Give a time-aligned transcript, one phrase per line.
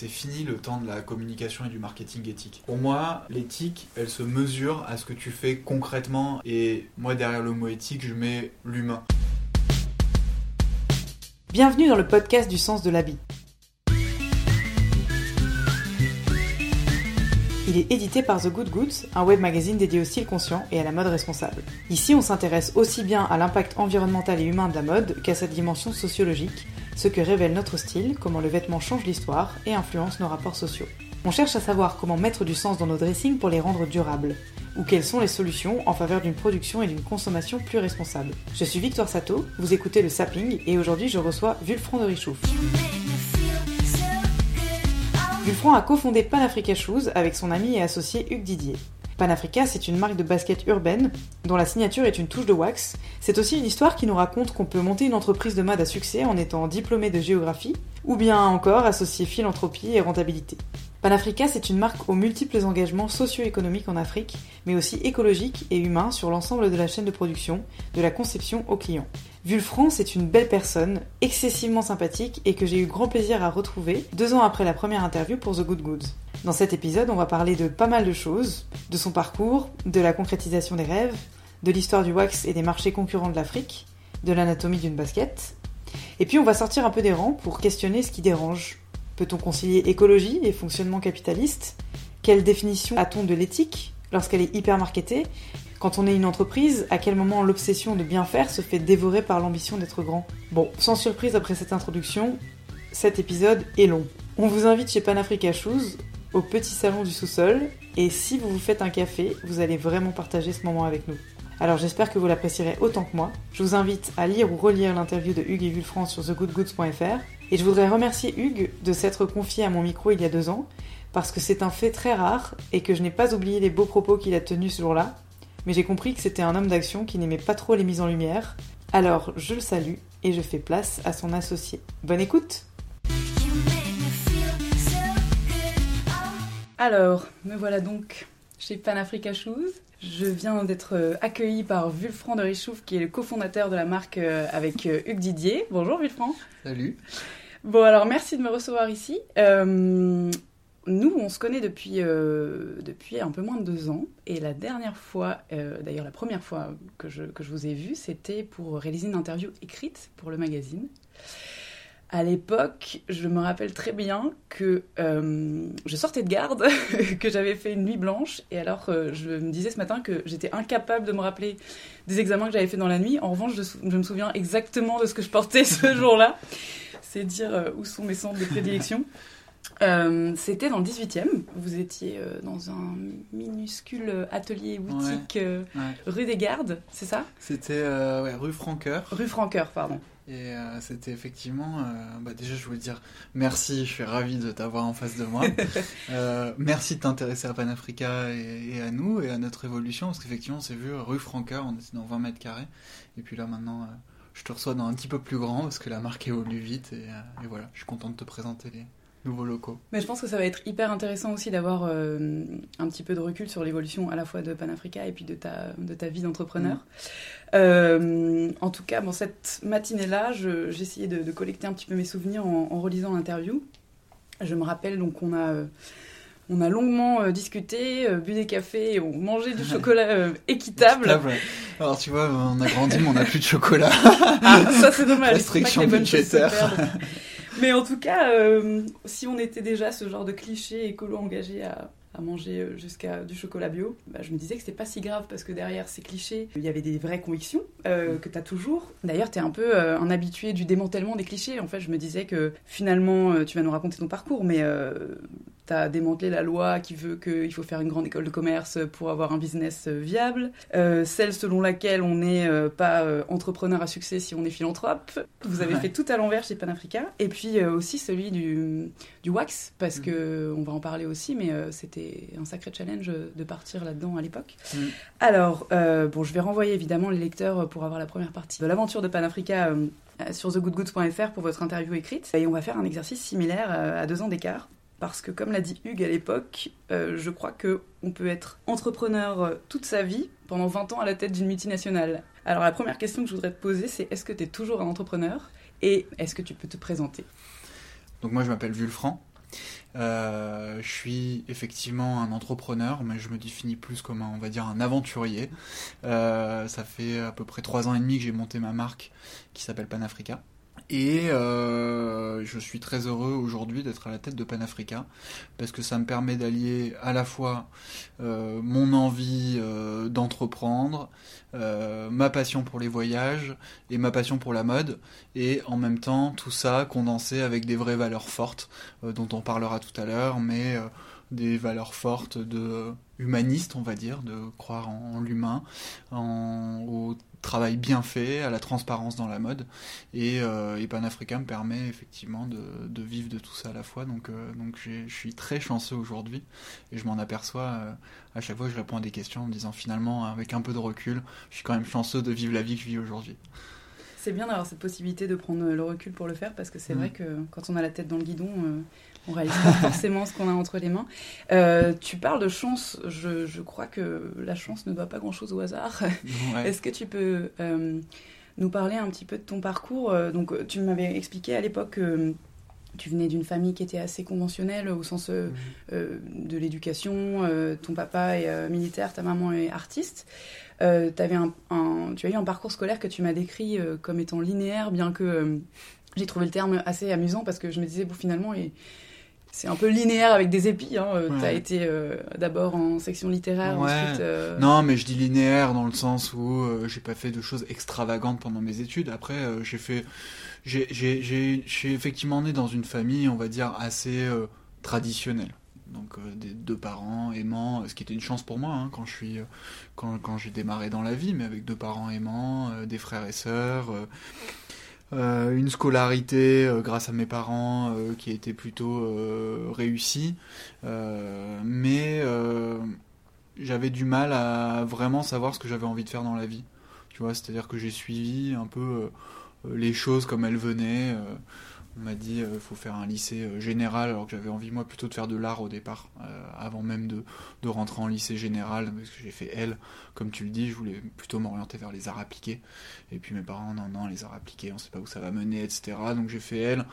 [0.00, 2.62] C'est fini le temps de la communication et du marketing éthique.
[2.64, 6.40] Pour moi, l'éthique, elle se mesure à ce que tu fais concrètement.
[6.46, 9.04] Et moi, derrière le mot éthique, je mets l'humain.
[11.52, 13.18] Bienvenue dans le podcast du sens de la vie.
[17.68, 20.80] Il est édité par The Good Goods, un web magazine dédié au style conscient et
[20.80, 21.62] à la mode responsable.
[21.90, 25.46] Ici, on s'intéresse aussi bien à l'impact environnemental et humain de la mode qu'à sa
[25.46, 26.66] dimension sociologique,
[27.00, 30.84] ce que révèle notre style, comment le vêtement change l'histoire et influence nos rapports sociaux.
[31.24, 34.34] On cherche à savoir comment mettre du sens dans nos dressings pour les rendre durables,
[34.76, 38.34] ou quelles sont les solutions en faveur d'une production et d'une consommation plus responsable.
[38.54, 42.36] Je suis Victoire Sato, vous écoutez le Sapping et aujourd'hui je reçois Vulfran de Richouf.
[45.44, 48.76] Vulfran a cofondé Panafrica Shoes avec son ami et associé Hugues Didier.
[49.20, 51.10] Panafrica, c'est une marque de basket urbaine
[51.44, 52.96] dont la signature est une touche de wax.
[53.20, 55.84] C'est aussi une histoire qui nous raconte qu'on peut monter une entreprise de mode à
[55.84, 60.56] succès en étant diplômé de géographie, ou bien encore associer philanthropie et rentabilité.
[61.02, 66.12] Panafrica, c'est une marque aux multiples engagements socio-économiques en Afrique, mais aussi écologiques et humains
[66.12, 67.60] sur l'ensemble de la chaîne de production,
[67.92, 69.06] de la conception au client.
[69.44, 74.06] Vulfran, c'est une belle personne, excessivement sympathique et que j'ai eu grand plaisir à retrouver
[74.14, 76.06] deux ans après la première interview pour The Good Goods.
[76.44, 80.00] Dans cet épisode, on va parler de pas mal de choses, de son parcours, de
[80.00, 81.14] la concrétisation des rêves,
[81.62, 83.86] de l'histoire du wax et des marchés concurrents de l'Afrique,
[84.24, 85.54] de l'anatomie d'une basket.
[86.18, 88.78] Et puis on va sortir un peu des rangs pour questionner ce qui dérange.
[89.16, 91.76] Peut-on concilier écologie et fonctionnement capitaliste?
[92.22, 95.26] Quelle définition a-t-on de l'éthique lorsqu'elle est hyper marketée
[95.78, 99.22] quand on est une entreprise, à quel moment l'obsession de bien faire se fait dévorer
[99.22, 100.26] par l'ambition d'être grand?
[100.52, 102.36] Bon, sans surprise après cette introduction,
[102.92, 104.06] cet épisode est long.
[104.36, 105.96] On vous invite chez Panafrica Shoes,
[106.32, 107.62] au petit salon du sous-sol,
[107.96, 111.16] et si vous vous faites un café, vous allez vraiment partager ce moment avec nous.
[111.58, 113.30] Alors j'espère que vous l'apprécierez autant que moi.
[113.52, 117.20] Je vous invite à lire ou relire l'interview de Hugues et Vulfran sur thegoodgoods.fr.
[117.50, 120.48] Et je voudrais remercier Hugues de s'être confié à mon micro il y a deux
[120.48, 120.66] ans,
[121.12, 123.84] parce que c'est un fait très rare et que je n'ai pas oublié les beaux
[123.84, 125.16] propos qu'il a tenus ce jour-là
[125.66, 128.06] mais j'ai compris que c'était un homme d'action qui n'aimait pas trop les mises en
[128.06, 128.56] lumière.
[128.92, 131.80] Alors je le salue et je fais place à son associé.
[132.02, 132.64] Bonne écoute
[136.80, 138.26] Alors, me voilà donc
[138.58, 139.68] chez Panafrica Shoes.
[140.00, 143.84] Je viens d'être euh, accueillie par Vulfran de Richouf, qui est le cofondateur de la
[143.84, 145.66] marque euh, avec euh, Hugues Didier.
[145.70, 146.34] Bonjour Vulfran.
[146.64, 146.96] Salut.
[147.64, 149.20] Bon alors merci de me recevoir ici.
[150.86, 154.06] Nous, on se connaît depuis, euh, depuis un peu moins de deux ans.
[154.26, 157.74] Et la dernière fois, euh, d'ailleurs la première fois que je, que je vous ai
[157.74, 160.88] vu, c'était pour réaliser une interview écrite pour le magazine.
[162.12, 166.64] À l'époque, je me rappelle très bien que euh, je sortais de garde,
[167.20, 170.52] que j'avais fait une nuit blanche, et alors je me disais ce matin que j'étais
[170.52, 171.56] incapable de me rappeler
[172.08, 173.20] des examens que j'avais fait dans la nuit.
[173.20, 176.36] En revanche, je, je, me souviens exactement de ce que je portais ce jour-là.
[177.00, 179.04] C'est dire où sont mes centres de prédilection.
[179.82, 181.42] Euh, C'était dans le 18e.
[181.56, 182.96] Vous étiez euh, dans un
[183.32, 185.94] minuscule atelier boutique ouais, euh, ouais.
[186.06, 187.24] rue des Gardes, c'est ça?
[187.38, 189.04] C'était euh, ouais, rue Franqueur.
[189.10, 189.98] Rue Franqueur, pardon.
[190.30, 191.84] Et euh, c'était effectivement.
[192.20, 193.02] bah déjà, je voulais dire
[193.34, 195.44] merci, je suis ravi de t'avoir en face de moi.
[196.58, 200.58] merci de t'intéresser à Panafrica et, et, à nous et à notre évolution, parce qu'effectivement,
[200.58, 202.68] on s'est vu rue Franqueur, on était dans 20 mètres carrés.
[203.18, 203.88] Et puis là, maintenant,
[204.34, 206.92] je te reçois dans un petit peu plus grand, parce que la marque évolue vite.
[206.92, 207.08] Et,
[207.42, 208.86] et voilà, je suis content de te présenter les,
[209.24, 209.78] nouveaux locaux.
[209.92, 212.44] Mais je pense que ça va être hyper intéressant aussi d'avoir euh,
[212.78, 215.34] un petit peu de recul sur l'évolution à la fois de Panafrica et puis de
[215.34, 216.76] ta, de ta vie d'entrepreneur.
[216.76, 217.54] Mmh.
[217.54, 221.94] Euh, en tout cas, bon, cette matinée-là, j'ai essayé de, de, collecter un petit peu
[221.94, 223.62] mes souvenirs en, en relisant l'interview.
[224.40, 225.48] Je me rappelle donc qu'on a...
[225.48, 225.64] Euh,
[226.50, 230.32] on a longuement euh, discuté, euh, bu des cafés, et on mangeait du chocolat euh,
[230.48, 231.20] équitable.
[231.78, 233.90] Alors tu vois, on a grandi, mais on n'a plus de chocolat.
[234.42, 235.34] ah, ça c'est dommage.
[235.34, 236.52] Restriction budgétaire.
[237.60, 241.62] Mais en tout cas, euh, si on était déjà ce genre de cliché écolo engagé
[241.62, 245.00] à, à manger jusqu'à du chocolat bio, bah, je me disais que c'était pas si
[245.00, 248.38] grave parce que derrière ces clichés, il y avait des vraies convictions euh, que tu
[248.38, 248.90] as toujours.
[249.04, 251.60] D'ailleurs, tu es un peu euh, un habitué du démantèlement des clichés.
[251.60, 254.62] En fait, je me disais que finalement, tu vas nous raconter ton parcours, mais
[255.70, 259.08] T'as démantelé la loi qui veut qu'il faut faire une grande école de commerce pour
[259.08, 260.50] avoir un business viable.
[260.74, 264.50] Euh, celle selon laquelle on n'est euh, pas euh, entrepreneur à succès si on est
[264.50, 265.20] philanthrope.
[265.44, 267.12] Vous avez fait tout à l'envers chez Panafrica.
[267.20, 268.90] Et puis aussi celui du,
[269.22, 270.02] du wax, parce mm.
[270.02, 274.22] que on va en parler aussi, mais c'était un sacré challenge de partir là-dedans à
[274.22, 274.56] l'époque.
[274.74, 274.78] Mm.
[275.20, 279.02] Alors, bon, je vais renvoyer évidemment les lecteurs pour avoir la première partie de l'aventure
[279.02, 279.72] de Panafrica
[280.32, 282.28] sur thegoodgoods.fr pour votre interview écrite.
[282.34, 284.68] Et on va faire un exercice similaire à deux ans d'écart
[285.00, 288.60] parce que comme l'a dit Hugues à l'époque, euh, je crois que on peut être
[288.66, 292.22] entrepreneur euh, toute sa vie, pendant 20 ans à la tête d'une multinationale.
[292.44, 294.82] Alors la première question que je voudrais te poser, c'est est-ce que tu es toujours
[294.82, 295.50] un entrepreneur
[295.80, 297.24] et est-ce que tu peux te présenter?
[298.20, 299.24] Donc moi je m'appelle Vulfran.
[299.96, 304.50] Euh, je suis effectivement un entrepreneur, mais je me définis plus comme un, on va
[304.50, 305.50] dire un aventurier.
[306.02, 309.12] ça fait à peu près trois ans et demi que j'ai monté ma marque
[309.54, 310.42] qui s'appelle Panafrica.
[310.90, 315.06] Et euh, je suis très heureux aujourd'hui d'être à la tête de Panafrica
[315.56, 317.68] parce que ça me permet d'allier à la fois
[318.20, 321.08] euh, mon envie euh, d'entreprendre,
[321.52, 323.56] ma passion pour les voyages
[323.90, 324.98] et ma passion pour la mode
[325.34, 328.68] et en même temps tout ça condensé avec des vraies valeurs fortes
[329.02, 330.76] dont on parlera tout à l'heure mais
[331.32, 335.64] des valeurs fortes de humanistes on va dire de croire en, l'humain
[336.12, 339.66] en, travail bien fait, à la transparence dans la mode.
[340.14, 343.82] Et, euh, et Panafrica me permet effectivement de, de, vivre de tout ça à la
[343.82, 344.04] fois.
[344.04, 346.42] Donc, euh, donc je suis très chanceux aujourd'hui
[346.92, 347.92] et je m'en aperçois euh,
[348.34, 350.60] à chaque fois que je réponds à des questions en me disant finalement, avec un
[350.60, 352.98] peu de recul, je suis quand même chanceux de vivre la vie que je vis
[352.98, 353.36] aujourd'hui.
[354.16, 356.94] C'est bien d'avoir cette possibilité de prendre le recul pour le faire parce que c'est
[356.94, 356.98] mm.
[356.98, 358.50] vrai que quand on a la tête dans le guidon,
[359.28, 361.06] on réalise pas forcément ce qu'on a entre les mains.
[361.52, 362.98] Euh, tu parles de chance.
[363.06, 366.02] Je, crois que la chance ne doit pas grand-chose au hasard.
[366.64, 368.00] Est-ce que tu peux euh,
[368.58, 371.90] nous parler un petit peu de ton parcours euh, Donc, tu m'avais expliqué à l'époque
[371.90, 372.34] que
[372.98, 375.52] tu venais d'une famille qui était assez conventionnelle au sens mhm.
[375.92, 377.48] de l'éducation.
[377.80, 380.26] ton papa est militaire, ta maman est artiste.
[380.80, 381.54] avais un,
[382.16, 385.60] tu as eu un parcours scolaire que tu m'as décrit comme étant linéaire, bien que
[386.16, 388.72] j'ai trouvé le terme assez amusant parce que je me disais, bon, finalement, et
[389.52, 390.96] c'est un peu linéaire avec des épis.
[390.96, 391.08] Hein.
[391.14, 394.20] Euh, tu as été euh, d'abord en section littéraire, ensuite.
[394.20, 397.66] Euh, non, mais je dis linéaire dans le sens où j'ai pas fait de choses
[397.68, 399.08] extravagantes pendant mes études.
[399.08, 400.04] Après, j'ai fait.
[400.64, 404.26] J'ai effectivement né dans une famille, on va dire, assez
[404.82, 405.54] traditionnelle.
[405.88, 409.12] Donc des deux parents aimants, ce qui était une chance pour moi hein, quand je
[409.12, 409.38] suis
[409.96, 413.32] quand, quand j'ai démarré dans la vie, mais avec deux parents aimants, des frères et
[413.32, 413.86] sœurs.
[415.12, 420.36] Euh, une scolarité euh, grâce à mes parents euh, qui était plutôt réussie,
[420.82, 422.22] mais
[423.58, 426.64] j'avais du mal à vraiment savoir ce que j'avais envie de faire dans la vie.
[427.10, 429.10] Tu vois, c'est-à-dire que j'ai suivi un peu
[429.68, 431.14] les choses comme elles venaient.
[431.96, 435.08] On m'a dit il faut faire un lycée général alors que j'avais envie moi plutôt
[435.08, 436.08] de faire de l'art au départ
[436.56, 437.24] avant même de,
[437.62, 439.76] de, rentrer en lycée général parce que j'ai fait L
[440.14, 442.60] comme tu le dis je voulais plutôt m'orienter vers les arts appliqués
[443.12, 445.30] et puis mes parents, non, non, les arts appliqués, on sait pas où ça va
[445.30, 445.96] mener, etc.
[446.14, 446.84] Donc j'ai fait elle,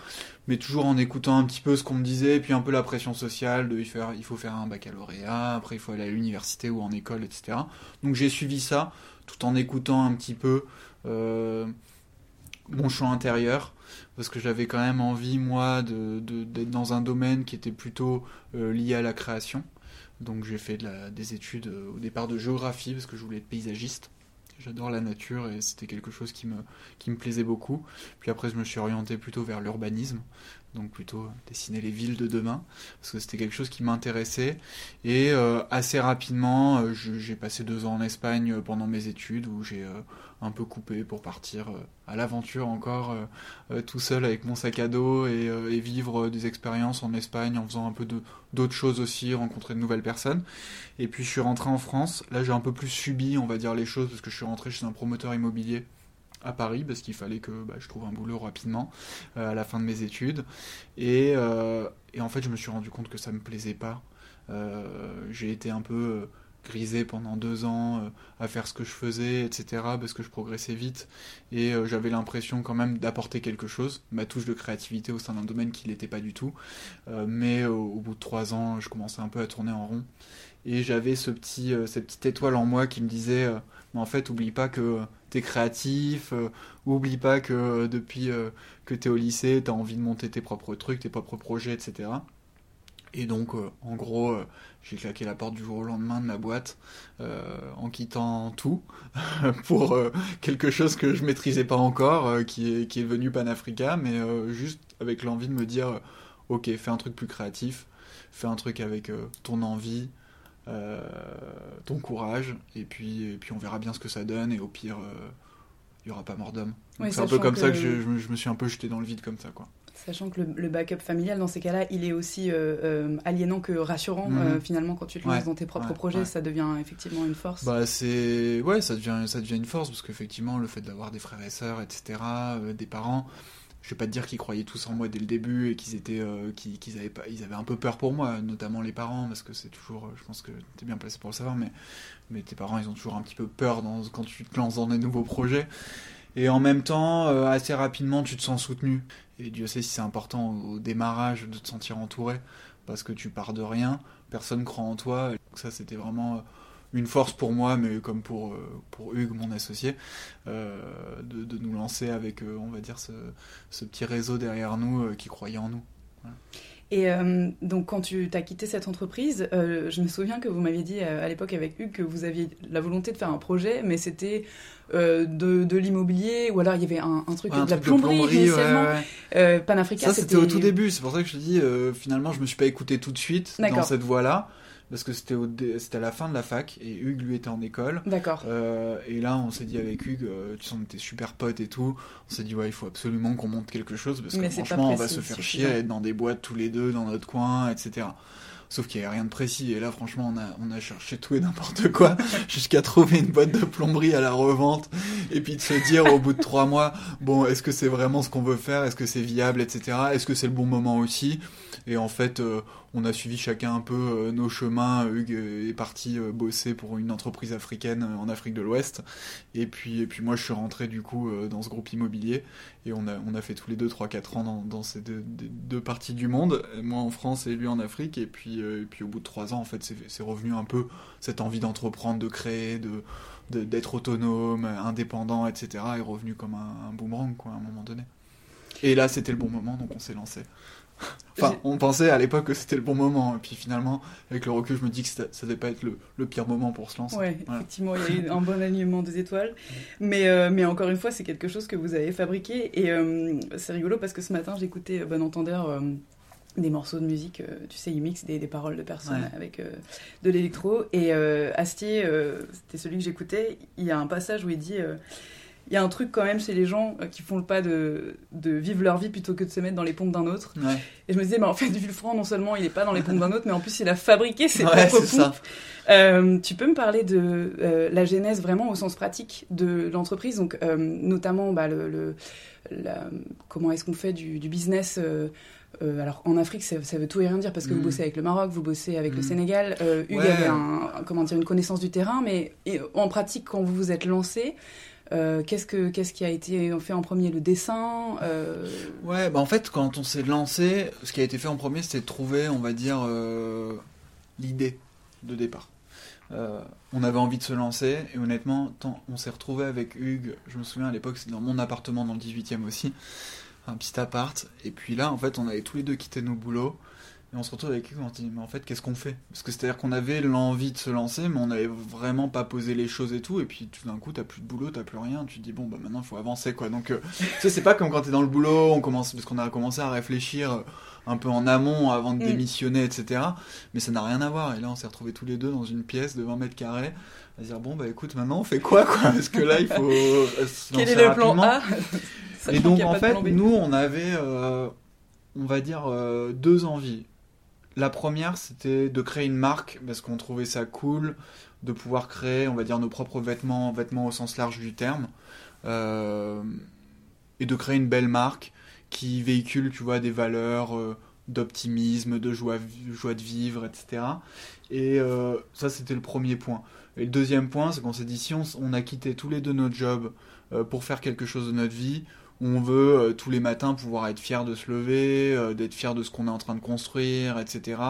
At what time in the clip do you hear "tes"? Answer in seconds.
90.30-90.42, 90.99-91.09, 125.56-125.66, 142.42-142.56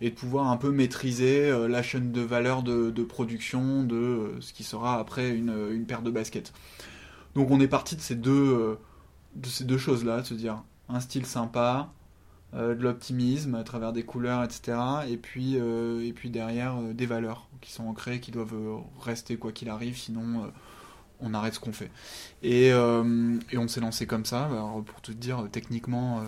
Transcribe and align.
Et 0.00 0.10
de 0.10 0.14
pouvoir 0.14 0.48
un 0.48 0.56
peu 0.56 0.70
maîtriser 0.70 1.50
euh, 1.50 1.66
la 1.66 1.82
chaîne 1.82 2.12
de 2.12 2.20
valeur 2.20 2.62
de, 2.62 2.90
production 3.02 3.82
de 3.82 4.36
ce 4.40 4.52
qui 4.52 4.62
sera 4.62 4.98
après 4.98 5.30
une, 5.30 5.84
paire 5.86 6.02
de 6.02 6.10
baskets. 6.10 6.52
Donc 7.34 7.50
on 7.50 7.60
est 7.60 7.68
parti 7.68 7.96
de 7.96 8.00
ces 8.00 8.14
deux, 8.14 8.78
de 9.34 9.46
ces 9.46 9.64
deux 9.64 9.78
choses-là, 9.78 10.20
de 10.20 10.26
se 10.26 10.34
dire 10.34 10.62
un 10.88 11.00
style 11.00 11.24
sympa, 11.24 11.90
de 12.52 12.72
l'optimisme 12.72 13.54
à 13.54 13.64
travers 13.64 13.92
des 13.92 14.02
couleurs, 14.02 14.44
etc. 14.44 14.78
Et 15.08 15.16
puis, 15.16 15.54
et 15.56 16.12
puis 16.12 16.30
derrière 16.30 16.76
des 16.92 17.06
valeurs 17.06 17.48
qui 17.60 17.72
sont 17.72 17.86
ancrées, 17.86 18.20
qui 18.20 18.30
doivent 18.30 18.82
rester 19.00 19.36
quoi 19.36 19.52
qu'il 19.52 19.70
arrive, 19.70 19.96
sinon 19.96 20.50
on 21.20 21.34
arrête 21.34 21.54
ce 21.54 21.60
qu'on 21.60 21.72
fait. 21.72 21.90
Et, 22.42 22.72
euh, 22.72 23.38
et 23.50 23.58
on 23.58 23.68
s'est 23.68 23.80
lancé 23.80 24.06
comme 24.06 24.24
ça. 24.24 24.46
Alors, 24.46 24.82
pour 24.84 25.00
te 25.00 25.12
dire, 25.12 25.48
techniquement, 25.50 26.20
euh, 26.20 26.22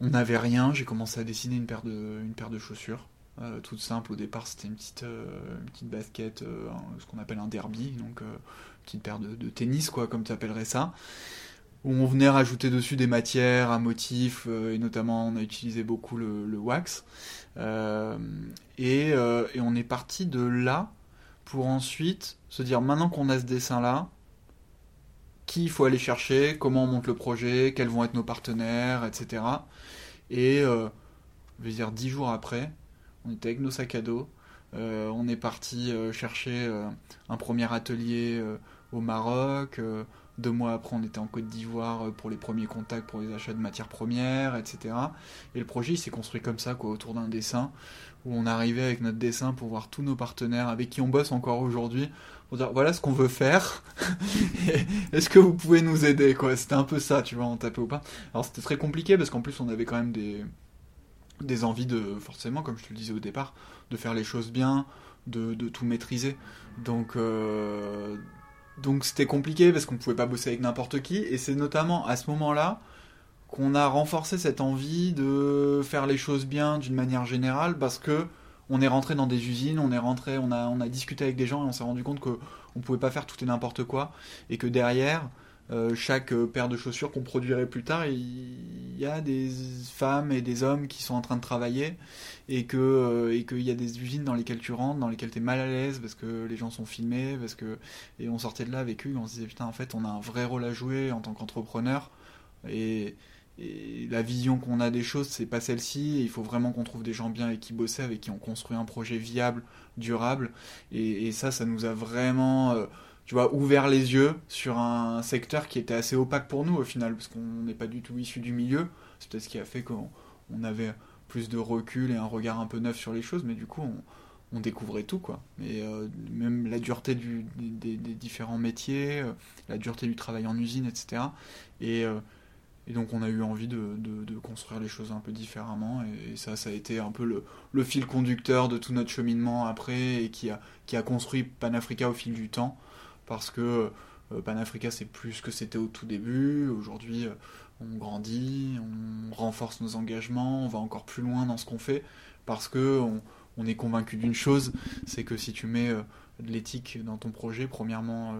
on 0.00 0.10
n'avait 0.10 0.38
rien, 0.38 0.72
j'ai 0.72 0.84
commencé 0.84 1.20
à 1.20 1.24
dessiner 1.24 1.56
une 1.56 1.66
paire 1.66 1.82
de, 1.82 2.20
une 2.22 2.34
paire 2.34 2.50
de 2.50 2.58
chaussures. 2.58 3.08
Euh, 3.40 3.60
toute 3.60 3.80
simple 3.80 4.12
au 4.12 4.16
départ 4.16 4.46
c'était 4.46 4.68
une 4.68 4.74
petite, 4.74 5.04
une 5.04 5.70
petite 5.70 5.88
basket, 5.88 6.40
ce 6.40 7.06
qu'on 7.06 7.18
appelle 7.18 7.38
un 7.38 7.46
derby, 7.46 7.92
donc 7.92 8.20
une 8.20 8.26
petite 8.84 9.02
paire 9.02 9.18
de, 9.18 9.48
tennis 9.48 9.88
quoi 9.88 10.06
comme 10.06 10.22
tu 10.22 10.32
appellerais 10.32 10.66
ça 10.66 10.92
où 11.84 11.92
on 11.92 12.06
venait 12.06 12.28
rajouter 12.28 12.68
dessus 12.70 12.94
des 12.94 13.06
matières 13.08 13.72
à 13.72 13.78
motifs, 13.80 14.46
et 14.46 14.78
notamment 14.78 15.26
on 15.26 15.34
a 15.34 15.40
utilisé 15.40 15.82
beaucoup 15.82 16.16
le, 16.16 16.56
wax. 16.58 17.04
et, 17.56 19.08
et, 19.08 19.14
on 19.60 19.74
est 19.74 19.82
parti 19.82 20.26
de 20.26 20.42
là 20.42 20.92
pour 21.52 21.66
ensuite 21.66 22.38
se 22.48 22.62
dire 22.62 22.80
maintenant 22.80 23.10
qu'on 23.10 23.28
a 23.28 23.38
ce 23.38 23.44
dessin 23.44 23.82
là, 23.82 24.08
qui 25.44 25.64
il 25.64 25.70
faut 25.70 25.84
aller 25.84 25.98
chercher, 25.98 26.56
comment 26.58 26.84
on 26.84 26.86
monte 26.86 27.06
le 27.06 27.14
projet, 27.14 27.74
quels 27.76 27.88
vont 27.88 28.04
être 28.04 28.14
nos 28.14 28.22
partenaires, 28.22 29.04
etc. 29.04 29.42
Et 30.30 30.62
euh, 30.62 30.88
je 31.60 31.66
veux 31.66 31.74
dire, 31.74 31.92
dix 31.92 32.08
jours 32.08 32.30
après, 32.30 32.72
on 33.26 33.32
était 33.32 33.50
avec 33.50 33.60
nos 33.60 33.70
sacs 33.70 33.94
à 33.94 34.00
dos, 34.00 34.30
euh, 34.72 35.10
on 35.10 35.28
est 35.28 35.36
parti 35.36 35.92
euh, 35.92 36.10
chercher 36.10 36.72
un 37.28 37.36
premier 37.36 37.70
atelier 37.70 38.42
au 38.90 39.02
Maroc. 39.02 39.78
deux 40.38 40.52
mois 40.52 40.72
après, 40.72 40.96
on 40.96 41.02
était 41.02 41.18
en 41.18 41.26
Côte 41.26 41.48
d'Ivoire 41.48 42.12
pour 42.12 42.30
les 42.30 42.38
premiers 42.38 42.64
contacts, 42.64 43.06
pour 43.10 43.20
les 43.20 43.30
achats 43.34 43.52
de 43.52 43.58
matières 43.58 43.88
premières, 43.88 44.56
etc. 44.56 44.94
Et 45.54 45.58
le 45.58 45.66
projet, 45.66 45.92
il 45.92 45.98
s'est 45.98 46.10
construit 46.10 46.40
comme 46.40 46.58
ça, 46.58 46.74
quoi, 46.74 46.88
autour 46.88 47.12
d'un 47.12 47.28
dessin, 47.28 47.72
où 48.24 48.34
on 48.34 48.46
arrivait 48.46 48.82
avec 48.82 49.00
notre 49.00 49.18
dessin 49.18 49.52
pour 49.52 49.68
voir 49.68 49.88
tous 49.88 50.02
nos 50.02 50.16
partenaires 50.16 50.68
avec 50.68 50.90
qui 50.90 51.00
on 51.00 51.08
bosse 51.08 51.32
encore 51.32 51.60
aujourd'hui, 51.60 52.08
voilà 52.50 52.92
ce 52.92 53.00
qu'on 53.00 53.12
veut 53.12 53.28
faire. 53.28 53.82
Est-ce 55.12 55.28
que 55.28 55.38
vous 55.38 55.54
pouvez 55.54 55.80
nous 55.82 56.04
aider 56.04 56.34
quoi? 56.34 56.56
C'était 56.56 56.74
un 56.74 56.84
peu 56.84 57.00
ça, 57.00 57.22
tu 57.22 57.34
vois, 57.34 57.46
en 57.46 57.56
taper 57.56 57.80
ou 57.80 57.86
pas. 57.86 58.02
Alors 58.34 58.44
c'était 58.44 58.60
très 58.60 58.76
compliqué 58.76 59.16
parce 59.16 59.30
qu'en 59.30 59.40
plus 59.40 59.58
on 59.60 59.68
avait 59.68 59.84
quand 59.84 59.96
même 59.96 60.12
des 61.40 61.64
envies 61.64 61.86
de 61.86 62.16
forcément, 62.20 62.62
comme 62.62 62.78
je 62.78 62.84
te 62.84 62.90
le 62.90 62.96
disais 62.96 63.12
au 63.12 63.20
départ, 63.20 63.54
de 63.90 63.96
faire 63.96 64.14
les 64.14 64.24
choses 64.24 64.50
bien, 64.50 64.86
de, 65.26 65.54
tout 65.68 65.84
maîtriser. 65.84 66.36
Donc 66.84 67.16
euh, 67.16 68.16
donc 68.82 69.04
c'était 69.04 69.26
compliqué 69.26 69.72
parce 69.72 69.86
qu'on 69.86 69.96
pouvait 69.96 70.16
pas 70.16 70.26
bosser 70.26 70.50
avec 70.50 70.60
n'importe 70.60 71.00
qui 71.02 71.18
et 71.18 71.38
c'est 71.38 71.54
notamment 71.54 72.06
à 72.06 72.16
ce 72.16 72.30
moment-là 72.30 72.80
qu'on 73.52 73.74
a 73.74 73.86
renforcé 73.86 74.38
cette 74.38 74.60
envie 74.62 75.12
de 75.12 75.82
faire 75.84 76.06
les 76.06 76.16
choses 76.16 76.46
bien 76.46 76.78
d'une 76.78 76.94
manière 76.94 77.26
générale 77.26 77.78
parce 77.78 77.98
que 77.98 78.26
on 78.70 78.80
est 78.80 78.88
rentré 78.88 79.14
dans 79.14 79.26
des 79.26 79.48
usines, 79.48 79.78
on 79.78 79.92
est 79.92 79.98
rentré, 79.98 80.38
on 80.38 80.50
a, 80.50 80.66
on 80.68 80.80
a 80.80 80.88
discuté 80.88 81.24
avec 81.24 81.36
des 81.36 81.46
gens 81.46 81.62
et 81.64 81.68
on 81.68 81.72
s'est 81.72 81.84
rendu 81.84 82.02
compte 82.02 82.18
qu'on 82.18 82.38
ne 82.76 82.80
pouvait 82.82 82.98
pas 82.98 83.10
faire 83.10 83.26
tout 83.26 83.36
et 83.42 83.46
n'importe 83.46 83.84
quoi 83.84 84.12
et 84.48 84.56
que 84.56 84.66
derrière 84.66 85.28
euh, 85.70 85.94
chaque 85.94 86.34
paire 86.34 86.70
de 86.70 86.78
chaussures 86.78 87.12
qu'on 87.12 87.20
produirait 87.20 87.66
plus 87.66 87.84
tard, 87.84 88.06
il 88.06 88.98
y 88.98 89.04
a 89.04 89.20
des 89.20 89.50
femmes 89.92 90.32
et 90.32 90.40
des 90.40 90.62
hommes 90.62 90.88
qui 90.88 91.02
sont 91.02 91.14
en 91.14 91.20
train 91.20 91.36
de 91.36 91.42
travailler 91.42 91.94
et 92.48 92.64
que 92.64 92.78
euh, 92.78 93.42
qu'il 93.42 93.60
y 93.60 93.70
a 93.70 93.74
des 93.74 94.00
usines 94.00 94.24
dans 94.24 94.34
lesquelles 94.34 94.60
tu 94.60 94.72
rentres, 94.72 94.98
dans 94.98 95.08
lesquelles 95.08 95.30
tu 95.30 95.38
es 95.38 95.42
mal 95.42 95.60
à 95.60 95.66
l'aise 95.66 95.98
parce 95.98 96.14
que 96.14 96.46
les 96.48 96.56
gens 96.56 96.70
sont 96.70 96.86
filmés, 96.86 97.36
parce 97.38 97.54
que 97.54 97.78
et 98.18 98.30
on 98.30 98.38
sortait 98.38 98.64
de 98.64 98.72
là 98.72 98.78
avec 98.78 99.06
eux, 99.06 99.14
on 99.14 99.26
se 99.26 99.34
disait 99.34 99.46
putain 99.46 99.66
en 99.66 99.72
fait 99.72 99.94
on 99.94 100.06
a 100.06 100.08
un 100.08 100.20
vrai 100.20 100.46
rôle 100.46 100.64
à 100.64 100.72
jouer 100.72 101.12
en 101.12 101.20
tant 101.20 101.34
qu'entrepreneur 101.34 102.10
et 102.66 103.14
et 103.58 104.08
la 104.10 104.22
vision 104.22 104.56
qu'on 104.56 104.80
a 104.80 104.90
des 104.90 105.02
choses, 105.02 105.28
c'est 105.28 105.46
pas 105.46 105.60
celle-ci. 105.60 106.22
Il 106.22 106.28
faut 106.28 106.42
vraiment 106.42 106.72
qu'on 106.72 106.84
trouve 106.84 107.02
des 107.02 107.12
gens 107.12 107.28
bien 107.28 107.46
avec 107.46 107.60
qui 107.60 107.72
bosser, 107.72 108.02
avec 108.02 108.20
qui 108.20 108.30
on 108.30 108.38
construit 108.38 108.76
un 108.76 108.84
projet 108.84 109.18
viable, 109.18 109.62
durable. 109.98 110.52
Et, 110.90 111.30
ça, 111.32 111.50
ça 111.50 111.64
nous 111.64 111.84
a 111.84 111.92
vraiment, 111.92 112.72
euh, 112.72 112.86
tu 113.26 113.34
vois, 113.34 113.54
ouvert 113.54 113.88
les 113.88 114.14
yeux 114.14 114.34
sur 114.48 114.78
un 114.78 115.22
secteur 115.22 115.68
qui 115.68 115.78
était 115.78 115.94
assez 115.94 116.16
opaque 116.16 116.48
pour 116.48 116.64
nous 116.64 116.76
au 116.76 116.84
final, 116.84 117.14
parce 117.14 117.28
qu'on 117.28 117.40
n'est 117.40 117.74
pas 117.74 117.86
du 117.86 118.00
tout 118.00 118.18
issu 118.18 118.40
du 118.40 118.52
milieu. 118.52 118.88
C'est 119.18 119.30
peut-être 119.30 119.44
ce 119.44 119.48
qui 119.48 119.58
a 119.58 119.64
fait 119.64 119.82
qu'on 119.82 120.08
avait 120.62 120.94
plus 121.28 121.48
de 121.48 121.58
recul 121.58 122.10
et 122.10 122.16
un 122.16 122.26
regard 122.26 122.58
un 122.58 122.66
peu 122.66 122.78
neuf 122.78 122.96
sur 122.96 123.12
les 123.12 123.22
choses, 123.22 123.44
mais 123.44 123.54
du 123.54 123.66
coup, 123.66 123.82
on, 123.82 124.60
découvrait 124.60 125.04
tout, 125.04 125.18
quoi. 125.18 125.42
Et 125.62 125.82
euh, 125.82 126.08
même 126.30 126.66
la 126.66 126.78
dureté 126.78 127.14
des, 127.14 127.96
différents 127.96 128.58
métiers, 128.58 129.20
euh, 129.20 129.32
la 129.70 129.78
dureté 129.78 130.06
du 130.06 130.14
travail 130.14 130.46
en 130.46 130.58
usine, 130.58 130.84
etc. 130.86 131.22
Et 131.80 132.04
et 132.88 132.92
donc 132.92 133.12
on 133.12 133.22
a 133.22 133.28
eu 133.28 133.42
envie 133.42 133.68
de, 133.68 133.78
construire 134.42 134.80
les 134.80 134.88
choses 134.88 135.12
un 135.12 135.20
peu 135.20 135.32
différemment. 135.32 136.02
Et, 136.02 136.36
ça, 136.36 136.56
ça 136.56 136.70
a 136.70 136.72
été 136.72 136.98
un 136.98 137.12
peu 137.12 137.24
le, 137.24 137.84
fil 137.84 138.06
conducteur 138.06 138.68
de 138.68 138.78
tout 138.78 138.92
notre 138.92 139.10
cheminement 139.10 139.66
après 139.66 140.24
et 140.24 140.30
qui 140.30 140.50
a, 140.50 140.60
qui 140.86 140.96
a 140.96 141.02
construit 141.02 141.44
Panafrica 141.44 142.08
au 142.08 142.12
fil 142.12 142.32
du 142.32 142.48
temps. 142.48 142.76
Parce 143.26 143.50
que 143.50 143.90
euh, 144.32 144.40
Panafrica, 144.40 144.90
c'est 144.90 145.04
plus 145.04 145.34
ce 145.34 145.42
que 145.42 145.52
c'était 145.52 145.78
au 145.78 145.86
tout 145.86 146.06
début. 146.06 146.68
Aujourd'hui, 146.68 147.26
euh, 147.26 147.34
on 147.80 147.96
grandit, 147.96 148.78
on 148.80 149.34
renforce 149.34 149.80
nos 149.80 149.94
engagements, 149.94 150.64
on 150.64 150.68
va 150.68 150.78
encore 150.78 151.04
plus 151.04 151.22
loin 151.22 151.46
dans 151.46 151.56
ce 151.56 151.64
qu'on 151.64 151.78
fait. 151.78 152.02
Parce 152.46 152.66
que 152.66 153.00
on, 153.56 153.66
est 153.66 153.76
convaincu 153.76 154.16
d'une 154.16 154.34
chose, 154.34 154.72
c'est 155.06 155.22
que 155.22 155.36
si 155.36 155.52
tu 155.52 155.68
mets 155.68 155.90
euh, 155.90 156.02
de 156.40 156.50
l'éthique 156.50 156.98
dans 157.04 157.16
ton 157.16 157.30
projet, 157.30 157.68
premièrement, 157.68 158.34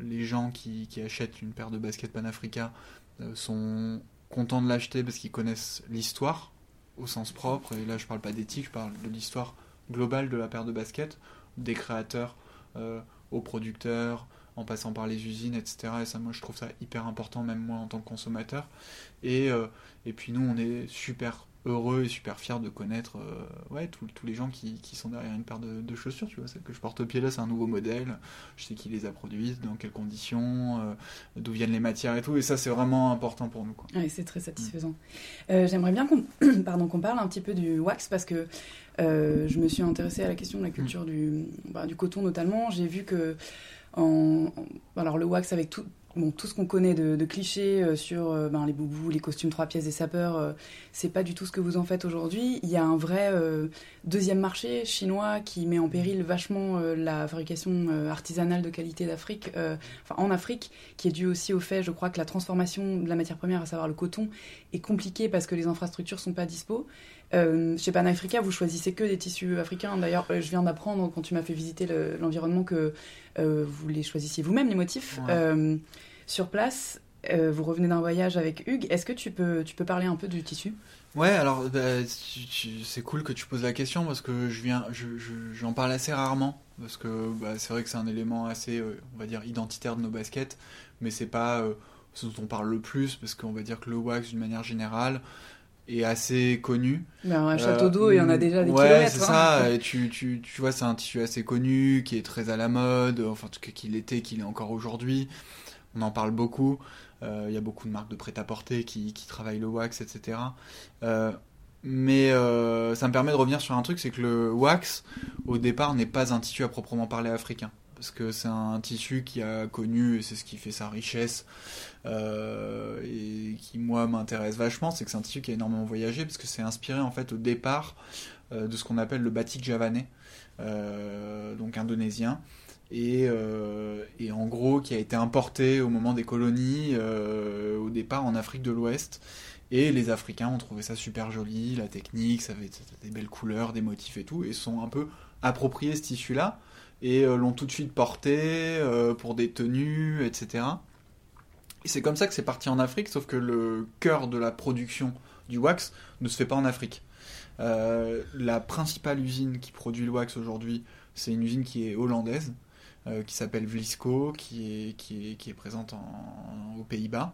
les 0.00 0.24
gens 0.24 0.50
qui, 0.50 0.86
qui, 0.86 1.02
achètent 1.02 1.42
une 1.42 1.50
paire 1.50 1.70
de 1.70 1.76
baskets 1.76 2.10
Panafrica 2.10 2.72
euh, 3.07 3.07
sont 3.34 4.00
contents 4.28 4.62
de 4.62 4.68
l'acheter 4.68 5.02
parce 5.02 5.16
qu'ils 5.16 5.30
connaissent 5.30 5.82
l'histoire 5.88 6.52
au 6.96 7.06
sens 7.06 7.32
propre. 7.32 7.72
Et 7.74 7.84
là, 7.84 7.98
je 7.98 8.06
parle 8.06 8.20
pas 8.20 8.32
d'éthique, 8.32 8.66
je 8.66 8.70
parle 8.70 8.92
de 9.02 9.08
l'histoire 9.08 9.54
globale 9.90 10.28
de 10.28 10.36
la 10.36 10.48
paire 10.48 10.64
de 10.64 10.72
baskets, 10.72 11.18
des 11.56 11.74
créateurs 11.74 12.36
euh, 12.76 13.00
aux 13.30 13.40
producteurs, 13.40 14.26
en 14.56 14.64
passant 14.64 14.92
par 14.92 15.06
les 15.06 15.26
usines, 15.26 15.54
etc. 15.54 15.92
Et 16.02 16.04
ça, 16.04 16.18
moi, 16.18 16.32
je 16.32 16.40
trouve 16.40 16.56
ça 16.56 16.68
hyper 16.80 17.06
important, 17.06 17.42
même 17.42 17.60
moi 17.60 17.78
en 17.78 17.86
tant 17.86 18.00
que 18.00 18.08
consommateur. 18.08 18.68
Et, 19.22 19.50
euh, 19.50 19.66
et 20.04 20.12
puis 20.12 20.32
nous, 20.32 20.40
on 20.40 20.56
est 20.56 20.88
super 20.88 21.46
heureux 21.68 22.04
et 22.04 22.08
super 22.08 22.38
fier 22.38 22.60
de 22.60 22.68
connaître 22.68 23.18
euh, 23.18 23.74
ouais, 23.74 23.88
tous 23.88 24.26
les 24.26 24.34
gens 24.34 24.48
qui, 24.48 24.78
sont 24.94 25.08
derrière 25.10 25.32
une 25.34 25.44
paire 25.44 25.58
de, 25.58 25.94
chaussures. 25.94 26.28
Tu 26.28 26.36
vois, 26.36 26.48
celle 26.48 26.62
que 26.62 26.72
je 26.72 26.80
porte 26.80 27.00
au 27.00 27.06
pied 27.06 27.20
là, 27.20 27.30
c'est 27.30 27.40
un 27.40 27.46
nouveau 27.46 27.66
modèle. 27.66 28.18
Je 28.56 28.64
sais 28.64 28.74
qui 28.74 28.88
les 28.88 29.06
a 29.06 29.12
produites, 29.12 29.60
dans 29.62 29.74
quelles 29.74 29.92
conditions, 29.92 30.80
euh, 30.80 30.94
d'où 31.36 31.52
viennent 31.52 31.72
les 31.72 31.80
matières 31.80 32.16
et 32.16 32.22
tout. 32.22 32.36
Et 32.36 32.42
ça, 32.42 32.56
c'est 32.56 32.70
vraiment 32.70 33.12
important 33.12 33.48
pour 33.48 33.64
nous. 33.64 33.72
Quoi. 33.72 33.86
c'est 34.08 34.24
très 34.24 34.40
satisfaisant. 34.40 34.94
Euh, 35.50 35.66
j'aimerais 35.66 35.92
bien 35.92 36.06
qu'on 36.06 37.00
parle 37.00 37.18
un 37.18 37.28
petit 37.28 37.40
peu 37.40 37.54
du 37.54 37.78
wax 37.78 38.08
parce 38.08 38.24
que 38.24 38.46
je 38.98 39.58
me 39.58 39.68
suis 39.68 39.82
intéressée 39.82 40.24
à 40.24 40.28
la 40.28 40.34
question 40.34 40.58
de 40.58 40.64
la 40.64 40.70
culture 40.70 41.02
mm. 41.02 41.06
du, 41.06 41.44
bah, 41.66 41.86
du 41.86 41.96
coton 41.96 42.22
notamment. 42.22 42.70
J'ai 42.70 42.86
vu 42.86 43.04
que 43.04 43.36
en, 43.94 44.52
alors 44.96 45.18
le 45.18 45.24
wax 45.24 45.52
avec 45.52 45.70
tout, 45.70 45.84
tout 46.36 46.46
ce 46.46 46.54
qu'on 46.54 46.66
connaît 46.66 46.94
de, 46.94 47.24
clichés 47.24 47.82
euh, 47.82 47.96
sur 47.96 48.30
euh, 48.30 48.48
ben, 48.48 48.66
les 48.66 48.72
boubous, 48.72 49.10
les 49.10 49.20
costumes 49.20 49.50
trois 49.50 49.66
pièces 49.66 49.84
des 49.84 49.90
sapeurs, 49.90 50.36
euh, 50.36 50.52
c'est 50.92 51.10
pas 51.10 51.22
du 51.22 51.34
tout 51.34 51.46
ce 51.46 51.52
que 51.52 51.60
vous 51.60 51.76
en 51.76 51.84
faites 51.84 52.04
aujourd'hui. 52.04 52.60
Il 52.62 52.68
y 52.68 52.76
a 52.76 52.84
un 52.84 52.96
vrai 52.96 53.32
deuxième 54.04 54.40
marché 54.40 54.84
chinois 54.84 55.40
qui 55.40 55.66
met 55.66 55.78
en 55.78 55.88
péril 55.88 56.22
vachement 56.22 56.80
la 56.80 57.28
fabrication 57.28 57.88
artisanale 58.10 58.62
de 58.62 58.70
qualité 58.70 59.06
d'Afrique, 59.06 59.50
en 60.16 60.30
Afrique, 60.30 60.70
qui 60.96 61.08
est 61.08 61.12
due 61.12 61.26
aussi 61.26 61.52
au 61.52 61.60
fait, 61.60 61.82
je 61.82 61.90
crois, 61.90 62.10
que 62.10 62.18
la 62.18 62.24
transformation 62.24 63.00
de 63.00 63.08
la 63.08 63.14
matière 63.14 63.36
première, 63.36 63.62
à 63.62 63.66
savoir 63.66 63.86
le 63.86 63.94
coton, 63.94 64.28
est 64.72 64.80
compliquée 64.80 65.28
parce 65.28 65.46
que 65.46 65.54
les 65.54 65.66
infrastructures 65.66 66.18
sont 66.18 66.32
pas 66.32 66.46
dispo. 66.46 66.86
Chez 67.32 67.92
Panafrica, 67.92 68.40
vous 68.40 68.50
choisissez 68.50 68.92
que 68.92 69.04
des 69.04 69.18
tissus 69.18 69.58
africains. 69.58 69.96
D'ailleurs, 69.96 70.26
je 70.28 70.48
viens 70.50 70.62
d'apprendre 70.62 71.10
quand 71.14 71.22
tu 71.22 71.34
m'as 71.34 71.42
fait 71.42 71.52
visiter 71.52 71.86
l'environnement 72.20 72.64
que 72.64 72.94
vous 73.36 73.88
les 73.88 74.02
choisissiez 74.02 74.42
vous-même, 74.42 74.68
les 74.68 74.74
motifs 74.74 75.20
sur 76.26 76.48
place. 76.48 77.00
Euh, 77.30 77.50
vous 77.50 77.64
revenez 77.64 77.88
d'un 77.88 77.98
voyage 77.98 78.36
avec 78.36 78.64
Hugues. 78.68 78.86
Est-ce 78.90 79.04
que 79.04 79.12
tu 79.12 79.32
peux, 79.32 79.64
tu 79.64 79.74
peux 79.74 79.84
parler 79.84 80.06
un 80.06 80.14
peu 80.14 80.28
du 80.28 80.42
tissu? 80.42 80.72
Ouais, 81.16 81.30
alors 81.30 81.68
bah, 81.68 81.80
c'est 82.06 83.02
cool 83.02 83.24
que 83.24 83.32
tu 83.32 83.46
poses 83.46 83.64
la 83.64 83.72
question 83.72 84.04
parce 84.04 84.20
que 84.20 84.48
je 84.48 84.62
viens, 84.62 84.86
j'en 85.52 85.72
parle 85.72 85.90
assez 85.90 86.12
rarement 86.12 86.62
parce 86.80 86.96
que 86.96 87.28
bah, 87.40 87.58
c'est 87.58 87.72
vrai 87.72 87.82
que 87.82 87.88
c'est 87.88 87.96
un 87.96 88.06
élément 88.06 88.46
assez, 88.46 88.78
euh, 88.78 89.00
on 89.16 89.18
va 89.18 89.26
dire, 89.26 89.44
identitaire 89.44 89.96
de 89.96 90.02
nos 90.02 90.10
baskets, 90.10 90.56
mais 91.00 91.10
c'est 91.10 91.26
pas 91.26 91.60
euh, 91.60 91.74
ce 92.14 92.26
dont 92.26 92.42
on 92.42 92.46
parle 92.46 92.70
le 92.70 92.78
plus 92.78 93.16
parce 93.16 93.34
qu'on 93.34 93.52
va 93.52 93.62
dire 93.62 93.80
que 93.80 93.90
le 93.90 93.96
wax 93.96 94.28
d'une 94.28 94.38
manière 94.38 94.62
générale 94.62 95.20
est 95.88 96.04
assez 96.04 96.60
connu. 96.62 97.04
Mais 97.24 97.34
un 97.34 97.58
château 97.58 97.88
d'eau, 97.88 98.10
il 98.10 98.16
y 98.16 98.20
en 98.20 98.28
a 98.28 98.38
déjà 98.38 98.62
des 98.62 98.70
ouais, 98.70 99.06
c'est 99.08 99.22
hein. 99.22 99.26
ça. 99.26 99.70
Et 99.70 99.78
tu, 99.78 100.08
tu, 100.10 100.40
tu 100.42 100.60
vois, 100.60 100.72
c'est 100.72 100.84
un 100.84 100.94
tissu 100.94 101.20
assez 101.20 101.44
connu 101.44 102.02
qui 102.04 102.16
est 102.16 102.24
très 102.24 102.50
à 102.50 102.56
la 102.56 102.68
mode, 102.68 103.20
enfin 103.20 103.46
en 103.46 103.50
tout 103.50 103.60
cas 103.60 103.72
qu'il 103.72 103.96
était, 103.96 104.20
qu'il 104.20 104.40
est 104.40 104.44
encore 104.44 104.70
aujourd'hui 104.70 105.28
on 105.96 106.02
en 106.02 106.10
parle 106.10 106.30
beaucoup. 106.30 106.78
Euh, 107.22 107.46
il 107.48 107.54
y 107.54 107.56
a 107.56 107.60
beaucoup 107.60 107.88
de 107.88 107.92
marques 107.92 108.10
de 108.10 108.16
prêt-à-porter 108.16 108.84
qui, 108.84 109.12
travaillent 109.26 109.58
le 109.58 109.66
wax, 109.66 110.00
etc. 110.00 110.38
Euh, 111.02 111.32
mais 111.82 112.30
euh, 112.30 112.94
ça 112.94 113.08
me 113.08 113.12
permet 113.12 113.32
de 113.32 113.36
revenir 113.36 113.60
sur 113.60 113.76
un 113.76 113.82
truc, 113.82 113.98
c'est 113.98 114.10
que 114.10 114.20
le 114.20 114.52
wax, 114.52 115.04
au 115.46 115.58
départ, 115.58 115.94
n'est 115.94 116.06
pas 116.06 116.32
un 116.32 116.40
tissu 116.40 116.64
à 116.64 116.68
proprement 116.68 117.06
parler 117.06 117.30
africain. 117.30 117.70
Parce 117.98 118.12
que 118.12 118.30
c'est 118.30 118.48
un 118.48 118.80
tissu 118.80 119.24
qui 119.24 119.42
a 119.42 119.66
connu, 119.66 120.18
et 120.18 120.22
c'est 120.22 120.36
ce 120.36 120.44
qui 120.44 120.56
fait 120.56 120.70
sa 120.70 120.88
richesse, 120.88 121.46
et 122.06 123.56
qui, 123.60 123.78
moi, 123.78 124.06
m'intéresse 124.06 124.56
vachement, 124.56 124.90
c'est 124.90 125.04
que 125.04 125.10
c'est 125.10 125.16
un 125.16 125.22
tissu 125.22 125.40
qui 125.40 125.50
a 125.50 125.54
énormément 125.54 125.84
voyagé, 125.84 126.24
parce 126.24 126.38
que 126.38 126.46
c'est 126.46 126.62
inspiré, 126.62 127.00
en 127.00 127.10
fait, 127.10 127.32
au 127.32 127.36
départ, 127.36 127.96
de 128.52 128.76
ce 128.76 128.84
qu'on 128.84 128.98
appelle 128.98 129.22
le 129.22 129.30
batik 129.30 129.64
javanais, 129.64 130.06
donc 130.58 131.76
indonésien, 131.76 132.40
euh, 132.92 134.04
et, 134.18 134.32
en 134.32 134.46
gros 134.46 134.80
qui 134.80 134.94
a 134.94 134.98
été 134.98 135.14
importé 135.14 135.80
au 135.82 135.90
moment 135.90 136.14
des 136.14 136.24
colonies 136.24 136.92
euh, 136.92 137.78
au 137.78 137.90
départ 137.90 138.24
en 138.24 138.34
Afrique 138.34 138.62
de 138.62 138.70
l'Ouest 138.70 139.20
Et 139.70 139.92
les 139.92 140.08
Africains 140.08 140.48
ont 140.48 140.56
trouvé 140.56 140.82
ça 140.82 140.96
super 140.96 141.30
joli, 141.30 141.74
la 141.76 141.86
technique, 141.86 142.40
ça 142.40 142.54
avait 142.54 142.70
des 143.02 143.10
belles 143.10 143.28
couleurs, 143.28 143.74
des 143.74 143.82
motifs 143.82 144.16
et 144.16 144.24
tout, 144.24 144.42
et 144.44 144.52
sont 144.54 144.82
un 144.82 144.88
peu 144.88 145.08
appropriés 145.42 145.94
ce 145.96 146.02
tissu-là, 146.02 146.58
et 147.02 147.24
euh, 147.24 147.36
l'ont 147.36 147.52
tout 147.52 147.66
de 147.66 147.70
suite 147.70 147.92
porté 147.92 148.38
euh, 148.40 149.14
pour 149.14 149.34
des 149.34 149.50
tenues, 149.50 150.24
etc. 150.24 150.64
Et 151.84 151.88
c'est 151.88 152.02
comme 152.02 152.16
ça 152.16 152.26
que 152.26 152.34
c'est 152.34 152.42
parti 152.42 152.68
en 152.68 152.78
Afrique, 152.78 153.08
sauf 153.08 153.26
que 153.26 153.36
le 153.36 153.86
cœur 154.00 154.28
de 154.28 154.38
la 154.38 154.50
production 154.50 155.12
du 155.48 155.58
wax 155.58 155.92
ne 156.20 156.28
se 156.28 156.36
fait 156.36 156.46
pas 156.46 156.56
en 156.56 156.64
Afrique. 156.64 157.02
Euh, 157.60 158.22
la 158.34 158.60
principale 158.60 159.20
usine 159.20 159.58
qui 159.58 159.72
produit 159.72 160.04
le 160.04 160.10
wax 160.10 160.36
aujourd'hui, 160.36 160.84
c'est 161.14 161.32
une 161.32 161.42
usine 161.42 161.64
qui 161.64 161.88
est 161.88 161.94
hollandaise, 161.94 162.52
qui 163.26 163.34
s'appelle 163.34 163.64
Vlisco, 163.64 164.34
qui 164.36 164.94
est, 164.98 165.54
présente 165.54 165.94
en, 165.94 166.76
aux 166.78 166.84
Pays-Bas, 166.84 167.32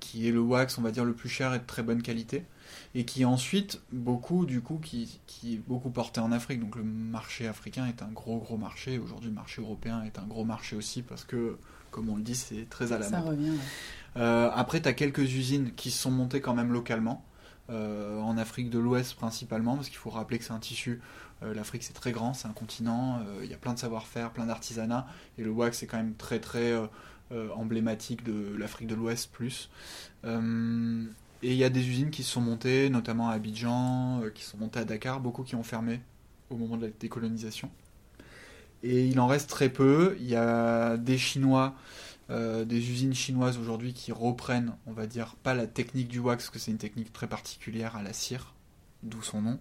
qui 0.00 0.28
est 0.28 0.30
le 0.30 0.40
wax, 0.40 0.76
on 0.76 0.82
va 0.82 0.90
dire, 0.90 1.06
le 1.06 1.14
plus 1.14 1.30
cher 1.30 1.54
et 1.54 1.58
de 1.58 1.64
très 1.64 1.82
bonne 1.82 2.02
qualité, 2.02 2.44
et 2.94 3.04
qui 3.04 3.24
ensuite, 3.24 3.80
beaucoup, 3.92 4.46
du 4.46 4.60
coup, 4.60 4.78
qui, 4.82 5.20
qui 5.26 5.54
est 5.54 5.62
beaucoup 5.68 5.90
porté 5.90 6.20
en 6.20 6.32
Afrique. 6.32 6.60
Donc 6.60 6.76
le 6.76 6.82
marché 6.84 7.46
africain 7.46 7.86
est 7.86 8.02
un 8.02 8.08
gros, 8.12 8.38
gros 8.38 8.56
marché. 8.56 8.98
Aujourd'hui, 8.98 9.28
le 9.30 9.34
marché 9.34 9.62
européen 9.62 10.02
est 10.04 10.18
un 10.18 10.26
gros 10.26 10.44
marché 10.44 10.76
aussi, 10.76 11.02
parce 11.02 11.24
que, 11.24 11.58
comme 11.90 12.08
on 12.08 12.16
le 12.16 12.22
dit, 12.22 12.34
c'est 12.34 12.68
très 12.68 12.92
à 12.92 12.98
la 12.98 13.08
Ça 13.08 13.18
mode. 13.20 13.28
revient. 13.30 13.50
ouais. 13.50 13.56
Euh, 14.16 14.50
après, 14.54 14.80
tu 14.80 14.88
as 14.88 14.94
quelques 14.94 15.20
usines 15.34 15.72
qui 15.74 15.90
se 15.90 15.98
sont 16.02 16.10
montées 16.10 16.40
quand 16.40 16.54
même 16.54 16.72
localement, 16.72 17.24
euh, 17.70 18.18
en 18.20 18.38
Afrique 18.38 18.70
de 18.70 18.78
l'Ouest 18.78 19.14
principalement, 19.14 19.76
parce 19.76 19.88
qu'il 19.88 19.98
faut 19.98 20.10
rappeler 20.10 20.38
que 20.38 20.44
c'est 20.44 20.52
un 20.54 20.58
tissu. 20.58 21.00
euh, 21.42 21.52
L'Afrique 21.54 21.82
c'est 21.84 21.92
très 21.92 22.10
grand, 22.12 22.32
c'est 22.34 22.48
un 22.48 22.52
continent, 22.52 23.20
il 23.44 23.50
y 23.50 23.54
a 23.54 23.58
plein 23.58 23.74
de 23.74 23.78
savoir-faire, 23.78 24.30
plein 24.32 24.46
d'artisanat, 24.46 25.06
et 25.36 25.44
le 25.44 25.50
wax 25.50 25.78
c'est 25.78 25.86
quand 25.86 25.98
même 25.98 26.14
très 26.14 26.40
très 26.40 26.72
emblématique 27.54 28.24
de 28.24 28.56
l'Afrique 28.56 28.88
de 28.88 28.94
l'Ouest 28.94 29.30
plus. 29.30 29.68
Et 31.42 31.52
il 31.52 31.56
y 31.56 31.64
a 31.64 31.70
des 31.70 31.86
usines 31.86 32.10
qui 32.10 32.22
se 32.22 32.32
sont 32.32 32.40
montées, 32.40 32.90
notamment 32.90 33.28
à 33.28 33.34
Abidjan, 33.34 34.22
euh, 34.22 34.30
qui 34.30 34.42
sont 34.42 34.56
montées 34.56 34.80
à 34.80 34.84
Dakar, 34.84 35.20
beaucoup 35.20 35.44
qui 35.44 35.54
ont 35.54 35.62
fermé 35.62 36.00
au 36.50 36.56
moment 36.56 36.76
de 36.76 36.86
la 36.86 36.92
décolonisation. 36.98 37.70
Et 38.82 39.06
il 39.06 39.20
en 39.20 39.26
reste 39.26 39.48
très 39.48 39.68
peu. 39.68 40.16
Il 40.20 40.28
y 40.28 40.36
a 40.36 40.96
des 40.96 41.18
Chinois, 41.18 41.74
euh, 42.30 42.64
des 42.64 42.90
usines 42.90 43.14
chinoises 43.14 43.58
aujourd'hui 43.58 43.92
qui 43.92 44.12
reprennent, 44.12 44.74
on 44.86 44.92
va 44.92 45.06
dire, 45.06 45.36
pas 45.42 45.54
la 45.54 45.66
technique 45.66 46.08
du 46.08 46.18
wax, 46.18 46.44
parce 46.44 46.50
que 46.50 46.58
c'est 46.58 46.70
une 46.70 46.78
technique 46.78 47.12
très 47.12 47.26
particulière 47.28 47.96
à 47.96 48.02
la 48.02 48.12
cire, 48.12 48.54
d'où 49.04 49.22
son 49.22 49.42
nom. 49.42 49.58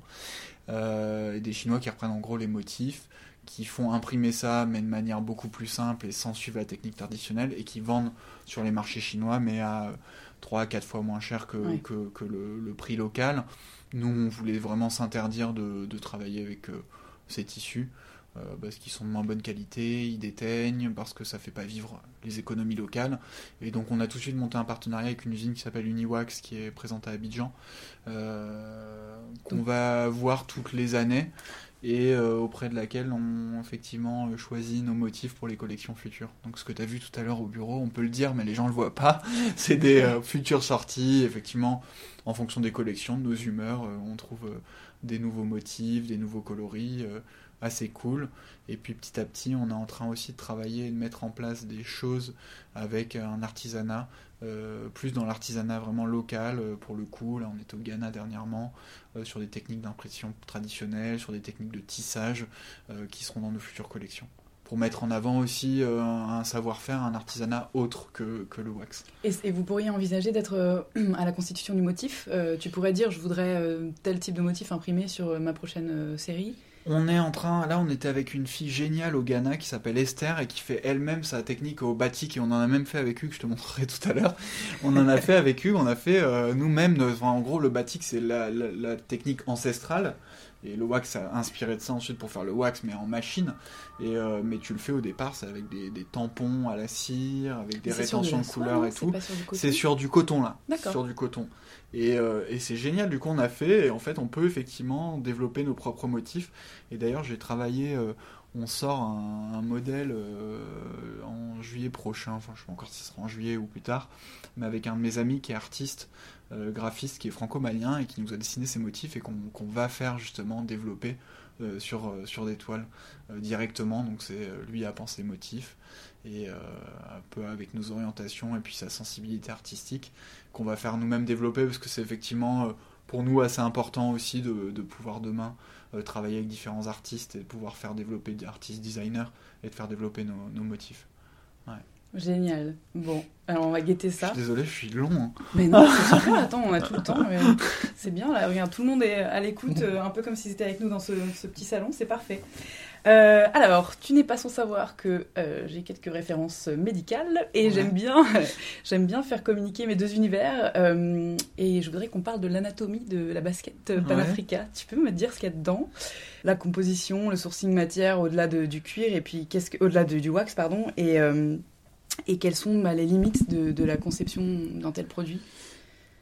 Euh, 0.70 1.36
et 1.36 1.42
des 1.42 1.54
Chinois 1.54 1.80
qui 1.80 1.90
reprennent 1.90 2.12
en 2.12 2.20
gros 2.20 2.38
les 2.38 2.48
motifs, 2.48 3.08
qui 3.46 3.66
font 3.66 3.94
imprimer 3.94 4.32
ça, 4.32 4.66
mais 4.66 4.82
de 4.82 4.88
manière 4.88 5.22
beaucoup 5.22 5.48
plus 5.48 5.68
simple 5.68 6.08
et 6.08 6.12
sans 6.12 6.34
suivre 6.34 6.58
la 6.58 6.66
technique 6.66 6.96
traditionnelle, 6.96 7.54
et 7.56 7.64
qui 7.64 7.80
vendent 7.80 8.12
sur 8.46 8.64
les 8.64 8.72
marchés 8.72 9.00
chinois, 9.00 9.40
mais 9.40 9.62
à 9.62 9.94
3 10.42 10.62
à 10.62 10.66
4 10.68 10.86
fois 10.86 11.02
moins 11.02 11.20
cher 11.20 11.48
que, 11.48 11.58
Ouais. 11.58 11.80
que, 11.80 12.10
que 12.10 12.26
le, 12.26 12.60
le 12.60 12.74
prix 12.74 12.96
local. 12.96 13.44
Nous, 13.94 14.08
on 14.08 14.30
voulait 14.30 14.60
vraiment 14.60 14.90
s'interdire 14.90 15.54
de, 15.54 15.86
de 15.86 15.98
travailler 15.98 16.42
avec 16.44 16.70
euh, 16.70 16.84
ces 17.28 17.44
tissus 17.46 17.90
euh, 18.38 18.42
parce 18.62 18.76
qu'ils 18.76 18.92
sont 18.92 19.04
de 19.06 19.10
moins 19.10 19.24
bonne 19.24 19.42
qualité, 19.42 20.08
ils 20.08 20.20
déteignent, 20.20 20.92
parce 20.92 21.14
que 21.14 21.24
ça 21.24 21.40
fait 21.40 21.50
pas 21.52 21.64
vivre 21.64 22.02
les 22.24 22.38
économies 22.38 22.76
locales. 22.76 23.18
Et 23.62 23.72
donc 23.72 23.90
on 23.90 24.00
a 24.00 24.06
tout 24.08 24.18
de 24.18 24.22
suite 24.24 24.36
monté 24.36 24.58
un 24.58 24.64
partenariat 24.64 25.08
avec 25.08 25.26
une 25.26 25.34
usine 25.34 25.54
qui 25.54 25.62
s'appelle 25.62 25.88
Uniwax, 25.88 26.42
qui 26.42 26.58
est 26.58 26.70
présente 26.70 27.08
à 27.08 27.12
Abidjan, 27.12 27.52
euh, 28.08 29.18
qu'on 29.44 29.64
va 29.64 30.08
voir 30.10 30.46
toutes 30.46 30.74
les 30.74 30.96
années 30.96 31.32
et 31.84 32.14
euh, 32.14 32.38
auprès 32.38 32.70
de 32.70 32.76
laquelle 32.76 33.12
on 33.12 33.60
effectivement 33.62 34.28
euh, 34.28 34.38
choisit 34.38 34.84
nos 34.84 34.94
motifs 34.94 35.36
pour 35.36 35.48
les 35.48 35.56
collections 35.56 35.94
futures. 35.96 36.30
Donc 36.44 36.58
ce 36.58 36.64
que 36.64 36.74
tu 36.74 36.82
as 36.82 36.86
vu 36.86 37.00
tout 37.00 37.18
à 37.20 37.24
l'heure 37.24 37.42
au 37.42 37.46
bureau, 37.46 37.78
on 37.78 37.90
peut 37.90 38.02
le 38.02 38.10
dire, 38.10 38.34
mais 38.34 38.44
les 38.44 38.56
gens 38.56 38.68
le 38.68 38.74
voient 38.74 38.96
pas. 38.96 39.22
C'est 39.56 39.78
des 39.78 40.02
euh, 40.02 40.22
futures 40.22 40.64
sorties, 40.64 41.24
effectivement, 41.24 41.84
en 42.26 42.34
fonction 42.34 42.62
des 42.62 42.72
collections, 42.72 43.18
de 43.18 43.24
nos 43.24 43.36
humeurs, 43.36 43.88
on 44.06 44.16
trouve 44.16 44.52
des 45.04 45.20
nouveaux 45.20 45.44
motifs, 45.44 46.08
des 46.08 46.18
nouveaux 46.18 46.42
coloris. 46.42 47.06
assez 47.62 47.88
cool. 47.88 48.28
Et 48.68 48.76
puis 48.76 48.94
petit 48.94 49.18
à 49.18 49.24
petit, 49.24 49.56
on 49.56 49.70
est 49.70 49.74
en 49.74 49.86
train 49.86 50.08
aussi 50.08 50.34
de 50.34 50.38
travailler 50.38 50.88
et 50.88 50.92
de 50.92 50.96
mettre 50.96 51.24
en 51.24 51.30
place 51.30 51.66
des 51.66 51.84
choses 51.84 52.34
avec 52.76 53.16
un 53.16 53.42
artisanat, 53.44 54.10
euh, 54.44 54.88
plus 54.90 55.14
dans 55.14 55.26
l'artisanat 55.26 55.80
vraiment 55.80 56.06
local 56.06 56.60
euh, 56.60 56.76
pour 56.76 56.96
le 56.96 57.06
coup. 57.06 57.40
Là, 57.40 57.52
on 57.54 57.60
est 57.60 57.74
au 57.74 57.78
Ghana 57.78 58.12
dernièrement 58.12 58.72
euh, 59.16 59.24
sur 59.24 59.40
des 59.40 59.48
techniques 59.48 59.82
d'impression 59.82 60.34
traditionnelles, 60.46 61.20
sur 61.20 61.34
des 61.34 61.40
techniques 61.40 61.72
de 61.72 61.80
tissage 61.80 62.46
qui 63.12 63.24
seront 63.24 63.42
dans 63.42 63.52
nos 63.52 63.60
futures 63.60 63.90
collections. 63.90 64.28
Pour 64.64 64.78
mettre 64.78 65.04
en 65.04 65.12
avant 65.12 65.40
aussi 65.40 65.82
un 65.82 66.44
savoir-faire, 66.44 67.02
un 67.02 67.16
artisanat 67.16 67.70
autre 67.74 68.12
que, 68.12 68.46
le 68.58 68.70
wax. 68.70 69.06
Et, 69.24 69.32
et 69.46 69.52
vous 69.52 69.64
pourriez 69.64 69.90
envisager 69.90 70.32
d'être 70.32 70.88
à 71.16 71.26
la 71.26 71.32
constitution 71.32 71.74
du 71.74 71.82
motif 71.82 72.28
Tu 72.60 72.70
pourrais 72.70 72.94
dire, 72.94 73.10
je 73.12 73.20
voudrais 73.20 73.62
tel 74.04 74.20
type 74.20 74.36
de 74.36 74.42
motif 74.42 74.72
imprimé 74.72 75.08
sur 75.08 75.40
ma 75.40 75.54
prochaine 75.54 76.18
série. 76.18 76.56
On 76.90 77.10
est 77.10 77.20
en 77.20 77.32
train, 77.32 77.68
là 77.68 77.80
on 77.80 77.90
était 77.90 78.08
avec 78.08 78.34
une 78.34 78.48
fille 78.48 78.70
géniale 78.70 79.16
au 79.18 79.22
Ghana 79.22 79.58
qui 79.58 79.68
s'appelle 79.68 79.98
Esther 79.98 80.40
et 80.40 80.48
qui 80.48 80.62
fait 80.62 80.80
elle-même 80.86 81.24
sa 81.24 81.44
technique 81.44 81.82
au 81.82 81.94
batik 81.94 82.38
et 82.38 82.40
on 82.40 82.46
en 82.46 82.54
a 82.62 82.66
même 82.68 82.86
fait 82.86 82.98
avec 82.98 83.22
Hugues, 83.22 83.34
je 83.34 83.40
te 83.40 83.46
montrerai 83.46 83.86
tout 83.88 84.08
à 84.10 84.14
l'heure. 84.14 84.36
On 84.84 84.96
en 84.96 85.08
a 85.10 85.18
fait 85.22 85.36
avec 85.36 85.66
Hugues, 85.66 85.76
on 85.76 85.86
a 85.86 85.98
fait 85.98 86.22
euh, 86.22 86.54
nous-mêmes, 86.54 86.98
enfin, 87.02 87.28
en 87.28 87.42
gros 87.42 87.60
le 87.60 87.68
batik 87.70 88.04
c'est 88.04 88.22
la, 88.22 88.50
la- 88.50 88.72
la 88.72 88.96
technique 88.96 89.42
ancestrale 89.48 90.16
et 90.64 90.76
le 90.76 90.84
wax 90.84 91.16
a 91.16 91.36
inspiré 91.36 91.76
de 91.76 91.82
ça 91.82 91.94
ensuite 91.94 92.18
pour 92.18 92.32
faire 92.32 92.44
le 92.44 92.52
wax 92.52 92.84
mais 92.84 92.94
en 92.94 93.06
machine. 93.06 93.54
Et, 94.00 94.16
euh, 94.16 94.42
mais 94.44 94.58
tu 94.58 94.74
le 94.74 94.80
fais 94.80 94.92
au 94.92 95.02
départ, 95.02 95.36
c'est 95.36 95.46
avec 95.48 95.70
des, 95.70 95.90
des 95.90 96.04
tampons 96.04 96.70
à 96.70 96.76
la 96.76 96.88
cire, 96.88 97.58
avec 97.58 97.82
des 97.82 97.92
rétentions 97.92 98.40
de 98.40 98.44
soie, 98.44 98.54
couleurs 98.54 98.86
et 98.86 98.92
tout. 98.92 99.14
C'est 99.54 99.72
sur 99.72 99.96
du 99.96 100.10
coton 100.10 100.42
là. 100.42 100.58
D'accord. 100.70 100.92
Sur 100.92 101.04
du 101.04 101.14
coton. 101.14 101.48
Et, 101.94 102.18
euh, 102.18 102.46
et 102.50 102.60
c'est 102.60 102.76
génial, 102.76 103.10
du 103.10 103.20
coup 103.20 103.30
on 103.30 103.38
a 103.38 103.50
fait, 103.50 103.88
et 103.88 103.90
en 103.92 104.00
fait 104.00 104.20
on 104.20 104.28
peut 104.28 104.46
effectivement 104.46 105.18
développer 105.18 105.64
nos 105.64 105.74
propres 105.74 106.08
motifs. 106.08 106.52
Et 106.92 106.98
d'ailleurs 106.98 107.24
j'ai 107.24 107.38
travaillé, 107.38 107.96
euh, 107.96 108.14
on 108.56 108.68
sort 108.68 109.02
un, 109.02 109.54
un 109.54 109.62
modèle 109.62 110.16
en 111.26 111.62
juillet 111.62 111.90
prochain, 111.90 112.34
enfin 112.34 112.54
je 112.56 112.62
sais 112.62 112.66
pas 112.66 112.74
encore 112.74 112.90
si 112.90 113.04
ce 113.04 113.12
sera 113.12 113.22
en 113.22 113.28
juillet 113.28 113.58
ou 113.58 113.66
plus 113.66 113.82
tard, 113.82 114.10
mais 114.58 114.66
avec 114.66 114.88
un 114.88 114.96
de 114.96 115.02
mes 115.02 115.18
amis 115.18 115.42
qui 115.42 115.52
est 115.52 115.56
artiste, 115.56 116.10
graphiste, 116.52 117.20
qui 117.20 117.28
est 117.28 117.32
franco-malien 117.32 117.98
et 117.98 118.06
qui 118.06 118.22
nous 118.22 118.34
a 118.34 118.38
dessiné 118.38 118.66
ces 118.66 118.80
motifs 118.80 119.18
et 119.18 119.20
qu'on 119.20 119.66
va 119.66 119.90
faire 119.90 120.18
justement 120.18 120.62
développer 120.62 121.18
euh, 121.60 121.80
sur, 121.80 122.10
euh, 122.10 122.26
sur 122.26 122.46
des 122.46 122.56
toiles 122.56 122.86
euh, 123.32 123.40
directement. 123.40 124.04
Donc 124.04 124.22
c'est 124.22 124.48
euh, 124.48 124.64
lui 124.70 124.86
a 124.86 124.92
pensé 124.92 125.24
motifs 125.24 125.76
et 126.26 126.50
euh, 126.50 126.54
un 127.10 127.22
peu 127.32 127.46
avec 127.48 127.74
nos 127.74 127.92
orientations 127.92 128.56
et 128.56 128.60
puis 128.60 128.76
sa 128.76 128.90
sensibilité 128.90 129.52
artistique 129.52 130.12
qu'on 130.54 130.64
va 130.64 130.76
faire 130.76 130.98
nous-mêmes 130.98 131.26
développer 131.26 131.66
parce 131.66 131.78
que 131.78 131.90
c'est 131.90 132.02
effectivement 132.02 132.68
euh, 132.68 132.72
pour 133.08 133.24
nous 133.24 133.42
assez 133.42 133.62
important 133.62 134.12
aussi 134.12 134.42
de, 134.42 134.82
pouvoir 134.82 135.22
demain 135.22 135.56
euh, 135.94 136.02
travailler 136.02 136.38
avec 136.38 136.48
différents 136.48 136.88
artistes 136.88 137.36
et 137.36 137.40
de 137.40 137.44
pouvoir 137.44 137.78
faire 137.78 137.96
développer 137.96 138.34
des 138.34 138.46
artistes 138.46 138.82
designers 138.82 139.32
et 139.64 139.70
de 139.70 139.76
faire 139.76 139.88
développer 139.88 140.24
nos 140.26 140.64
motifs. 140.64 141.08
Génial. 142.14 142.76
Bon, 142.96 143.24
alors 143.48 143.68
on 143.68 143.72
va 143.72 143.82
guetter 143.82 144.10
Je 144.10 144.16
ça. 144.16 144.28
suis 144.28 144.38
désolé, 144.38 144.64
je 144.64 144.70
suis 144.70 144.90
long. 144.90 145.10
hein. 145.12 145.32
Mais 145.56 145.68
non, 145.68 145.86
c'est 146.10 146.16
super, 146.16 146.36
attends, 146.36 146.64
on 146.66 146.74
a 146.74 146.82
tout 146.82 146.94
le 146.96 147.04
temps. 147.04 147.20
mais 147.30 147.38
C'est 147.96 148.12
bien, 148.14 148.32
là, 148.34 148.48
regarde, 148.48 148.72
tout 148.72 148.82
le 148.84 148.88
monde 148.90 149.04
est 149.04 149.16
à 149.16 149.40
l'écoute, 149.40 149.82
euh, 149.82 150.02
un 150.02 150.10
peu 150.10 150.22
comme 150.22 150.36
s'ils 150.36 150.52
étaient 150.54 150.64
avec 150.64 150.80
nous 150.80 150.90
dans 150.90 151.00
ce, 151.00 151.14
ce 151.36 151.48
petit 151.48 151.66
salon, 151.66 151.90
c'est 151.92 152.06
parfait. 152.06 152.42
Euh, 153.06 153.46
alors, 153.54 153.98
tu 154.00 154.12
n'es 154.14 154.24
pas 154.24 154.36
sans 154.36 154.50
savoir 154.50 154.96
que 154.98 155.28
euh, 155.38 155.64
j'ai 155.68 155.84
quelques 155.84 156.12
références 156.12 156.68
médicales 156.68 157.48
et 157.54 157.66
Ouais. 157.68 157.72
j'aime 157.72 157.92
bien, 157.92 158.26
j'aime 158.84 159.06
bien 159.06 159.22
faire 159.22 159.44
communiquer 159.44 159.86
mes 159.86 159.96
deux 159.96 160.14
univers. 160.16 160.72
euh, 160.76 161.38
et 161.58 161.82
je 161.82 161.90
voudrais 161.90 162.08
qu'on 162.08 162.22
parle 162.22 162.42
de 162.42 162.48
l'anatomie 162.48 163.06
de 163.06 163.32
la 163.32 163.42
basket 163.42 163.76
euh, 163.92 163.98
Ouais. 163.98 164.02
Panafrica. 164.02 164.66
Tu 164.74 164.88
peux 164.88 164.96
me 165.02 165.12
dire 165.12 165.32
ce 165.34 165.40
qu'il 165.40 165.50
y 165.50 165.52
a 165.52 165.56
dedans? 165.56 165.90
La 166.44 166.56
composition, 166.56 167.30
le 167.30 167.36
sourcing 167.36 167.74
matière 167.74 168.20
au-delà 168.20 168.48
de- 168.48 168.66
du 168.66 168.82
cuir 168.82 169.14
et 169.16 169.22
puis 169.22 169.46
qu'est-ce 169.46 169.70
que, 169.70 169.78
au-delà 169.84 170.04
de- 170.04 170.20
du 170.20 170.30
wax, 170.30 170.54
pardon. 170.56 170.88
Et, 170.98 171.20
euh, 171.22 171.56
et 172.28 172.38
quelles 172.38 172.56
sont 172.56 172.82
bah, 172.82 172.94
les 172.94 173.06
limites 173.06 173.50
de, 173.50 173.84
la 173.84 173.98
conception 173.98 174.42
d'un 174.74 174.92
tel 174.92 175.08
produit? 175.08 175.40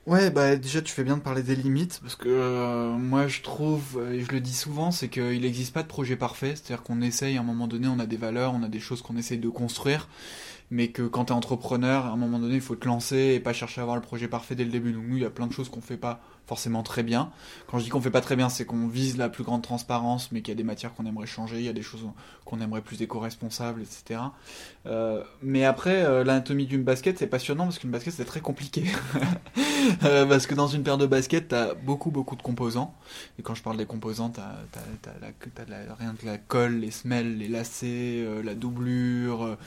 Ouais, 0.06 0.30
bah 0.30 0.56
déjà 0.56 0.84
tu 0.84 0.94
fais 0.94 1.04
bien 1.04 1.18
de 1.18 1.22
parler 1.24 1.42
des 1.42 1.56
limites 1.56 2.00
parce 2.04 2.16
que 2.16 2.30
euh, 2.30 2.92
moi 2.92 3.28
je 3.28 3.42
trouve, 3.42 4.06
et 4.12 4.22
je 4.22 4.32
le 4.32 4.40
dis 4.40 4.54
souvent, 4.54 4.92
c'est 4.92 5.08
qu'il 5.08 5.42
n'existe 5.42 5.74
pas 5.74 5.82
de 5.82 5.88
projet 5.88 6.16
parfait. 6.16 6.54
C'est-à-dire 6.56 6.84
qu'on 6.84 7.02
essaye 7.02 7.38
à 7.38 7.40
un 7.40 7.44
moment 7.44 7.68
donné, 7.68 7.88
on 7.88 7.98
a 7.98 8.06
des 8.06 8.18
valeurs, 8.18 8.54
on 8.54 8.62
a 8.62 8.68
des 8.68 8.80
choses 8.80 9.02
qu'on 9.02 9.18
essaye 9.18 9.40
de 9.40 9.50
construire, 9.50 10.08
mais 10.70 10.90
que 10.90 11.02
quand 11.02 11.26
t'es 11.26 11.32
entrepreneur, 11.32 12.06
à 12.06 12.10
un 12.10 12.18
moment 12.18 12.38
donné, 12.38 12.56
il 12.56 12.62
faut 12.62 12.76
te 12.76 12.88
lancer 12.88 13.34
et 13.36 13.40
pas 13.40 13.54
chercher 13.54 13.82
à 13.82 13.84
avoir 13.84 13.98
le 13.98 14.04
projet 14.04 14.28
parfait 14.28 14.54
dès 14.54 14.64
le 14.64 14.70
début. 14.70 14.92
Donc 14.92 15.06
nous, 15.08 15.18
il 15.18 15.24
y 15.24 15.26
a 15.26 15.32
plein 15.32 15.48
de 15.48 15.54
choses 15.54 15.70
qu'on 15.70 15.82
fait 15.82 15.98
pas 15.98 16.22
forcément 16.48 16.84
très 16.84 17.04
bien. 17.04 17.32
Quand 17.68 17.80
je 17.80 17.84
dis 17.84 17.90
qu'on 17.90 18.02
fait 18.02 18.12
pas 18.12 18.22
très 18.22 18.36
bien, 18.36 18.50
c'est 18.50 18.66
qu'on 18.66 18.88
vise 18.88 19.18
la 19.18 19.30
plus 19.30 19.44
grande 19.44 19.62
transparence, 19.62 20.32
mais 20.32 20.42
qu'il 20.42 20.52
y 20.52 20.56
a 20.56 20.58
des 20.58 20.64
matières 20.64 20.94
qu'on 20.94 21.06
aimerait 21.06 21.26
changer, 21.28 21.58
il 21.58 21.66
y 21.66 21.70
a 21.70 21.74
des 21.74 21.82
choses 21.82 22.06
qu'on 22.46 22.60
aimerait 22.62 22.82
plus 22.82 23.02
éco-responsables, 23.02 23.82
etc. 23.82 24.22
Euh, 24.86 25.24
mais 25.42 25.66
après, 25.66 26.04
euh, 26.04 26.24
l'anatomie 26.24 26.68
d'une 26.68 26.84
basket, 26.84 27.18
c'est 27.18 27.28
passionnant 27.28 27.66
parce 27.66 27.80
qu'une 27.80 27.92
basket, 27.92 28.14
c'est 28.14 28.26
très 28.26 28.42
compliqué. 28.42 28.86
Euh, 30.04 30.26
parce 30.26 30.48
que 30.48 30.56
dans 30.56 30.66
une 30.66 30.82
paire 30.82 30.98
de 30.98 31.06
baskets, 31.06 31.50
t'as 31.50 31.76
beaucoup, 31.76 32.10
beaucoup 32.10 32.36
de 32.36 32.42
composants. 32.42 32.96
Et 33.38 33.44
quand 33.44 33.54
je 33.54 33.62
parle 33.62 33.78
des 33.78 33.86
composants, 33.86 34.30
t'as, 34.30 34.56
t'as, 34.72 35.12
rien 36.00 36.16
que 36.20 36.26
la 36.26 36.40
colle, 36.40 36.80
les 36.80 36.90
semelles, 36.90 37.38
les 37.38 37.48
lacets, 37.48 38.26
la 38.44 38.56
doublure, 38.56 39.58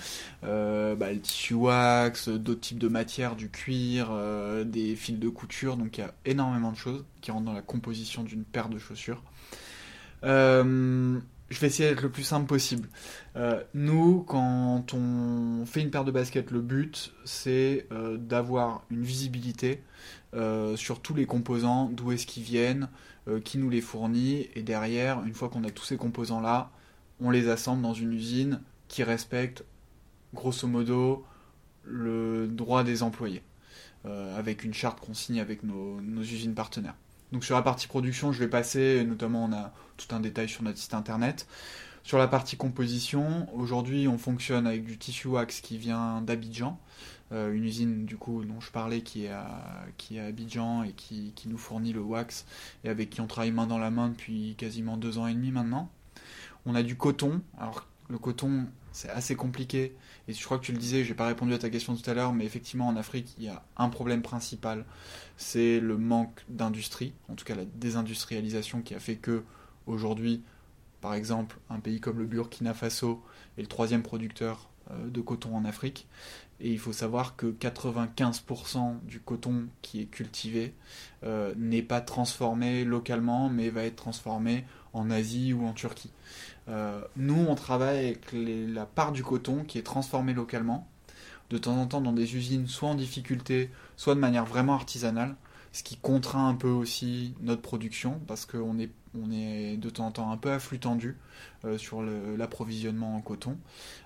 bah, 0.43 1.12
le 1.12 1.21
tissu 1.21 1.55
wax, 1.55 2.29
d'autres 2.29 2.61
types 2.61 2.81
de 2.81 2.88
matières, 2.88 3.37
du 3.37 3.49
cuir, 3.49 4.11
des 4.64 4.97
fils 4.97 5.21
de 5.21 5.29
couture. 5.29 5.77
Donc 5.77 5.99
il 5.99 6.01
y 6.01 6.05
a 6.05 6.12
énormément 6.25 6.67
de 6.72 6.76
choses 6.76 7.04
qui 7.20 7.31
rentrent 7.31 7.46
dans 7.46 7.52
la 7.52 7.62
composition 7.62 8.22
d'une 8.22 8.44
paire 8.44 8.68
de 8.68 8.78
chaussures. 8.78 9.22
je 10.22 11.61
vais 11.61 11.66
essayer 11.66 11.88
d'être 11.88 12.02
le 12.02 12.11
plus 12.11 12.22
simple 12.22 12.46
possible. 12.46 12.88
nous, 13.74 14.24
quand 14.26 14.94
on 14.94 15.64
fait 15.66 15.81
une 15.81 15.90
paire 15.90 16.04
de 16.04 16.11
baskets, 16.11 16.50
le 16.50 16.61
but 16.61 17.12
c'est 17.24 17.87
d'avoir 18.18 18.85
une 18.90 19.02
visibilité 19.02 19.83
sur 20.76 21.00
tous 21.00 21.14
les 21.14 21.26
composants, 21.26 21.90
d'où 21.92 22.12
est-ce 22.12 22.26
qu'ils 22.26 22.42
viennent, 22.42 22.88
qui 23.44 23.59
nous 23.59 23.70
les 23.70 23.81
fournit, 23.81 24.48
et 24.54 24.62
derrière, 24.62 25.22
une 25.24 25.35
fois 25.35 25.48
qu'on 25.48 25.64
a 25.64 25.70
tous 25.70 25.85
ces 25.85 25.96
composants-là, 25.96 26.70
on 27.20 27.31
les 27.31 27.48
assemble 27.48 27.83
dans 27.83 27.94
une 27.94 28.12
usine 28.12 28.61
qui 28.88 29.02
respecte 29.02 29.64
grosso 30.35 30.66
modo 30.66 31.24
le 31.85 32.46
droit 32.48 32.85
des 32.85 33.02
employés, 33.02 33.42
euh, 33.42 33.58
avec 34.04 34.64
une 34.64 34.72
charte 34.72 35.00
qu'on 35.00 35.14
signe 35.14 35.40
avec 35.40 35.62
nos, 35.62 36.00
usines 36.22 36.54
partenaires. 36.54 36.94
Donc 37.32 37.44
sur 37.44 37.54
la 37.54 37.62
partie 37.62 37.88
production, 37.88 38.32
je 38.32 38.38
vais 38.38 38.48
passer, 38.48 39.04
notamment 39.04 39.44
on 39.44 39.52
a 39.52 39.72
tout 39.96 40.14
un 40.14 40.20
détail 40.20 40.48
sur 40.48 40.62
notre 40.62 40.78
site 40.78 40.94
internet. 40.94 41.46
Sur 42.04 42.16
la 42.16 42.26
partie 42.26 42.56
composition, 42.56 43.46
aujourd'hui 43.54 44.08
on 44.08 44.16
fonctionne 44.16 44.66
avec 44.66 44.84
du 44.84 44.96
tissu 44.96 45.28
wax 45.28 45.61
qui 45.61 45.76
vient 45.76 46.22
d'Abidjan, 46.22 46.78
euh, 47.32 47.52
une 47.52 47.64
usine 47.64 48.06
du 48.06 48.16
coup 48.16 48.44
dont 48.46 48.61
je 48.61 48.70
parlais 48.70 49.02
qui 49.02 49.26
est 49.26 49.30
à, 49.30 49.61
qui 49.98 50.16
est 50.16 50.20
Abidjan 50.20 50.84
et 50.84 50.92
qui, 50.92 51.32
qui, 51.37 51.50
nous 51.50 51.58
fournit 51.58 51.92
le 51.92 52.00
wax 52.00 52.46
et 52.84 52.88
avec 52.88 53.11
qui 53.11 53.20
on 53.20 53.26
travaille 53.26 53.52
main 53.52 53.66
dans 53.66 53.76
la 53.76 53.90
main 53.90 54.08
depuis 54.08 54.54
quasiment 54.56 54.96
deux 54.96 55.18
ans 55.18 55.26
et 55.26 55.34
demi 55.34 55.50
maintenant. 55.50 55.90
On 56.64 56.74
a 56.74 56.82
du 56.82 56.96
coton. 56.96 57.42
Alors, 57.58 57.87
le 58.09 58.18
coton, 58.18 58.66
c'est 58.92 59.11
assez 59.11 59.37
compliqué. 59.37 59.94
Et 60.27 60.33
je 60.33 60.44
crois 60.44 60.59
que 60.59 60.64
tu 60.64 60.73
le 60.73 60.79
disais, 60.79 61.05
j'ai 61.05 61.14
pas 61.14 61.27
répondu 61.27 61.53
à 61.55 61.59
ta 61.59 61.71
question 61.71 61.94
tout 61.94 62.11
à 62.11 62.14
l'heure, 62.14 62.33
mais 62.33 62.44
effectivement, 62.44 62.88
en 62.88 62.97
Afrique, 62.97 63.35
il 63.38 63.44
y 63.44 63.49
a 63.49 63.64
un 63.77 63.88
problème 63.88 64.23
principal. 64.23 64.85
C'est 65.37 65.81
le 65.81 65.97
manque 65.97 66.44
d'industrie, 66.49 67.14
en 67.29 67.35
tout 67.35 67.44
cas 67.44 67.55
la 67.55 67.64
désindustrialisation 67.64 68.83
qui 68.83 68.94
a 68.94 69.01
fait 69.01 69.16
que, 69.16 69.44
aujourd'hui, 69.87 70.42
par 71.01 71.14
exemple, 71.14 71.59
un 71.71 71.81
pays 71.81 72.01
comme 72.01 72.18
le 72.18 72.27
Burkina 72.27 72.75
Faso 72.75 73.23
est 73.57 73.62
le 73.62 73.68
troisième 73.68 74.03
producteur 74.03 74.68
euh, 74.90 75.09
de 75.09 75.21
coton 75.21 75.55
en 75.57 75.64
Afrique. 75.64 76.07
Et 76.61 76.73
il 76.73 76.79
faut 76.79 76.92
savoir 76.92 77.37
que 77.37 77.47
95% 77.47 79.01
du 79.05 79.21
coton 79.21 79.68
qui 79.81 80.01
est 80.01 80.07
cultivé 80.07 80.75
euh, 81.23 81.55
n'est 81.57 81.83
pas 81.83 82.01
transformé 82.01 82.85
localement, 82.85 83.49
mais 83.49 83.71
va 83.71 83.85
être 83.85 83.94
transformé 83.94 84.64
en 84.92 85.11
Asie 85.11 85.53
ou 85.53 85.64
en 85.66 85.73
Turquie. 85.73 86.11
Euh, 86.68 87.00
nous, 87.16 87.46
on 87.48 87.54
travaille 87.54 87.98
avec 87.98 88.20
la 88.33 88.87
part 88.87 89.12
du 89.12 89.22
coton 89.22 89.64
qui 89.64 89.78
est 89.78 89.83
transformée 89.83 90.35
localement, 90.35 90.87
de 91.50 91.59
temps 91.59 91.76
en 91.76 91.87
temps 91.87 92.00
dans 92.00 92.12
des 92.12 92.37
usines 92.37 92.66
soit 92.66 92.90
en 92.90 92.94
difficulté, 92.94 93.70
soit 93.96 94.14
de 94.14 94.20
manière 94.20 94.44
vraiment 94.44 94.74
artisanale, 94.74 95.37
ce 95.72 95.83
qui 95.83 95.96
contraint 95.96 96.48
un 96.48 96.54
peu 96.54 96.70
aussi 96.70 97.35
notre 97.40 97.62
production, 97.62 98.20
parce 98.26 98.46
qu'on 98.46 98.78
est 98.78 98.90
on 99.14 99.31
est 99.31 99.76
de 99.76 99.90
temps 99.90 100.07
en 100.07 100.12
temps 100.12 100.31
un 100.31 100.37
peu 100.37 100.50
à 100.50 100.59
flux 100.59 100.78
tendu 100.78 101.16
euh, 101.64 101.78
sur 101.78 102.02
l'approvisionnement 102.02 103.16
en 103.16 103.20
coton. 103.20 103.57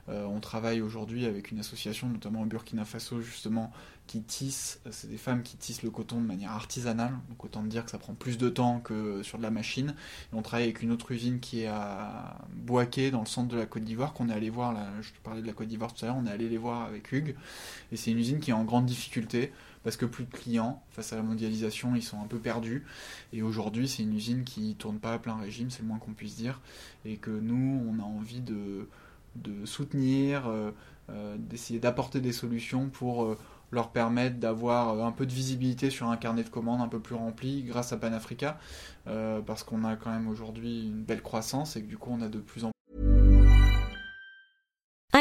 Euh, 0.09 0.25
on 0.27 0.41
travaille 0.41 0.81
aujourd'hui 0.81 1.27
avec 1.27 1.51
une 1.51 1.61
association, 1.61 2.09
notamment 2.09 2.43
au 2.43 2.47
Burkina 2.47 2.85
Faso, 2.85 3.21
justement, 3.21 3.73
qui 4.07 4.23
tisse, 4.23 4.81
c'est 4.91 5.09
des 5.09 5.17
femmes 5.17 5.43
qui 5.43 5.57
tissent 5.57 5.83
le 5.83 5.91
coton 5.91 6.21
de 6.21 6.27
manière 6.27 6.53
artisanale, 6.53 7.13
donc 7.29 7.45
autant 7.45 7.63
dire 7.63 7.85
que 7.85 7.91
ça 7.91 7.99
prend 7.99 8.15
plus 8.15 8.37
de 8.37 8.49
temps 8.49 8.81
que 8.81 9.23
sur 9.23 9.39
de 9.39 9.43
la 9.43 9.51
machine. 9.51 9.95
On 10.33 10.43
travaille 10.43 10.65
avec 10.65 10.83
une 10.83 10.91
autre 10.91 11.13
usine 11.13 11.41
qui 11.41 11.63
est 11.63 11.69
à 11.69 12.39
Boaké, 12.55 13.11
dans 13.11 13.21
le 13.21 13.27
centre 13.27 13.49
de 13.49 13.57
la 13.57 13.67
Côte 13.67 13.85
d'Ivoire, 13.85 14.13
qu'on 14.13 14.29
est 14.29 14.35
allé 14.35 14.51
voir, 14.51 14.73
là, 14.73 14.89
je 15.01 15.11
te 15.11 15.19
parlais 15.23 15.43
de 15.43 15.47
la 15.47 15.53
Côte 15.53 15.69
d'Ivoire 15.69 15.95
tout 15.95 16.05
à 16.05 16.09
l'heure, 16.09 16.17
on 16.19 16.27
est 16.27 16.31
allé 16.31 16.49
les 16.49 16.59
voir 16.59 16.83
avec 16.83 17.13
Hugues, 17.13 17.37
et 17.93 17.97
c'est 17.97 18.11
une 18.11 18.19
usine 18.19 18.41
qui 18.41 18.51
est 18.51 18.55
en 18.55 18.65
grande 18.65 18.87
difficulté 18.87 19.53
parce 19.85 19.97
que 19.97 20.07
plus 20.07 20.25
de 20.25 20.31
clients 20.31 20.83
face 20.91 21.13
à 21.13 21.17
la 21.17 21.23
mondialisation, 21.23 21.95
ils 21.95 22.03
sont 22.03 22.21
un 22.21 22.27
peu 22.27 22.39
perdus. 22.39 22.85
Et 23.33 23.43
aujourd'hui, 23.43 23.89
c'est 23.89 24.03
une 24.03 24.15
usine 24.15 24.45
qui 24.45 24.75
tourne 24.77 24.99
pas 24.99 25.15
à 25.15 25.19
plein 25.19 25.37
régime, 25.37 25.71
c'est 25.71 25.83
le 25.83 25.89
moins 25.89 25.99
qu'on 25.99 26.13
puisse 26.13 26.37
dire, 26.37 26.61
et 27.05 27.17
que 27.17 27.31
nous, 27.31 27.83
on 27.89 28.01
a 28.01 28.05
envie 28.05 28.41
de, 28.41 28.87
soutenir, 29.65 30.47
euh, 30.47 30.71
euh, 31.11 31.37
d'essayer 31.39 31.81
d'apporter 31.81 32.21
des 32.21 32.33
solutions 32.33 32.89
pour 32.89 33.25
euh, 33.25 33.39
leur 33.71 33.91
permettre 33.91 34.37
d'avoir 34.37 35.05
un 35.05 35.13
peu 35.13 35.27
de 35.27 35.33
visibilité 35.33 35.91
sur 35.91 36.09
un 36.09 36.17
carnet 36.17 36.45
de 36.45 36.51
commandes 36.51 36.83
un 36.83 36.89
peu 36.89 37.01
plus 37.01 37.15
rempli 37.15 37.63
grâce 37.63 37.93
à 37.93 37.97
Panafrica, 37.97 38.59
parce 39.47 39.63
qu'on 39.63 39.85
a 39.85 39.97
quand 39.97 40.11
même 40.11 40.29
aujourd'hui 40.29 40.89
une 40.89 41.03
belle 41.03 41.23
croissance 41.23 41.77
et 41.77 41.83
que 41.83 41.89
du 41.89 41.97
coup 41.97 42.11
on 42.13 42.21
a 42.21 42.29
de 42.29 42.39
plus 42.39 42.65
en 42.65 42.72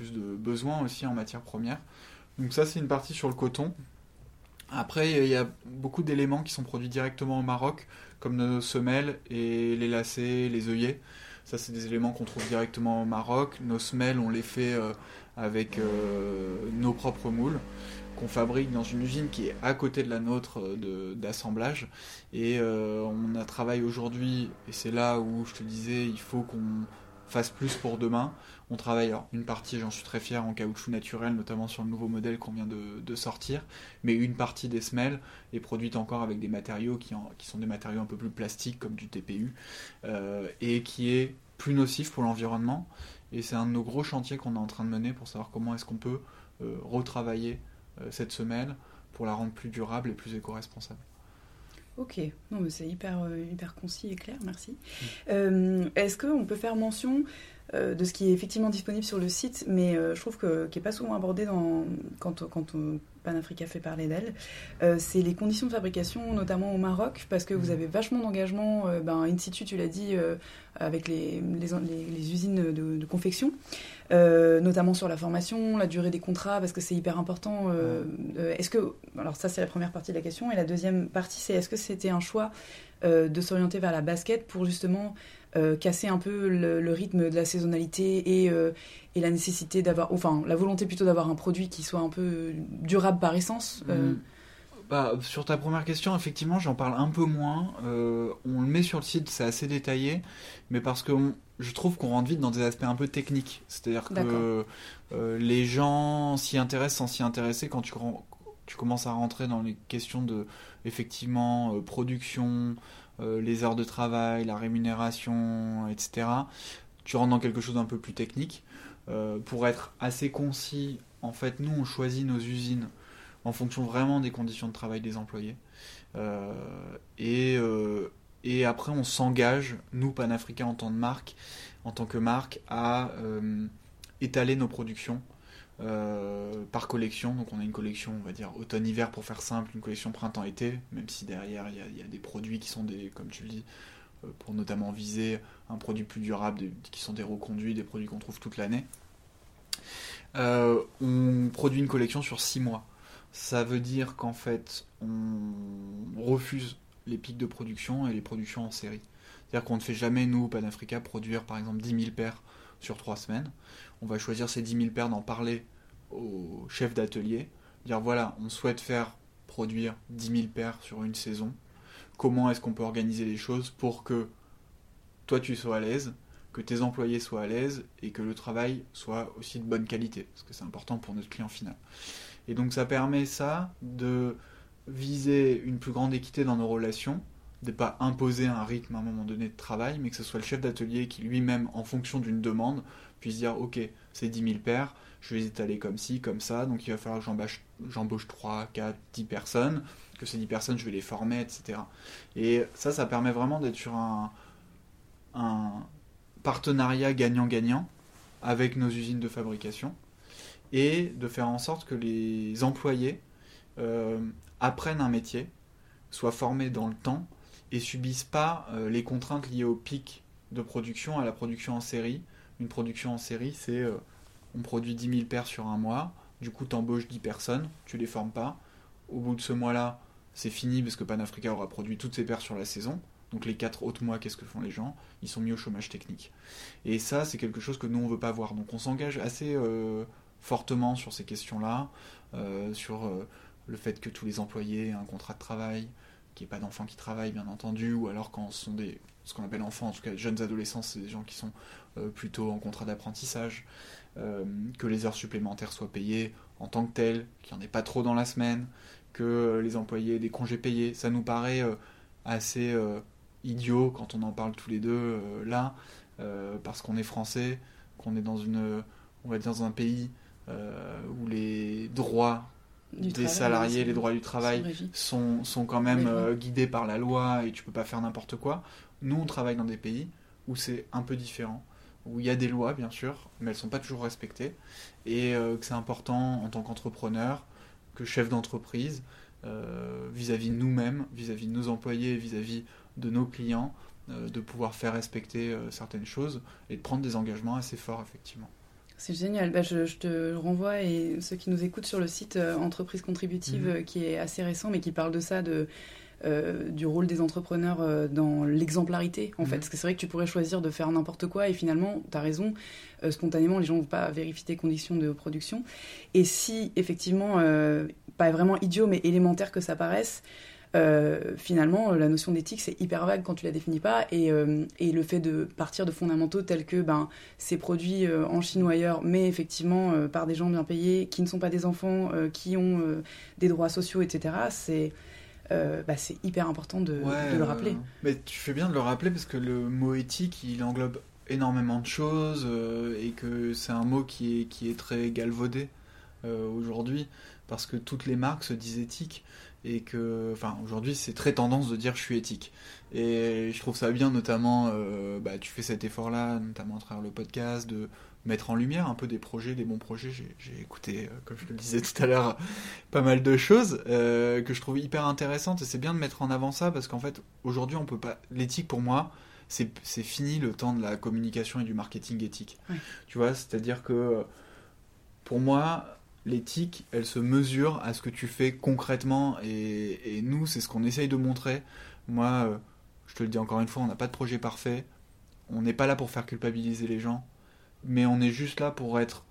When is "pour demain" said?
27.76-28.32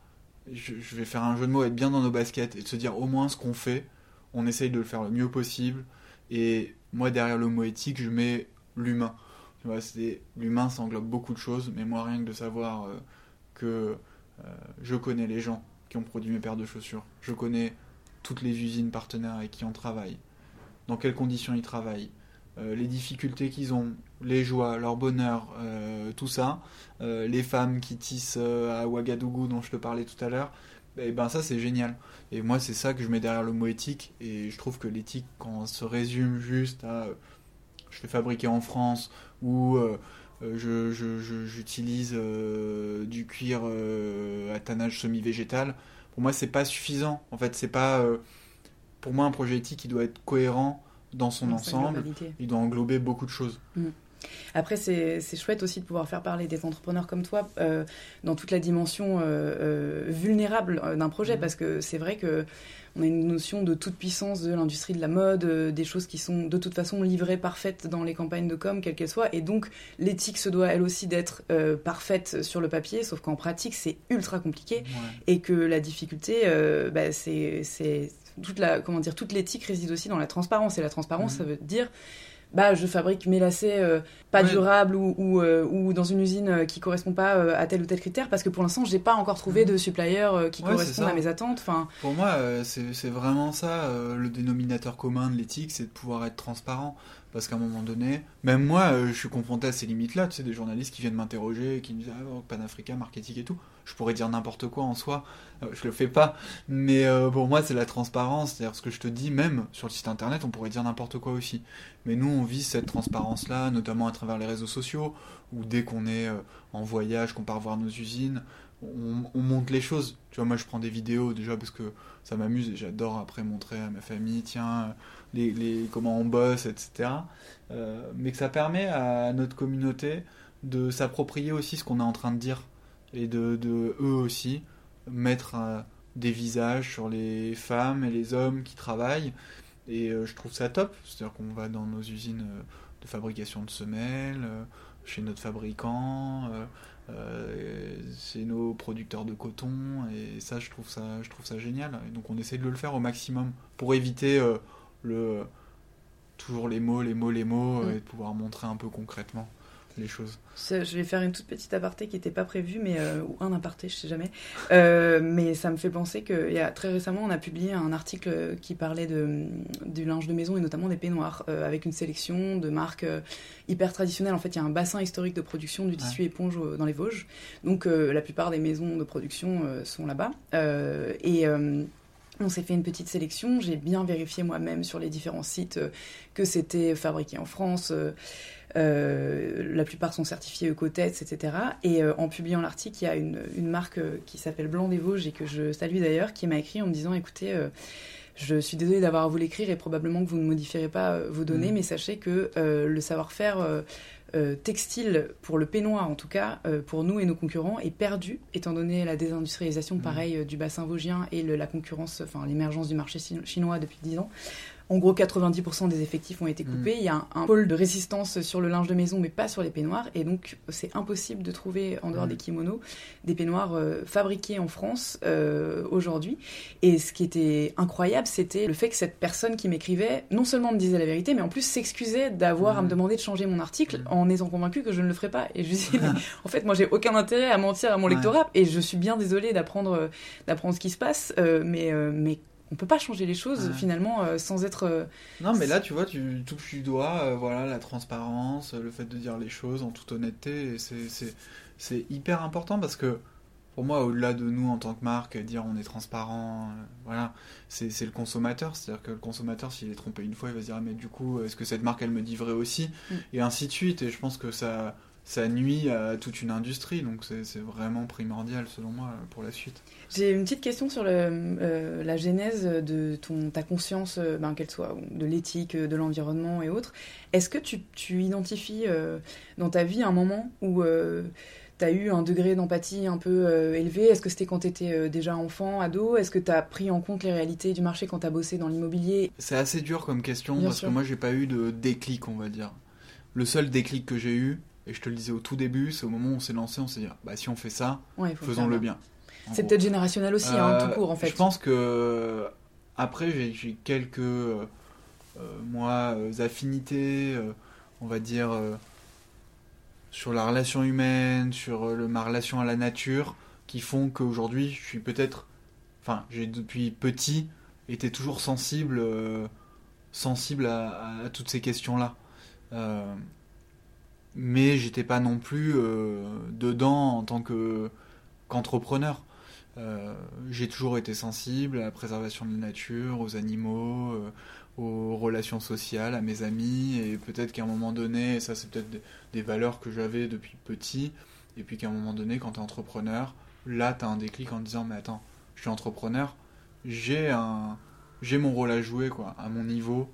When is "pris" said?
286.63-286.89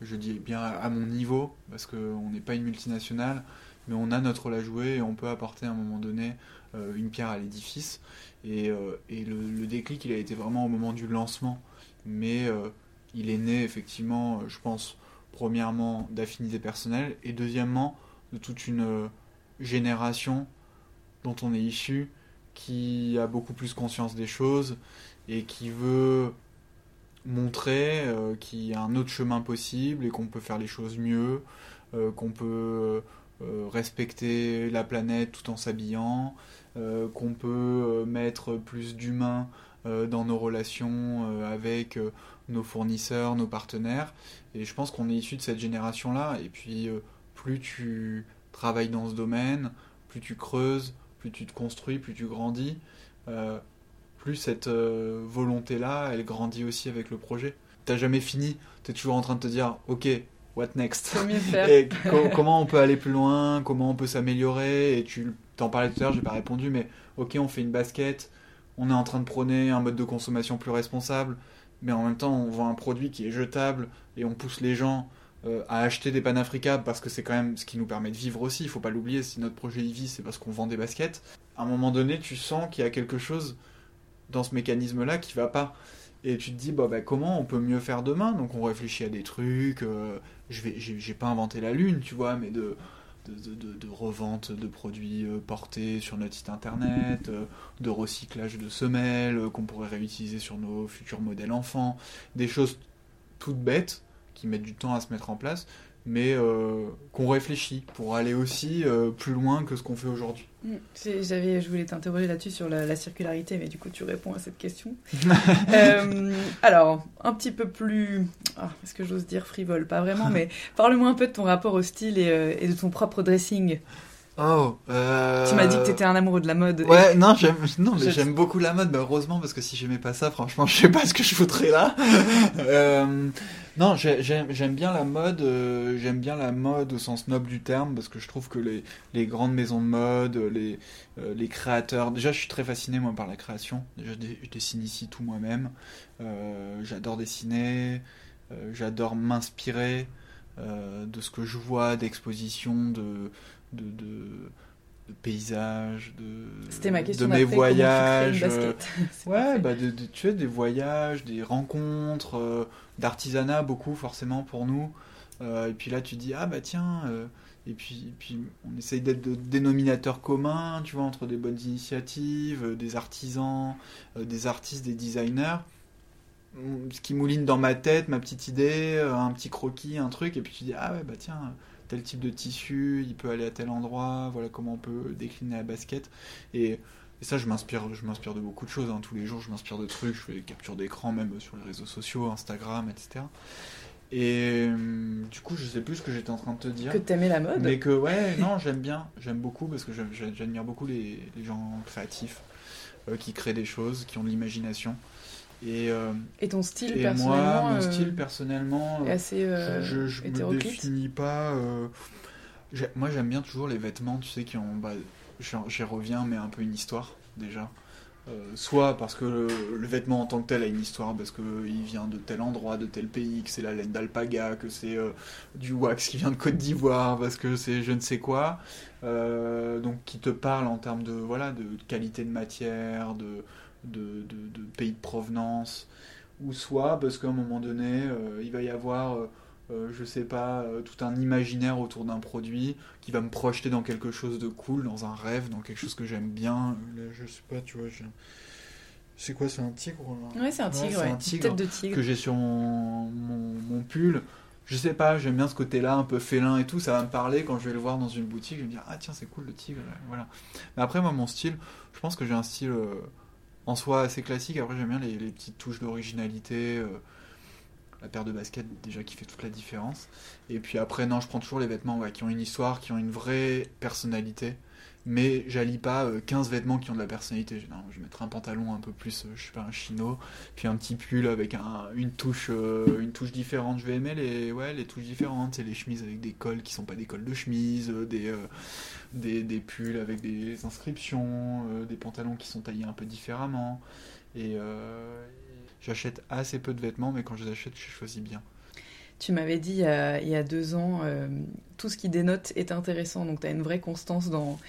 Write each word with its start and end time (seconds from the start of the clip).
je 0.00 0.16
dis 0.16 0.34
bien 0.34 0.60
à 0.60 0.88
mon 0.90 1.06
niveau, 1.06 1.54
parce 1.70 1.86
qu'on 1.86 2.30
n'est 2.30 2.40
pas 2.40 2.54
une 2.54 2.64
multinationale, 2.64 3.44
mais 3.88 3.94
on 3.94 4.10
a 4.10 4.20
notre 4.20 4.44
rôle 4.44 4.54
à 4.54 4.62
jouer 4.62 4.96
et 4.96 5.02
on 5.02 5.14
peut 5.14 5.28
apporter 5.28 5.66
à 5.66 5.70
un 5.70 5.74
moment 5.74 5.98
donné 5.98 6.34
euh, 6.74 6.94
une 6.94 7.10
pierre 7.10 7.28
à 7.28 7.38
l'édifice. 7.38 8.00
Et, 8.44 8.68
euh, 8.70 8.96
et 9.08 9.24
le, 9.24 9.66
déclic, 9.66 10.04
il 10.04 10.12
a 10.12 10.16
été 10.16 10.34
vraiment 10.34 10.64
au 10.64 10.68
moment 10.68 10.92
du 10.92 11.06
lancement, 11.06 11.60
mais 12.04 12.46
euh, 12.46 12.68
il 13.14 13.30
est 13.30 13.38
né 13.38 13.64
effectivement, 13.64 14.46
je 14.48 14.58
pense, 14.58 14.96
premièrement 15.32 16.08
d'affinités 16.10 16.58
personnelles 16.58 17.16
et 17.24 17.32
deuxièmement 17.32 17.96
de 18.32 18.38
toute 18.38 18.66
une 18.66 19.08
génération 19.60 20.46
dont 21.24 21.36
on 21.42 21.54
est 21.54 21.60
issu 21.60 22.10
qui 22.54 23.18
a 23.18 23.26
beaucoup 23.26 23.54
plus 23.54 23.72
conscience 23.72 24.14
des 24.14 24.26
choses 24.26 24.76
et 25.28 25.44
qui 25.44 25.70
veut 25.70 26.32
montrer 27.24 28.04
qu'il 28.40 28.64
y 28.64 28.74
a 28.74 28.82
un 28.82 28.94
autre 28.96 29.10
chemin 29.10 29.40
possible 29.40 30.04
et 30.04 30.08
qu'on 30.08 30.26
peut 30.26 30.40
faire 30.40 30.58
les 30.58 30.66
choses 30.66 30.98
mieux, 30.98 31.42
qu'on 32.16 32.30
peut 32.30 33.02
respecter 33.70 34.70
la 34.70 34.84
planète 34.84 35.32
tout 35.32 35.50
en 35.50 35.56
s'habillant, 35.56 36.34
euh, 36.76 37.08
qu'on 37.08 37.34
peut 37.34 37.48
euh, 37.48 38.04
mettre 38.04 38.56
plus 38.56 38.96
d'humain 38.96 39.48
euh, 39.86 40.06
dans 40.06 40.24
nos 40.24 40.38
relations 40.38 41.24
euh, 41.24 41.52
avec 41.52 41.96
euh, 41.96 42.12
nos 42.48 42.62
fournisseurs, 42.62 43.36
nos 43.36 43.46
partenaires. 43.46 44.12
Et 44.54 44.64
je 44.64 44.74
pense 44.74 44.90
qu'on 44.90 45.08
est 45.08 45.14
issu 45.14 45.36
de 45.36 45.42
cette 45.42 45.58
génération-là. 45.58 46.38
Et 46.44 46.48
puis, 46.48 46.88
euh, 46.88 47.00
plus 47.34 47.60
tu 47.60 48.26
travailles 48.52 48.88
dans 48.88 49.08
ce 49.08 49.14
domaine, 49.14 49.70
plus 50.08 50.20
tu 50.20 50.34
creuses, 50.34 50.94
plus 51.18 51.30
tu 51.30 51.46
te 51.46 51.52
construis, 51.52 51.98
plus 51.98 52.14
tu 52.14 52.26
grandis, 52.26 52.76
euh, 53.28 53.58
plus 54.18 54.36
cette 54.36 54.66
euh, 54.66 55.22
volonté-là, 55.26 56.10
elle 56.12 56.24
grandit 56.24 56.64
aussi 56.64 56.88
avec 56.88 57.10
le 57.10 57.16
projet. 57.16 57.54
T'as 57.84 57.96
jamais 57.96 58.20
fini, 58.20 58.56
t'es 58.82 58.92
toujours 58.92 59.14
en 59.14 59.20
train 59.20 59.34
de 59.36 59.40
te 59.40 59.48
dire, 59.48 59.78
ok, 59.86 60.08
what 60.58 60.68
next. 60.74 61.14
Et 61.70 61.88
co- 62.10 62.28
comment 62.34 62.60
on 62.60 62.66
peut 62.66 62.78
aller 62.78 62.96
plus 62.96 63.12
loin, 63.12 63.62
comment 63.62 63.90
on 63.90 63.94
peut 63.94 64.06
s'améliorer, 64.06 64.98
et 64.98 65.04
tu 65.04 65.32
t'en 65.56 65.68
parlais 65.68 65.88
tout 65.90 66.00
à 66.00 66.04
l'heure, 66.04 66.12
j'ai 66.12 66.20
pas 66.20 66.32
répondu, 66.32 66.70
mais 66.70 66.88
ok, 67.16 67.36
on 67.40 67.48
fait 67.48 67.62
une 67.62 67.70
basket, 67.70 68.30
on 68.76 68.90
est 68.90 68.94
en 68.94 69.04
train 69.04 69.20
de 69.20 69.24
prôner 69.24 69.70
un 69.70 69.80
mode 69.80 69.96
de 69.96 70.04
consommation 70.04 70.56
plus 70.58 70.70
responsable, 70.70 71.36
mais 71.82 71.92
en 71.92 72.02
même 72.04 72.16
temps, 72.16 72.32
on 72.34 72.50
vend 72.50 72.68
un 72.68 72.74
produit 72.74 73.10
qui 73.10 73.26
est 73.26 73.30
jetable, 73.30 73.88
et 74.16 74.24
on 74.24 74.34
pousse 74.34 74.60
les 74.60 74.74
gens 74.74 75.08
euh, 75.46 75.62
à 75.68 75.82
acheter 75.82 76.10
des 76.10 76.20
panafricables 76.20 76.82
parce 76.82 77.00
que 77.00 77.08
c'est 77.08 77.22
quand 77.22 77.34
même 77.34 77.56
ce 77.56 77.64
qui 77.64 77.78
nous 77.78 77.86
permet 77.86 78.10
de 78.10 78.16
vivre 78.16 78.42
aussi, 78.42 78.64
il 78.64 78.68
faut 78.68 78.80
pas 78.80 78.90
l'oublier, 78.90 79.22
si 79.22 79.38
notre 79.40 79.54
projet 79.54 79.80
y 79.80 79.92
vit, 79.92 80.08
c'est 80.08 80.22
parce 80.22 80.38
qu'on 80.38 80.50
vend 80.50 80.66
des 80.66 80.76
baskets. 80.76 81.22
À 81.56 81.62
un 81.62 81.66
moment 81.66 81.92
donné, 81.92 82.18
tu 82.18 82.34
sens 82.36 82.68
qu'il 82.70 82.82
y 82.82 82.86
a 82.86 82.90
quelque 82.90 83.18
chose 83.18 83.56
dans 84.30 84.42
ce 84.42 84.54
mécanisme-là 84.54 85.18
qui 85.18 85.34
va 85.34 85.46
pas. 85.46 85.74
Et 86.24 86.36
tu 86.36 86.50
te 86.52 86.56
dis, 86.56 86.72
bah, 86.72 86.88
bah, 86.88 87.00
comment 87.00 87.40
on 87.40 87.44
peut 87.44 87.60
mieux 87.60 87.80
faire 87.80 88.02
demain? 88.02 88.32
Donc 88.32 88.54
on 88.54 88.62
réfléchit 88.62 89.04
à 89.04 89.08
des 89.08 89.22
trucs. 89.22 89.82
euh, 89.82 90.18
je 90.50 90.62
vais, 90.62 90.74
j'ai, 90.78 91.14
pas 91.14 91.26
inventé 91.28 91.60
la 91.60 91.72
lune, 91.72 92.00
tu 92.00 92.14
vois, 92.14 92.36
mais 92.36 92.50
de, 92.50 92.76
de, 93.26 93.54
de, 93.54 93.72
de- 93.74 93.88
revente 93.88 94.52
de 94.52 94.66
produits 94.66 95.24
euh, 95.24 95.38
portés 95.46 96.00
sur 96.00 96.16
notre 96.16 96.34
site 96.34 96.48
internet, 96.48 97.28
euh, 97.28 97.44
de 97.80 97.90
recyclage 97.90 98.58
de 98.58 98.68
semelles 98.68 99.38
qu'on 99.52 99.62
pourrait 99.62 99.88
réutiliser 99.88 100.38
sur 100.38 100.56
nos 100.58 100.88
futurs 100.88 101.20
modèles 101.20 101.52
enfants, 101.52 101.96
des 102.36 102.48
choses 102.48 102.78
toutes 103.38 103.58
bêtes 103.58 104.02
qui 104.34 104.46
mettent 104.46 104.62
du 104.62 104.74
temps 104.74 104.94
à 104.94 105.00
se 105.00 105.12
mettre 105.12 105.30
en 105.30 105.36
place, 105.36 105.66
mais 106.06 106.32
euh, 106.32 106.86
qu'on 107.12 107.28
réfléchit 107.28 107.84
pour 107.94 108.16
aller 108.16 108.34
aussi 108.34 108.84
euh, 108.84 109.10
plus 109.10 109.32
loin 109.32 109.64
que 109.64 109.76
ce 109.76 109.82
qu'on 109.82 109.96
fait 109.96 110.08
aujourd'hui. 110.08 110.46
Mm. 110.64 110.76
J'avais, 111.20 111.60
je 111.60 111.68
voulais 111.68 111.84
t'interroger 111.84 112.26
là-dessus 112.26 112.50
sur 112.50 112.68
la, 112.68 112.86
la 112.86 112.96
circularité, 112.96 113.58
mais 113.58 113.68
du 113.68 113.78
coup 113.78 113.90
tu 113.90 114.04
réponds 114.04 114.34
à 114.34 114.38
cette 114.38 114.58
question. 114.58 114.94
Euh, 115.74 116.32
alors, 116.62 117.06
un 117.22 117.32
petit 117.34 117.50
peu 117.50 117.68
plus, 117.68 118.26
ah, 118.56 118.70
est-ce 118.82 118.94
que 118.94 119.04
j'ose 119.04 119.26
dire 119.26 119.46
frivole? 119.46 119.86
Pas 119.86 120.00
vraiment, 120.00 120.28
mais 120.32 120.48
parle-moi 120.76 121.08
un 121.08 121.14
peu 121.14 121.26
de 121.26 121.32
ton 121.32 121.44
rapport 121.44 121.74
au 121.74 121.82
style 121.82 122.18
et, 122.18 122.56
et 122.60 122.68
de 122.68 122.72
ton 122.72 122.90
propre 122.90 123.22
dressing. 123.22 123.78
Oh, 124.40 124.78
euh... 124.88 125.48
Tu 125.48 125.56
m'as 125.56 125.66
dit 125.66 125.76
que 125.76 125.84
t'étais 125.84 126.04
un 126.04 126.14
amoureux 126.14 126.40
de 126.40 126.46
la 126.46 126.54
mode. 126.54 126.82
Ouais, 126.82 127.16
non, 127.16 127.34
j'aime, 127.34 127.56
non, 127.78 127.96
mais 127.98 128.12
j'aime 128.12 128.34
beaucoup 128.34 128.60
la 128.60 128.72
mode, 128.72 128.92
bah, 128.92 129.00
heureusement, 129.00 129.40
parce 129.40 129.52
que 129.52 129.60
si 129.60 129.74
j'aimais 129.74 129.98
pas 129.98 130.12
ça, 130.14 130.30
franchement, 130.30 130.64
je 130.66 130.76
sais 130.76 130.88
pas 130.88 131.04
ce 131.04 131.12
que 131.12 131.24
je 131.24 131.34
foutrais 131.34 131.70
là. 131.70 131.96
Euh, 132.58 133.30
non, 133.76 133.96
j'ai- 133.96 134.22
j'aime, 134.22 134.74
bien 134.74 134.92
la 134.92 135.04
mode, 135.04 135.40
euh, 135.40 135.98
j'aime 135.98 136.20
bien 136.20 136.36
la 136.36 136.52
mode 136.52 136.92
au 136.92 136.98
sens 136.98 137.28
noble 137.28 137.48
du 137.48 137.60
terme, 137.60 137.94
parce 137.94 138.08
que 138.08 138.18
je 138.18 138.28
trouve 138.28 138.48
que 138.48 138.58
les, 138.58 138.84
les 139.14 139.26
grandes 139.26 139.52
maisons 139.52 139.80
de 139.80 139.86
mode, 139.86 140.36
les, 140.36 140.78
euh, 141.18 141.34
les 141.34 141.48
créateurs, 141.48 142.10
déjà, 142.10 142.32
je 142.32 142.38
suis 142.38 142.48
très 142.48 142.64
fasciné, 142.64 143.00
moi, 143.00 143.12
par 143.16 143.26
la 143.26 143.36
création. 143.36 143.84
Déjà, 143.96 144.12
je, 144.12 144.48
dessine 144.50 144.82
ici 144.82 145.08
tout 145.08 145.22
moi-même. 145.22 145.70
Euh, 146.20 146.80
j'adore 146.84 147.16
dessiner, 147.16 148.02
euh, 148.52 148.70
j'adore 148.72 149.16
m'inspirer 149.16 150.08
euh, 150.58 151.06
de 151.06 151.20
ce 151.20 151.30
que 151.30 151.44
je 151.44 151.56
vois, 151.56 151.96
d'expositions, 151.96 152.90
de, 152.90 153.30
de, 153.72 153.82
de, 153.84 154.50
de 155.08 155.12
paysages, 155.22 156.14
de, 156.18 156.24
ma 156.90 157.02
de 157.14 157.26
mes 157.26 157.44
voyages. 157.44 158.42
euh, 158.48 158.72
Ouais, 159.26 159.58
bah 159.58 159.74
de, 159.74 159.90
de- 159.90 160.06
tu 160.06 160.28
sais, 160.28 160.34
des 160.34 160.46
voyages, 160.46 161.24
des 161.24 161.42
rencontres, 161.42 162.36
euh, 162.38 162.64
d'artisanat 162.98 163.62
beaucoup 163.62 163.94
forcément 163.94 164.42
pour 164.42 164.66
nous. 164.66 164.92
Euh, 165.40 165.68
et 165.68 165.74
puis 165.74 165.90
là, 165.90 166.00
tu 166.00 166.16
dis, 166.16 166.34
ah 166.34 166.46
bah 166.46 166.60
tiens, 166.60 167.02
et 167.66 167.72
puis, 167.74 168.06
et 168.08 168.14
puis 168.18 168.38
on 168.66 168.76
essaye 168.78 169.00
d'être 169.00 169.22
de 169.22 169.34
dénominateurs 169.34 170.20
communs, 170.22 170.82
tu 170.84 170.96
vois, 170.96 171.04
entre 171.04 171.26
des 171.26 171.36
bonnes 171.36 171.60
initiatives, 171.60 172.76
des 172.76 172.96
artisans, 172.96 173.74
des 174.18 174.46
artistes, 174.46 174.84
des 174.84 174.94
designers. 174.94 175.58
Hum, 176.56 176.90
Ce 176.92 177.00
qui 177.00 177.14
mouline 177.14 177.44
dans 177.44 177.58
ma 177.58 177.74
tête, 177.74 178.08
ma 178.08 178.18
petite 178.20 178.48
idée, 178.48 178.98
un 178.98 179.30
petit 179.32 179.50
croquis, 179.50 179.98
un 179.98 180.08
truc, 180.08 180.36
et 180.36 180.42
puis 180.42 180.52
tu 180.54 180.64
dis, 180.64 180.74
ah 180.76 180.92
ouais, 180.92 181.02
bah 181.04 181.14
tiens, 181.18 181.54
tel 181.88 182.02
type 182.02 182.20
de 182.20 182.30
tissu, 182.30 183.04
il 183.06 183.14
peut 183.14 183.30
aller 183.30 183.46
à 183.46 183.50
tel 183.50 183.70
endroit, 183.70 184.30
voilà 184.32 184.48
comment 184.48 184.74
on 184.74 184.78
peut 184.78 185.14
décliner 185.18 185.56
la 185.56 185.62
basket. 185.62 186.10
Et 186.54 186.78
et 187.20 187.24
ça, 187.24 187.36
je 187.36 187.46
m'inspire, 187.46 187.92
je 187.94 188.06
m'inspire 188.06 188.32
de 188.32 188.38
beaucoup 188.40 188.64
de 188.64 188.70
choses. 188.70 188.90
hein. 188.90 189.00
Tous 189.02 189.16
les 189.16 189.26
jours, 189.26 189.40
je 189.40 189.50
m'inspire 189.50 189.76
de 189.76 189.86
trucs. 189.86 190.14
Je 190.14 190.20
fais 190.20 190.34
des 190.34 190.42
captures 190.42 190.76
d'écran, 190.76 191.10
même 191.10 191.40
sur 191.40 191.56
les 191.56 191.64
réseaux 191.64 191.84
sociaux, 191.86 192.30
Instagram, 192.30 192.88
etc. 192.90 193.24
Et 194.10 194.68
hum, 194.68 195.26
du 195.30 195.40
coup, 195.40 195.56
je 195.56 195.64
sais 195.64 195.80
plus 195.80 195.96
ce 195.96 196.02
que 196.02 196.12
j'étais 196.12 196.30
en 196.30 196.36
train 196.36 196.52
de 196.54 196.58
te 196.58 196.68
dire. 196.68 196.92
Que 196.92 196.98
t'aimais 196.98 197.28
la 197.28 197.40
mode 197.40 197.60
Mais 197.60 197.78
que, 197.78 197.90
ouais, 197.90 198.36
non, 198.38 198.58
j'aime 198.58 198.80
bien. 198.80 199.08
J'aime 199.20 199.38
beaucoup 199.38 199.66
parce 199.66 199.84
que 199.84 199.92
j'admire 199.92 200.64
beaucoup 200.64 200.86
les, 200.86 201.20
les 201.36 201.44
gens 201.44 201.72
créatifs 201.86 202.40
euh, 203.08 203.16
qui 203.16 203.32
créent 203.32 203.52
des 203.54 203.64
choses, 203.64 204.04
qui 204.06 204.16
ont 204.18 204.24
de 204.24 204.28
l'imagination. 204.28 204.94
Et, 205.66 205.90
euh, 205.90 206.12
Et 206.40 206.48
ton 206.48 206.62
style, 206.62 206.96
et 206.96 207.02
personnellement, 207.02 207.62
moi, 207.62 207.70
mon 207.70 207.76
euh, 207.76 207.80
style, 207.80 208.14
personnellement, 208.14 209.04
est 209.06 209.10
euh, 209.10 209.14
assez 209.14 209.84
je, 209.84 210.06
je 210.06 210.22
me 210.22 210.58
définis 210.58 211.08
pas. 211.08 211.54
moi, 212.94 213.10
j'aime 213.10 213.28
bien 213.28 213.42
toujours 213.42 213.68
les 213.68 213.78
vêtements, 213.78 214.18
tu 214.18 214.28
sais, 214.28 214.44
qui 214.44 214.56
ont. 214.56 214.76
Bah, 214.76 214.92
j'y 215.40 215.56
j'y 215.68 215.82
reviens, 215.82 216.24
mais 216.24 216.36
un 216.36 216.48
peu 216.48 216.62
une 216.62 216.74
histoire 216.74 217.16
déjà. 217.36 217.70
Euh, 218.28 218.52
soit 218.56 218.96
parce 218.98 219.14
que 219.14 219.24
le, 219.24 219.46
le 219.78 219.86
vêtement 219.86 220.20
en 220.20 220.26
tant 220.26 220.42
que 220.42 220.48
tel 220.48 220.62
a 220.62 220.66
une 220.66 220.80
histoire, 220.80 221.16
parce 221.16 221.30
qu'il 221.30 221.82
vient 221.84 222.06
de 222.06 222.18
tel 222.18 222.42
endroit, 222.42 222.76
de 222.76 222.84
tel 222.84 223.08
pays, 223.08 223.42
que 223.42 223.48
c'est 223.48 223.62
la 223.62 223.72
laine 223.72 223.90
d'alpaga, 223.90 224.56
que 224.56 224.68
c'est 224.68 224.96
euh, 224.96 225.12
du 225.54 225.72
wax 225.72 226.08
qui 226.08 226.18
vient 226.18 226.30
de 226.30 226.36
Côte 226.36 226.56
d'Ivoire, 226.56 227.18
parce 227.18 227.36
que 227.36 227.56
c'est 227.56 227.82
je 227.82 227.92
ne 227.92 228.00
sais 228.00 228.18
quoi. 228.18 228.58
Euh, 229.02 229.80
donc 229.80 229.96
qui 230.04 230.18
te 230.18 230.28
parle 230.30 230.66
en 230.66 230.76
termes 230.76 231.02
de, 231.04 231.12
voilà, 231.12 231.52
de 231.52 231.64
qualité 231.86 232.22
de 232.24 232.30
matière, 232.30 233.14
de, 233.14 233.44
de, 233.90 234.22
de- 234.28 234.48
de 234.60 234.62
pays 234.76 234.92
de 234.92 234.96
provenance, 235.00 235.88
ou 236.40 236.52
soit 236.52 237.00
parce 237.00 237.18
qu'à 237.18 237.28
un 237.28 237.32
moment 237.32 237.60
donné, 237.60 238.02
euh, 238.04 238.40
il 238.42 238.50
va 238.52 238.62
y 238.62 238.70
avoir, 238.70 239.16
euh, 239.16 239.30
euh, 239.70 239.90
je 239.92 240.04
sais 240.04 240.24
pas, 240.24 240.64
tout 240.84 241.04
un 241.04 241.14
imaginaire 241.16 241.78
autour 241.80 242.04
d'un 242.04 242.18
produit 242.20 242.76
qui 243.00 243.10
va 243.10 243.20
me 243.20 243.28
projeter 243.30 243.70
dans 243.70 243.82
quelque 243.82 244.10
chose 244.10 244.38
de 244.38 244.48
cool, 244.48 244.84
dans 244.84 245.04
un 245.04 245.14
rêve, 245.14 245.48
dans 245.48 245.60
quelque 245.60 245.78
chose 245.78 245.94
que 245.94 246.04
j'aime 246.04 246.30
bien. 246.30 246.76
Là, 246.96 247.02
je 247.12 247.26
sais 247.26 247.42
pas, 247.48 247.60
tu 247.60 247.76
vois, 247.78 247.88
c'est 249.16 249.34
quoi, 249.34 249.48
c'est 249.48 249.62
un 249.62 249.70
tigre 249.70 250.16
là? 250.34 250.42
Ouais, 250.42 250.52
c'est 250.52 250.62
un 250.62 250.70
tigre, 250.70 251.00
ouais. 251.00 251.10
un 251.10 251.16
tigre 251.16 251.48
tête 251.48 251.56
de 251.56 251.64
tigre. 251.64 251.96
que 251.96 252.02
j'ai 252.02 252.14
sur 252.14 252.34
mon, 252.34 253.10
mon, 253.10 253.54
mon 253.68 253.82
pull. 253.82 254.22
Je 254.66 254.76
sais 254.76 254.92
pas, 254.94 255.18
j'aime 255.18 255.34
bien 255.36 255.48
ce 255.48 255.54
côté-là, 255.54 255.94
un 255.94 256.04
peu 256.04 256.18
félin 256.18 256.58
et 256.58 256.66
tout. 256.66 256.78
Ça 256.78 256.92
va 256.92 257.02
me 257.02 257.08
parler 257.08 257.42
quand 257.44 257.58
je 257.58 257.64
vais 257.68 257.72
le 257.72 257.80
voir 257.80 257.98
dans 257.98 258.08
une 258.08 258.26
boutique. 258.26 258.58
Je 258.58 258.62
vais 258.62 258.66
me 258.66 258.72
dire, 258.72 258.82
ah 258.86 258.96
tiens, 258.98 259.14
c'est 259.14 259.26
cool 259.26 259.46
le 259.46 259.54
tigre. 259.54 259.80
Voilà. 260.08 260.28
Mais 260.76 260.82
après, 260.82 261.00
moi, 261.00 261.10
mon 261.10 261.26
style, 261.26 261.56
je 261.94 262.00
pense 262.00 262.14
que 262.16 262.24
j'ai 262.26 262.34
un 262.34 262.42
style 262.42 262.70
en 263.68 263.76
soi 263.76 264.00
assez 264.00 264.22
classique. 264.22 264.56
Après, 264.56 264.76
j'aime 264.76 264.88
bien 264.88 264.98
les, 264.98 265.30
petites 265.30 265.58
touches 265.58 265.80
d'originalité. 265.80 266.78
euh. 266.78 266.88
la 268.00 268.08
paire 268.08 268.24
de 268.24 268.32
baskets 268.32 268.66
déjà 268.82 269.04
qui 269.04 269.16
fait 269.16 269.26
toute 269.26 269.42
la 269.42 269.50
différence. 269.50 270.08
Et 270.48 270.58
puis 270.58 270.78
après, 270.78 271.06
non, 271.06 271.20
je 271.20 271.28
prends 271.28 271.38
toujours 271.38 271.60
les 271.60 271.66
vêtements 271.66 272.00
qui 272.10 272.24
ont 272.24 272.30
une 272.30 272.40
histoire, 272.40 272.80
qui 272.80 272.92
ont 272.92 272.98
une 272.98 273.10
vraie 273.10 273.68
personnalité. 273.80 274.54
Mais 275.10 275.48
j'allie 275.48 275.78
pas 275.78 276.04
euh, 276.04 276.20
15 276.20 276.50
vêtements 276.50 276.76
qui 276.76 276.90
ont 276.90 276.94
de 276.94 276.98
la 276.98 277.06
personnalité. 277.06 277.60
Je 277.90 278.00
mettrai 278.00 278.26
un 278.26 278.28
pantalon 278.28 278.74
un 278.74 278.78
peu 278.78 278.92
plus, 278.92 279.24
euh, 279.24 279.28
je 279.36 279.46
sais 279.46 279.52
pas, 279.52 279.62
un 279.62 279.72
chino, 279.72 280.18
puis 280.54 280.68
un 280.68 280.76
petit 280.76 280.96
pull 280.96 281.26
avec 281.28 281.54
un, 281.54 281.86
une, 281.94 282.12
touche, 282.12 282.50
euh, 282.50 283.00
une 283.00 283.12
touche 283.12 283.32
différente. 283.32 283.78
Je 283.78 283.86
vais 283.86 283.94
aimer 283.94 284.14
les, 284.14 284.52
ouais, 284.52 284.74
les 284.74 284.84
touches 284.84 285.04
différentes. 285.04 285.58
Et 285.58 285.64
les 285.64 285.72
chemises 285.72 286.02
avec 286.02 286.20
des 286.20 286.32
cols 286.32 286.60
qui 286.62 286.74
sont 286.74 286.84
pas 286.84 286.94
des 286.94 287.06
cols 287.06 287.24
de 287.24 287.32
chemise, 287.32 287.88
euh, 287.88 288.04
des, 288.04 288.28
euh, 288.28 288.36
des, 289.14 289.42
des 289.42 289.60
pulls 289.60 289.98
avec 289.98 290.20
des 290.20 290.64
inscriptions, 290.64 291.64
euh, 291.70 291.84
des 291.84 291.96
pantalons 291.96 292.36
qui 292.36 292.48
sont 292.48 292.60
taillés 292.60 292.84
un 292.84 292.92
peu 292.92 293.06
différemment. 293.06 293.80
Et 294.36 294.56
euh, 294.56 295.24
j'achète 295.80 296.22
assez 296.28 296.58
peu 296.58 296.74
de 296.74 296.80
vêtements, 296.80 297.12
mais 297.12 297.22
quand 297.22 297.36
je 297.36 297.44
les 297.44 297.52
achète, 297.52 297.74
je 297.74 297.90
choisis 297.90 298.22
bien. 298.22 298.42
Tu 299.18 299.32
m'avais 299.32 299.58
dit 299.58 299.72
il 299.72 300.28
y, 300.28 300.36
a, 300.36 300.42
deux 300.44 300.76
ans, 300.76 301.00
euh, 301.02 301.26
tout 301.76 301.88
ce 301.88 301.96
qui 301.96 302.08
dénote 302.08 302.52
est 302.54 302.70
intéressant, 302.70 303.24
donc 303.24 303.40
tu 303.40 303.48
as 303.48 303.50
une 303.50 303.62
vraie 303.62 303.80
constance 303.80 304.30
dans, 304.30 304.60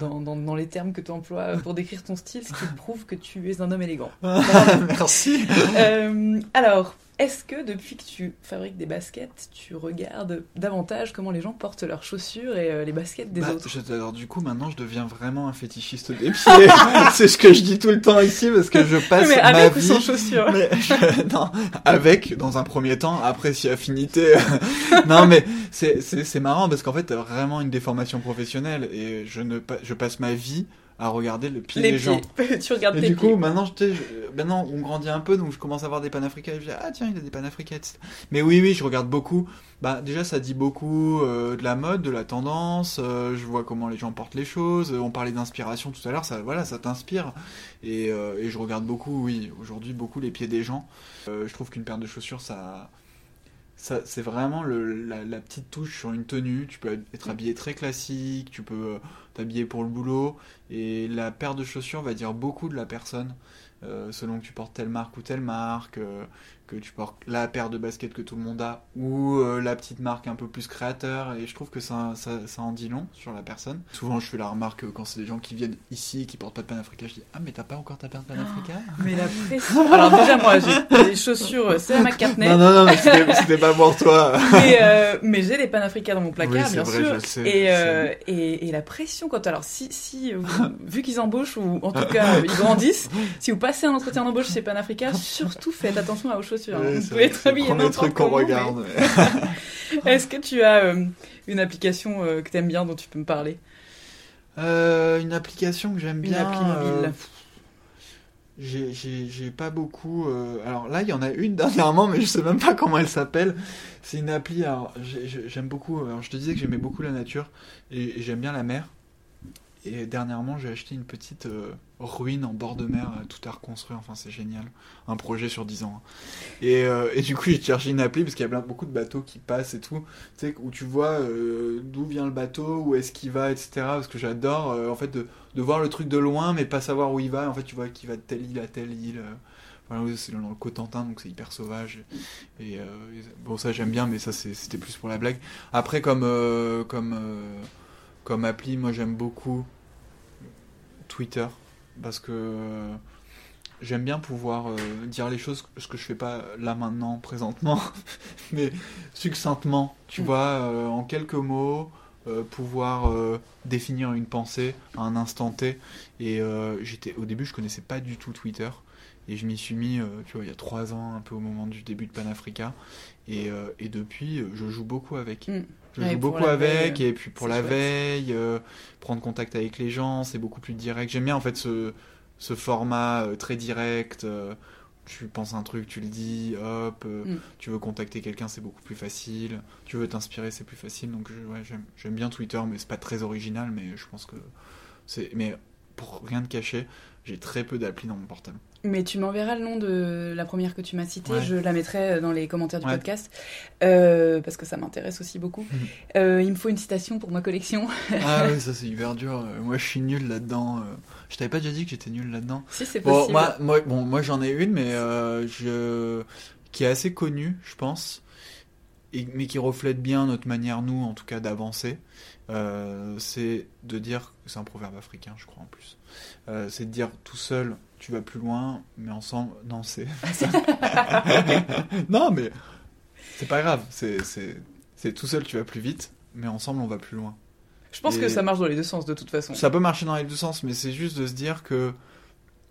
dans, 0.00 0.20
dans, 0.20 0.36
dans 0.36 0.54
les 0.54 0.66
termes 0.66 0.92
que 0.92 1.00
tu 1.00 1.10
emploies 1.10 1.56
pour 1.62 1.74
décrire 1.74 2.02
ton 2.02 2.16
style, 2.16 2.42
ce 2.44 2.52
qui 2.52 2.66
prouve 2.76 3.04
que 3.06 3.14
tu 3.14 3.50
es 3.50 3.60
un 3.60 3.70
homme 3.72 3.82
élégant. 3.82 4.10
Merci. 4.22 5.46
Euh, 5.76 6.40
alors, 6.54 6.94
est-ce 7.18 7.44
que 7.44 7.64
depuis 7.64 7.96
que 7.96 8.02
tu 8.04 8.32
fabriques 8.42 8.76
des 8.76 8.86
baskets, 8.86 9.48
tu 9.52 9.74
regardes 9.74 10.42
davantage 10.56 11.12
comment 11.12 11.30
les 11.32 11.40
gens 11.40 11.52
portent 11.52 11.82
leurs 11.82 12.02
chaussures 12.04 12.56
et 12.56 12.70
euh, 12.70 12.84
les 12.84 12.92
baskets 12.92 13.32
des 13.32 13.40
Bah, 13.40 13.52
autres 13.54 13.68
je- 13.68 13.92
alors 13.92 14.12
du 14.12 14.26
coup 14.28 14.40
maintenant 14.40 14.70
je 14.70 14.76
deviens 14.76 15.06
vraiment 15.06 15.48
un 15.48 15.52
fétichiste 15.52 16.12
des 16.12 16.30
pieds. 16.30 16.68
c'est 17.12 17.26
ce 17.28 17.36
que 17.38 17.52
je 17.52 17.62
dis 17.62 17.78
tout 17.80 17.88
le 17.90 18.00
temps 18.00 18.20
ici 18.20 18.48
parce 18.54 18.70
que 18.70 18.84
je 18.84 18.96
passe 19.08 19.28
Mais 19.28 19.36
ma 19.36 19.42
avec 19.48 19.74
ou 19.76 19.80
vie. 19.80 19.86
sans 19.88 20.00
chaussures 20.00 20.48
Mais 20.52 20.68
je- 20.80 21.22
non, 21.34 21.50
avec 21.84 22.36
dans 22.36 22.56
un 22.58 22.62
premier 22.62 22.98
temps, 22.98 23.20
après 23.22 23.52
si 23.52 23.68
affinité. 23.68 24.34
non 25.06 25.26
mais 25.26 25.44
c'est 25.72 26.40
marrant 26.40 26.68
parce 26.68 26.82
qu'en 26.84 26.92
fait 26.92 27.02
t'as 27.04 27.16
vraiment 27.16 27.60
une 27.60 27.70
déformation 27.70 28.20
professionnelle 28.20 28.88
et 28.92 29.26
je 29.26 29.40
ne 29.40 29.58
je 29.82 29.94
passe 29.94 30.20
ma 30.20 30.34
vie 30.34 30.66
à 31.00 31.08
regarder 31.10 31.48
le 31.48 31.60
pied 31.60 31.80
Les 31.80 31.92
des 31.92 31.98
gens. 31.98 32.20
pieds. 32.36 32.58
tu 32.58 32.72
regardes 32.72 32.96
Et 32.96 33.00
tes 33.00 33.08
du 33.10 33.14
pieds. 33.16 33.30
coup, 33.30 33.36
maintenant, 33.36 33.64
je, 33.64 33.94
je- 33.94 34.02
maintenant, 34.36 34.66
on 34.72 34.80
grandit 34.80 35.08
un 35.08 35.20
peu, 35.20 35.36
donc 35.36 35.52
je 35.52 35.58
commence 35.58 35.84
à 35.84 35.88
voir 35.88 36.00
des 36.00 36.10
panafricains 36.10 36.54
et 36.54 36.60
je 36.60 36.64
dis, 36.66 36.70
ah 36.76 36.90
tiens, 36.92 37.08
il 37.12 37.16
a 37.16 37.20
des 37.20 37.30
panafricains. 37.30 37.76
etc. 37.76 37.98
Mais 38.32 38.42
oui, 38.42 38.60
oui, 38.60 38.74
je 38.74 38.82
regarde 38.82 39.08
beaucoup. 39.08 39.48
Bah, 39.80 40.00
déjà, 40.02 40.24
ça 40.24 40.40
dit 40.40 40.54
beaucoup 40.54 41.20
euh, 41.22 41.56
de 41.56 41.62
la 41.62 41.76
mode, 41.76 42.02
de 42.02 42.10
la 42.10 42.24
tendance. 42.24 42.98
euh, 43.00 43.36
je 43.36 43.44
vois 43.46 43.62
comment 43.62 43.88
les 43.88 43.96
gens 43.96 44.10
portent 44.10 44.34
les 44.34 44.44
choses. 44.44 44.92
on 44.92 45.10
parlait 45.12 45.30
d'inspiration 45.30 45.92
tout 45.92 46.08
à 46.08 46.10
l'heure, 46.10 46.24
ça, 46.24 46.42
voilà, 46.42 46.64
ça 46.64 46.78
t'inspire. 46.80 47.32
Et, 47.84 48.10
euh, 48.10 48.36
et 48.42 48.50
je 48.50 48.58
regarde 48.58 48.84
beaucoup, 48.84 49.22
oui, 49.24 49.52
aujourd'hui, 49.60 49.92
beaucoup 49.92 50.18
les 50.18 50.32
pieds 50.32 50.48
des 50.48 50.64
gens. 50.64 50.88
Je 51.28 51.52
trouve 51.52 51.70
qu'une 51.70 51.84
paire 51.84 51.98
de 51.98 52.06
chaussures, 52.08 52.40
ça. 52.40 52.90
Ça, 53.80 54.00
c'est 54.04 54.22
vraiment 54.22 54.64
le, 54.64 55.04
la, 55.04 55.24
la 55.24 55.40
petite 55.40 55.70
touche 55.70 56.00
sur 56.00 56.12
une 56.12 56.24
tenue. 56.24 56.66
Tu 56.66 56.80
peux 56.80 56.98
être 57.14 57.30
habillé 57.30 57.54
très 57.54 57.74
classique, 57.74 58.50
tu 58.50 58.62
peux 58.62 58.96
euh, 58.96 58.98
t'habiller 59.34 59.66
pour 59.66 59.84
le 59.84 59.88
boulot. 59.88 60.36
Et 60.68 61.06
la 61.06 61.30
paire 61.30 61.54
de 61.54 61.62
chaussures 61.62 62.02
va 62.02 62.12
dire 62.12 62.34
beaucoup 62.34 62.68
de 62.68 62.74
la 62.74 62.86
personne, 62.86 63.36
euh, 63.84 64.10
selon 64.10 64.40
que 64.40 64.44
tu 64.44 64.52
portes 64.52 64.74
telle 64.74 64.88
marque 64.88 65.16
ou 65.16 65.22
telle 65.22 65.40
marque, 65.40 65.98
euh, 65.98 66.24
que 66.68 66.76
tu 66.76 66.92
portes 66.92 67.16
la 67.26 67.48
paire 67.48 67.70
de 67.70 67.78
baskets 67.78 68.12
que 68.12 68.22
tout 68.22 68.36
le 68.36 68.42
monde 68.42 68.60
a, 68.62 68.84
ou 68.96 69.38
euh, 69.38 69.60
la 69.60 69.74
petite 69.74 69.98
marque 70.00 70.26
un 70.28 70.34
peu 70.36 70.46
plus 70.46 70.66
créateur. 70.68 71.34
Et 71.34 71.46
je 71.46 71.54
trouve 71.54 71.70
que 71.70 71.80
ça, 71.80 72.12
ça, 72.14 72.30
ça 72.46 72.62
en 72.62 72.70
dit 72.72 72.88
long 72.88 73.06
sur 73.12 73.32
la 73.32 73.42
personne. 73.42 73.80
Souvent, 73.92 74.20
je 74.20 74.26
fais 74.26 74.36
la 74.36 74.48
remarque 74.48 74.84
euh, 74.84 74.92
quand 74.94 75.04
c'est 75.04 75.20
des 75.20 75.26
gens 75.26 75.38
qui 75.38 75.54
viennent 75.54 75.76
ici 75.90 76.22
et 76.22 76.26
qui 76.26 76.36
portent 76.36 76.54
pas 76.54 76.62
de 76.62 76.66
panafrica, 76.66 77.06
je 77.08 77.14
dis 77.14 77.22
Ah, 77.34 77.38
mais 77.42 77.50
t'as 77.52 77.64
pas 77.64 77.76
encore 77.76 77.98
ta 77.98 78.08
paire 78.08 78.20
de 78.22 78.26
panafrica 78.26 78.74
Mais 79.04 79.16
la 79.16 79.24
pression. 79.48 79.92
Alors, 79.92 80.10
déjà, 80.10 80.36
moi, 80.36 80.58
j'ai 80.60 81.04
des 81.04 81.16
chaussures 81.16 81.70
euh, 81.70 81.78
Sarah 81.78 82.02
McCartney. 82.02 82.48
Non, 82.48 82.58
non, 82.58 82.72
non, 82.72 82.84
mais 82.84 82.96
c'était 82.96 83.58
pas 83.58 83.72
pour 83.74 83.96
toi. 83.96 84.32
Mais, 84.52 84.78
euh, 84.82 85.16
mais 85.22 85.42
j'ai 85.42 85.56
les 85.56 85.66
panafricains 85.66 86.14
dans 86.14 86.20
mon 86.20 86.30
placard, 86.32 86.54
Oui, 86.54 86.60
c'est 86.66 86.74
bien 86.74 86.82
vrai, 86.82 86.98
sûr. 86.98 87.14
je 87.14 87.26
sais, 87.26 87.40
et, 87.48 87.66
euh, 87.70 88.12
et, 88.26 88.68
et 88.68 88.72
la 88.72 88.82
pression 88.82 89.28
quand 89.28 89.46
alors 89.46 89.64
si 89.64 89.88
si 89.90 90.32
vu 90.84 91.02
qu'ils 91.02 91.18
embauchent 91.20 91.56
ou 91.56 91.78
en 91.82 91.92
tout 91.92 92.04
cas 92.06 92.38
ils 92.40 92.46
grandissent, 92.50 93.08
si 93.40 93.50
vous 93.50 93.56
passez 93.56 93.86
un 93.86 93.94
entretien 93.94 94.24
d'embauche 94.24 94.50
chez 94.52 94.62
Panafrica, 94.62 95.12
surtout 95.14 95.72
faites 95.72 95.96
attention 95.96 96.30
à 96.30 96.36
vos 96.36 96.42
chaussures. 96.42 96.57
Hein. 96.72 96.80
Oui, 96.82 96.94
vous 96.96 97.00
c'est 97.02 97.08
pouvez 97.10 97.24
être 97.24 97.46
habillé 97.46 97.68
n'importe 97.68 97.92
truc 97.94 98.14
qu'on 98.14 98.28
mais- 98.30 98.36
regarde. 98.36 98.84
Est-ce 100.06 100.26
que 100.26 100.36
tu 100.36 100.62
as 100.62 100.84
euh, 100.84 101.04
une 101.46 101.60
application 101.60 102.22
euh, 102.24 102.42
que 102.42 102.50
t'aimes 102.50 102.68
bien 102.68 102.84
dont 102.84 102.94
tu 102.94 103.08
peux 103.08 103.18
me 103.18 103.24
parler? 103.24 103.58
Euh, 104.58 105.20
une 105.20 105.32
application 105.32 105.94
que 105.94 106.00
j'aime 106.00 106.16
Une 106.16 106.30
bien. 106.30 106.46
appli 106.46 106.60
mobile. 106.64 107.12
j'ai- 108.58 109.50
pas 109.50 109.70
beaucoup. 109.70 110.26
Alors 110.66 110.88
là, 110.88 111.02
il 111.02 111.08
y 111.08 111.12
en 111.12 111.22
a 111.22 111.30
une 111.30 111.54
dernièrement, 111.56 112.06
mais 112.08 112.20
je 112.20 112.26
sais 112.26 112.42
même 112.42 112.58
pas 112.58 112.74
comment 112.74 112.98
elle 112.98 113.08
s'appelle. 113.08 113.54
C'est 114.02 114.18
une 114.18 114.30
appli. 114.30 114.64
Alors 114.64 114.92
j'ai- 115.02 115.26
j'ai- 115.28 115.48
j'aime 115.48 115.68
beaucoup. 115.68 116.00
Alors 116.04 116.22
je 116.22 116.30
te 116.30 116.36
disais 116.36 116.54
que 116.54 116.60
j'aimais 116.60 116.76
beaucoup 116.78 117.02
la 117.02 117.10
nature 117.12 117.50
et, 117.90 118.18
et 118.18 118.22
j'aime 118.22 118.40
bien 118.40 118.52
la 118.52 118.62
mer. 118.64 118.88
Et 119.92 120.06
dernièrement, 120.06 120.58
j'ai 120.58 120.68
acheté 120.68 120.94
une 120.94 121.04
petite 121.04 121.46
euh, 121.46 121.72
ruine 122.00 122.44
en 122.44 122.52
bord 122.52 122.76
de 122.76 122.86
mer, 122.86 123.10
euh, 123.18 123.24
tout 123.28 123.46
à 123.48 123.52
reconstruire. 123.52 123.98
Enfin, 123.98 124.14
c'est 124.14 124.30
génial. 124.30 124.64
Un 125.06 125.16
projet 125.16 125.48
sur 125.48 125.64
10 125.64 125.84
ans. 125.84 126.02
hein. 126.04 126.08
Et, 126.62 126.84
euh, 126.84 127.08
et 127.14 127.22
du 127.22 127.34
coup, 127.34 127.44
j'ai 127.50 127.60
cherché 127.60 127.90
une 127.90 128.00
appli 128.00 128.22
parce 128.22 128.34
qu'il 128.34 128.42
y 128.44 128.46
a 128.46 128.48
plein- 128.48 128.60
beaucoup 128.60 128.86
de 128.86 128.92
bateaux 128.92 129.22
qui 129.22 129.38
passent 129.38 129.74
et 129.74 129.80
tout. 129.80 130.04
Tu 130.38 130.46
sais, 130.48 130.54
où 130.60 130.70
tu 130.70 130.84
vois 130.84 131.18
d'où 131.82 132.04
vient 132.04 132.24
le 132.24 132.30
bateau, 132.30 132.82
où 132.82 132.94
est-ce 132.94 133.12
qu'il 133.12 133.30
va, 133.30 133.50
etc. 133.50 133.70
Parce 133.74 134.08
que 134.08 134.18
j'adore, 134.18 134.90
en 134.90 134.94
fait, 134.96 135.10
de, 135.10 135.26
voir 135.62 135.80
le 135.80 135.88
truc 135.88 136.08
de 136.08 136.18
loin, 136.18 136.52
mais 136.52 136.64
pas 136.64 136.80
savoir 136.80 137.12
où 137.12 137.20
il 137.20 137.30
va. 137.30 137.48
En 137.48 137.54
fait, 137.54 137.62
tu 137.64 137.74
vois 137.74 137.88
qu'il 137.88 138.08
va 138.08 138.16
de 138.16 138.20
telle 138.22 138.42
île 138.48 138.58
à 138.60 138.66
telle 138.68 138.92
île. 138.92 139.22
c'est 140.16 140.32
dans 140.32 140.48
le 140.48 140.54
Cotentin, 140.54 141.04
donc 141.04 141.20
c'est 141.20 141.28
hyper 141.28 141.52
sauvage. 141.52 142.04
Bon, 143.44 143.56
ça 143.56 143.72
j'aime 143.72 143.90
bien, 143.90 144.06
mais 144.06 144.18
ça 144.18 144.32
c'était 144.32 144.78
plus 144.78 144.96
pour 144.96 145.08
la 145.08 145.18
blague. 145.18 145.38
Après, 145.72 146.00
comme 146.00 146.22
comme 146.88 147.18
comme 148.24 148.44
appli, 148.44 148.76
moi 148.76 148.92
j'aime 148.92 149.14
beaucoup 149.16 149.64
Twitter 151.18 151.48
parce 152.00 152.20
que 152.20 152.54
j'aime 153.82 154.04
bien 154.04 154.20
pouvoir 154.20 154.68
euh, 154.68 154.76
dire 155.06 155.28
les 155.28 155.38
choses, 155.38 155.66
ce 155.76 155.88
que 155.88 155.96
je 155.96 156.04
fais 156.04 156.14
pas 156.14 156.44
là 156.60 156.76
maintenant, 156.76 157.18
présentement, 157.18 157.80
mais 158.52 158.70
succinctement. 159.14 159.96
Tu 160.06 160.22
Mm. 160.22 160.24
vois, 160.24 160.38
euh, 160.38 160.86
en 160.86 161.02
quelques 161.02 161.34
mots, 161.34 161.90
euh, 162.28 162.44
pouvoir 162.44 163.12
définir 163.64 164.12
une 164.12 164.26
pensée 164.26 164.76
à 164.96 165.02
un 165.02 165.16
instant 165.16 165.50
T. 165.50 165.78
Et 166.20 166.40
j'étais 166.82 167.14
au 167.16 167.24
début, 167.24 167.44
je 167.44 167.52
connaissais 167.52 167.80
pas 167.82 167.98
du 167.98 168.16
tout 168.16 168.32
Twitter. 168.32 168.70
Et 169.30 169.36
je 169.36 169.44
m'y 169.44 169.58
suis 169.58 169.74
mis, 169.74 170.00
tu 170.26 170.36
vois, 170.36 170.44
il 170.44 170.48
y 170.48 170.52
a 170.52 170.56
trois 170.56 170.94
ans, 170.94 171.14
un 171.16 171.20
peu 171.20 171.34
au 171.34 171.40
moment 171.40 171.66
du 171.66 171.82
début 171.82 172.06
de 172.06 172.12
Panafrica. 172.12 172.72
Et, 173.26 173.50
et 173.80 173.88
depuis, 173.88 174.44
je 174.54 174.68
joue 174.70 174.84
beaucoup 174.84 175.16
avec. 175.16 175.48
Mm. 175.48 175.62
Je 175.92 176.02
Ouais, 176.02 176.10
joue 176.10 176.18
beaucoup 176.18 176.46
avec, 176.46 176.98
veille, 176.98 177.00
et 177.00 177.12
puis 177.12 177.30
pour 177.30 177.48
la 177.48 177.62
chouette. 177.62 177.66
veille, 177.66 178.32
euh, 178.32 178.60
prendre 179.00 179.20
contact 179.20 179.54
avec 179.56 179.78
les 179.78 179.90
gens, 179.90 180.24
c'est 180.24 180.38
beaucoup 180.38 180.60
plus 180.60 180.74
direct. 180.74 181.10
J'aime 181.10 181.24
bien 181.24 181.36
en 181.36 181.40
fait 181.40 181.56
ce, 181.56 181.92
ce 182.38 182.54
format 182.54 183.24
euh, 183.24 183.36
très 183.36 183.56
direct. 183.56 184.24
euh, 184.24 184.54
tu 185.06 185.26
penses 185.28 185.54
un 185.54 185.62
truc, 185.62 185.86
tu 185.86 186.00
le 186.00 186.08
dis, 186.08 186.54
hop. 186.62 187.04
Mm. 187.24 187.36
Tu 187.58 187.70
veux 187.70 187.78
contacter 187.78 188.20
quelqu'un, 188.20 188.48
c'est 188.48 188.60
beaucoup 188.60 188.82
plus 188.82 188.94
facile. 188.96 189.62
Tu 189.86 189.96
veux 189.96 190.08
t'inspirer, 190.08 190.50
c'est 190.50 190.64
plus 190.64 190.76
facile. 190.76 191.10
Donc 191.10 191.30
ouais, 191.30 191.62
j'aime, 191.64 192.14
bien 192.14 192.28
Twitter, 192.28 192.60
mais 192.68 192.78
c'est 192.78 192.88
pas 192.88 192.98
très 192.98 193.22
original. 193.22 193.70
Mais 193.70 193.96
je 193.96 194.06
pense 194.10 194.26
que 194.26 194.36
c'est. 195.06 195.30
Mais 195.34 195.56
pour 195.96 196.22
rien 196.24 196.42
te 196.42 196.48
cacher, 196.48 196.86
j'ai 197.24 197.38
très 197.38 197.64
peu 197.64 197.78
d'applis 197.78 198.08
dans 198.08 198.16
mon 198.16 198.26
portable. 198.26 198.58
Mais 198.84 199.02
tu 199.02 199.18
m'enverras 199.18 199.56
le 199.56 199.64
nom 199.64 199.76
de 199.76 200.32
la 200.36 200.44
première 200.44 200.74
que 200.74 200.80
tu 200.80 200.94
m'as 200.94 201.04
citée, 201.04 201.32
Ouais. 201.32 201.42
je 201.42 201.56
la 201.56 201.72
mettrai 201.72 202.20
dans 202.20 202.30
les 202.30 202.46
commentaires 202.46 202.78
du 202.78 202.86
Ouais. 202.86 202.92
podcast, 202.96 203.28
euh, 203.82 204.40
parce 204.40 204.56
que 204.56 204.64
ça 204.64 204.76
m'intéresse 204.76 205.20
aussi 205.20 205.40
beaucoup. 205.40 205.66
Mhm. 205.70 205.78
Euh, 206.16 206.42
il 206.42 206.50
me 206.50 206.54
faut 206.54 206.68
une 206.68 206.76
citation 206.76 207.18
pour 207.18 207.32
ma 207.32 207.40
collection. 207.40 207.88
ah 208.24 208.46
oui, 208.50 208.60
ça 208.60 208.72
c'est 208.72 208.86
hyper 208.86 209.16
dur. 209.16 209.40
Euh, 209.40 209.60
Moi, 209.60 209.78
je 209.78 209.84
suis 209.84 210.00
nul 210.00 210.28
là-dedans. 210.28 210.78
euh. 210.78 210.82
Je 211.28 211.36
t'avais 211.36 211.48
pas 211.48 211.58
déjà 211.58 211.72
dit 211.72 211.84
que 211.84 211.90
j'étais 211.90 212.10
nul 212.10 212.30
là-dedans. 212.30 212.62
si 212.70 212.86
c'est 212.86 213.00
Bon, 213.00 213.12
possible. 213.14 213.32
moi, 213.32 213.56
moi, 213.58 213.80
bon, 213.80 214.02
moi 214.02 214.22
j'en 214.22 214.40
ai 214.42 214.50
une, 214.50 214.70
mais 214.72 214.92
euh, 214.94 215.46
je... 215.48 216.22
qui 216.70 216.84
est 216.84 216.88
assez 216.88 217.12
connue, 217.12 217.56
je 217.64 217.74
pense, 217.74 218.22
et... 219.12 219.26
mais 219.34 219.46
qui 219.48 219.58
reflète 219.58 220.00
bien 220.00 220.26
notre 220.26 220.46
manière, 220.46 220.82
nous, 220.82 221.02
en 221.02 221.14
tout 221.14 221.24
cas, 221.24 221.40
d'avancer. 221.40 221.98
Euh, 222.50 223.16
c'est 223.18 223.66
de 223.82 223.98
dire, 223.98 224.32
c'est 224.46 224.58
un 224.60 224.64
proverbe 224.64 224.96
africain, 224.96 225.34
je 225.36 225.46
crois 225.46 225.64
en 225.64 225.66
plus. 225.66 225.98
Euh, 226.48 226.68
c'est 226.70 226.84
de 226.86 226.90
dire 226.90 227.10
tout 227.24 227.36
seul, 227.36 227.76
tu 227.98 228.12
vas 228.12 228.20
plus 228.22 228.40
loin, 228.40 228.82
mais 228.96 229.10
ensemble, 229.10 229.52
non, 229.68 229.82
c'est. 229.82 230.06
non, 232.08 232.30
mais 232.30 232.50
c'est 233.36 233.46
pas 233.48 233.62
grave. 233.62 233.82
C'est, 233.90 234.22
c'est, 234.24 234.56
c'est 234.96 235.12
tout 235.12 235.26
seul, 235.26 235.44
tu 235.44 235.56
vas 235.56 235.64
plus 235.64 235.80
vite, 235.80 236.12
mais 236.34 236.46
ensemble, 236.46 236.80
on 236.80 236.86
va 236.86 236.98
plus 236.98 237.16
loin. 237.16 237.36
Je 237.92 238.00
pense 238.00 238.16
Et- 238.16 238.20
que 238.20 238.28
ça 238.28 238.42
marche 238.42 238.58
dans 238.58 238.66
les 238.66 238.76
deux 238.76 238.82
sens 238.82 239.04
de 239.06 239.14
toute 239.14 239.30
façon. 239.30 239.54
Ça 239.54 239.70
peut 239.70 239.78
marcher 239.78 240.06
dans 240.06 240.16
les 240.16 240.24
deux 240.24 240.36
sens, 240.36 240.62
mais 240.62 240.74
c'est 240.74 240.92
juste 240.92 241.18
de 241.18 241.26
se 241.26 241.32
dire 241.32 241.62
que 241.62 241.92